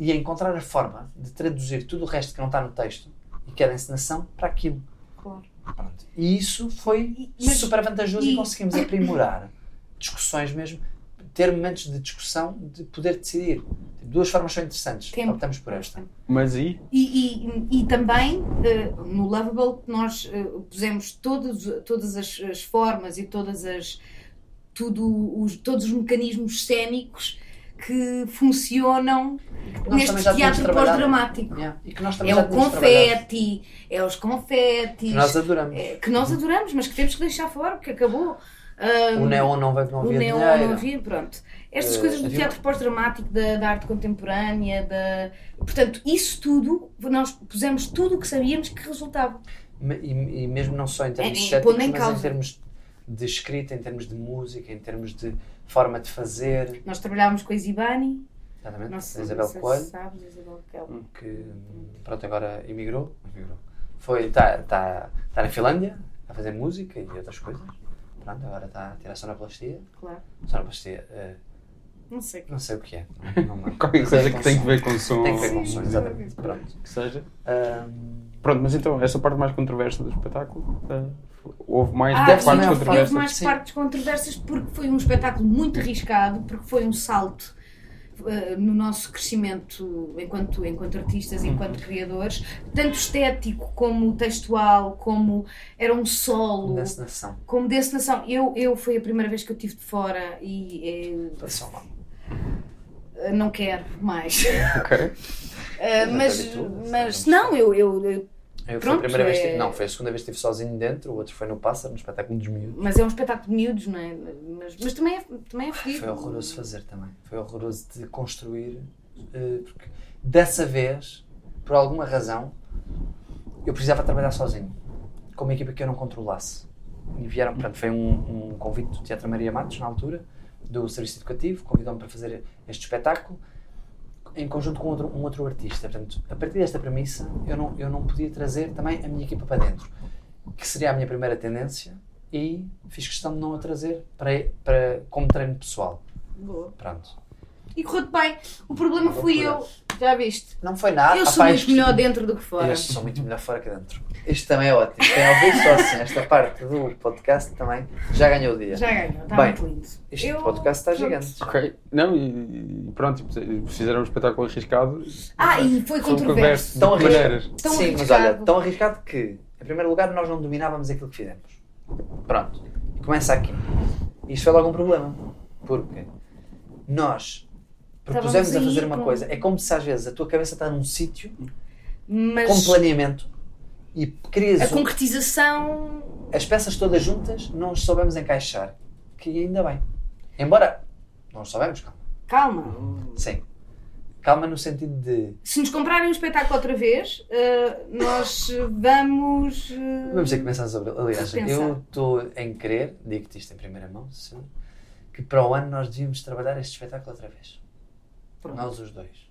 [0.00, 3.08] e a encontrar a forma de traduzir tudo o resto que não está no texto
[3.46, 4.82] e que é da encenação para aquilo.
[5.16, 5.42] Claro.
[5.76, 6.06] Pronto.
[6.16, 9.48] E isso foi Mas- super vantajoso e, e- conseguimos aprimorar
[9.98, 10.80] discussões mesmo,
[11.34, 13.56] ter momentos de discussão, de poder decidir.
[13.60, 15.32] Tipo, Duas formas são interessantes, Tempo.
[15.32, 16.04] optamos por esta.
[16.28, 16.78] Mas e?
[16.90, 23.16] E, e, e também eh, no Lovable nós eh, pusemos todas, todas as, as formas
[23.16, 24.00] e todas as,
[24.74, 27.38] tudo os, todos os mecanismos cénicos
[27.86, 29.38] que funcionam
[29.90, 31.54] neste teatro pós-dramático.
[31.56, 31.80] Yeah.
[31.84, 35.76] É já o confete, é os confetes, Que nós adoramos.
[35.76, 38.36] é, que nós adoramos, mas que temos que deixar fora, porque acabou.
[38.78, 40.64] Ah, O neon não veio que não o havia neon dinheiro.
[40.66, 41.42] não havia, pronto.
[41.70, 45.30] Estas Eh, coisas do teatro pós-dramático, da, da arte contemporânea, da...
[45.58, 49.40] portanto, isso tudo, nós pusemos tudo o que sabíamos que resultava.
[49.80, 52.18] E, e mesmo não só em termos É, é, estéticos, em mas causa.
[52.18, 52.60] em termos
[53.08, 55.34] de escrita, em termos de música, em termos de
[55.66, 56.82] forma de fazer.
[56.86, 58.24] Nós trabalhávamos com a Isibani,
[58.60, 58.90] Exatamente.
[58.90, 61.04] não sei, a Isabel Coelho, sabes, Isabel Coelho.
[61.18, 61.46] que
[62.04, 63.14] pronto, agora emigrou.
[63.34, 63.58] emigrou.
[63.98, 67.62] Foi, está tá, tá na Finlândia a fazer música e outras coisas.
[68.24, 69.80] Pronto, agora está a tirar sonoplastia.
[70.00, 70.18] Claro.
[70.46, 71.34] Sonoplastia, eh,
[72.10, 72.44] Não sei.
[72.48, 73.06] não sei o que é.
[73.46, 75.22] Não, não, Qualquer coisa que tem que ver com som.
[75.22, 76.34] Tem que ver com som, exatamente.
[76.34, 76.76] Pronto.
[76.82, 77.24] Que seja.
[77.46, 81.04] Ahm, Pronto, mas então, essa parte mais controversa do espetáculo, eh,
[81.64, 82.98] houve mais Ah, partes não, controversas.
[83.02, 83.44] houve mais Sim.
[83.44, 87.54] partes controversas porque foi um espetáculo muito arriscado, porque foi um salto
[88.26, 92.44] eh, no nosso crescimento enquanto, enquanto artistas, enquanto criadores,
[92.74, 95.44] tanto estético como textual, como
[95.78, 97.36] era um solo, da encenação.
[97.46, 98.24] como de encenação.
[98.28, 101.30] Eu, eu foi a primeira vez que eu estive de fora e
[103.16, 104.44] eh, não quero mais.
[104.80, 105.12] Ok.
[106.06, 106.54] Não mas,
[106.88, 108.28] mas não não, eu, eu,
[108.66, 110.22] eu- Eu foi a Pronto, primeira vez que é- estive, não, foi a segunda vez
[110.22, 112.74] que estive sozinho dentro, o outro foi no Pássaro, no espetáculo dos miúdos.
[112.76, 114.14] mas é um espetáculo de miúdos, não é?
[114.58, 116.00] Mas, mas também é, também é fedido.
[116.04, 117.10] Foi horroroso fazer também.
[117.24, 118.80] Foi horroroso de construir,
[119.34, 119.86] eh, porque
[120.22, 121.24] dessa vez,
[121.64, 122.52] por alguma razão,
[123.66, 124.74] eu precisava trabalhar sozinho,
[125.36, 126.66] com uma equipa que eu não controlasse.
[127.18, 130.24] E vieram, portanto, foi um, um convite do Teatro Maria Matos, na altura,
[130.68, 133.38] do Serviço Educativo, convidou-me para fazer este espetáculo,
[134.36, 135.88] em conjunto com outro, um outro artista.
[135.88, 139.44] Portanto, a partir desta premissa, eu não, eu não podia trazer também a minha equipa
[139.46, 139.88] para dentro,
[140.56, 141.96] que seria a minha primeira tendência,
[142.32, 144.30] e fiz questão de não a trazer para,
[144.64, 146.02] para, como treino pessoal.
[146.36, 146.72] Boa.
[146.76, 147.20] Pronto.
[147.76, 148.36] E correu-te bem.
[148.68, 149.66] O problema fui eu.
[150.00, 150.56] Já viste?
[150.62, 151.16] Não foi nada.
[151.16, 152.68] Eu Ah, sou muito melhor dentro do que fora.
[152.68, 154.00] Eu sou muito melhor fora que dentro.
[154.26, 154.96] Isto também é ótimo.
[154.98, 158.76] Quem ouvir só assim esta parte do podcast também já ganhou o dia.
[158.76, 159.86] Já ganhou, está Bem, muito lindo.
[160.10, 161.42] Este Eu- podcast está gigante.
[161.42, 161.74] Ok.
[161.90, 162.28] Não, e,
[162.88, 165.04] e pronto, tipo, fizeram um espetáculo arriscado.
[165.36, 166.78] Ah, e foi controverso.
[166.78, 167.14] Tão arriscado.
[167.22, 167.50] maneiras.
[167.62, 168.24] Tão Sim, mas arriscado.
[168.24, 171.62] olha, tão arriscado que, em primeiro lugar, nós não dominávamos aquilo que fizemos.
[172.26, 172.62] Pronto.
[172.96, 173.52] E começa aqui.
[174.28, 175.14] Isto foi logo um problema.
[175.66, 176.04] Porque
[176.88, 177.48] nós
[178.04, 179.26] propusemos a fazer uma coisa.
[179.32, 181.30] É como se às vezes a tua cabeça está num sítio
[182.08, 183.28] Mas com planeamento
[183.94, 186.02] e crias a um- concretização.
[186.32, 188.74] as peças todas juntas não as soubemos encaixar.
[189.18, 189.80] Que ainda bem.
[190.38, 190.82] Embora
[191.32, 191.98] não as soubemos, calma.
[192.26, 193.06] Calma.
[193.16, 193.42] Sim.
[194.20, 195.34] Calma no sentido de.
[195.44, 199.70] Se nos comprarem um espetáculo outra vez, eh, nós vamos.
[199.72, 200.90] eh, Vamos ter que pensar sobre.
[200.92, 201.50] Aliás, Pensar.
[201.50, 204.38] eu estou em querer, digo-te isto em primeira mão, sim,
[205.12, 207.60] que para o ano nós devíamos trabalhar este espetáculo outra vez.
[208.42, 208.56] Pronto.
[208.56, 209.30] Nós os dois.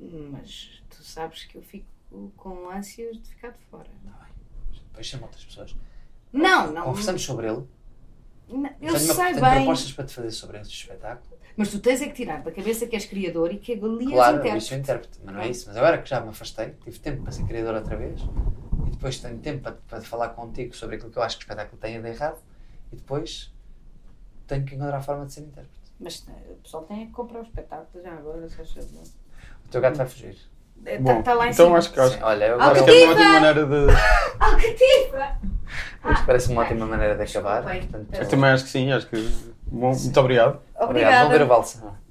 [0.00, 1.86] Mas tu sabes que eu fico
[2.36, 3.88] com ânsias de ficar de fora.
[4.88, 5.74] Depois chama outras pessoas.
[6.32, 6.84] Não, não.
[6.84, 7.66] Conversamos sobre ele.
[8.48, 9.54] não, eu tenho, uma, sei tenho bem.
[9.56, 11.32] propostas para te fazer sobre este espetáculo.
[11.56, 14.10] Mas tu tens é que tirar da cabeça que és criador e que ali és
[14.12, 14.54] Claro, intérprete.
[14.54, 15.64] eu sou intérprete, mas não é isso.
[15.68, 18.20] Mas agora que já me afastei, tive tempo para ser criador outra vez
[18.86, 21.46] e depois tenho tempo para, para falar contigo sobre aquilo que eu acho que o
[21.46, 22.38] espetáculo tem de errado
[22.90, 23.52] e depois
[24.46, 25.81] tenho que encontrar a forma de ser intérprete.
[26.02, 29.02] Mas eh, o pessoal tem é que comprar o espetáculo já agora, se achas bem.
[29.64, 30.36] O teu gato vai fugir.
[30.84, 31.78] Está Bom, tá lá em então cima.
[31.78, 33.92] acho que, acho, Sim, olha, eu Ah, agora acho que é uma ótima maneira de.
[34.40, 35.38] Alcativa!
[36.12, 37.62] isto parece uma ótima maneira de acabar.
[37.62, 37.88] Desculpem.
[37.88, 39.16] Portanto, Eu também acho que sim, acho que.
[39.66, 40.60] Bom, muito obrigado.
[40.74, 40.90] Obrigado.
[40.90, 41.16] Obrigada.
[41.24, 42.02] Vamos ver o valsa.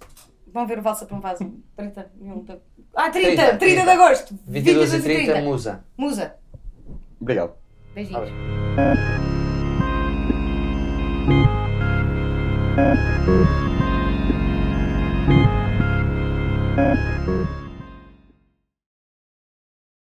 [0.53, 1.49] Vão ver o Valsa para um Vaso.
[1.77, 2.11] 30.
[2.19, 2.57] nenhum da-
[2.93, 3.35] Ah, 30!
[3.41, 4.37] 30, 30, de agosto!
[4.45, 5.83] 22 e 30, musa.
[5.95, 6.35] Musa.
[7.21, 7.53] Obrigado.
[7.95, 8.29] Beijinhos.
[8.29, 9.01] Obrigado.
[16.75, 17.60] Música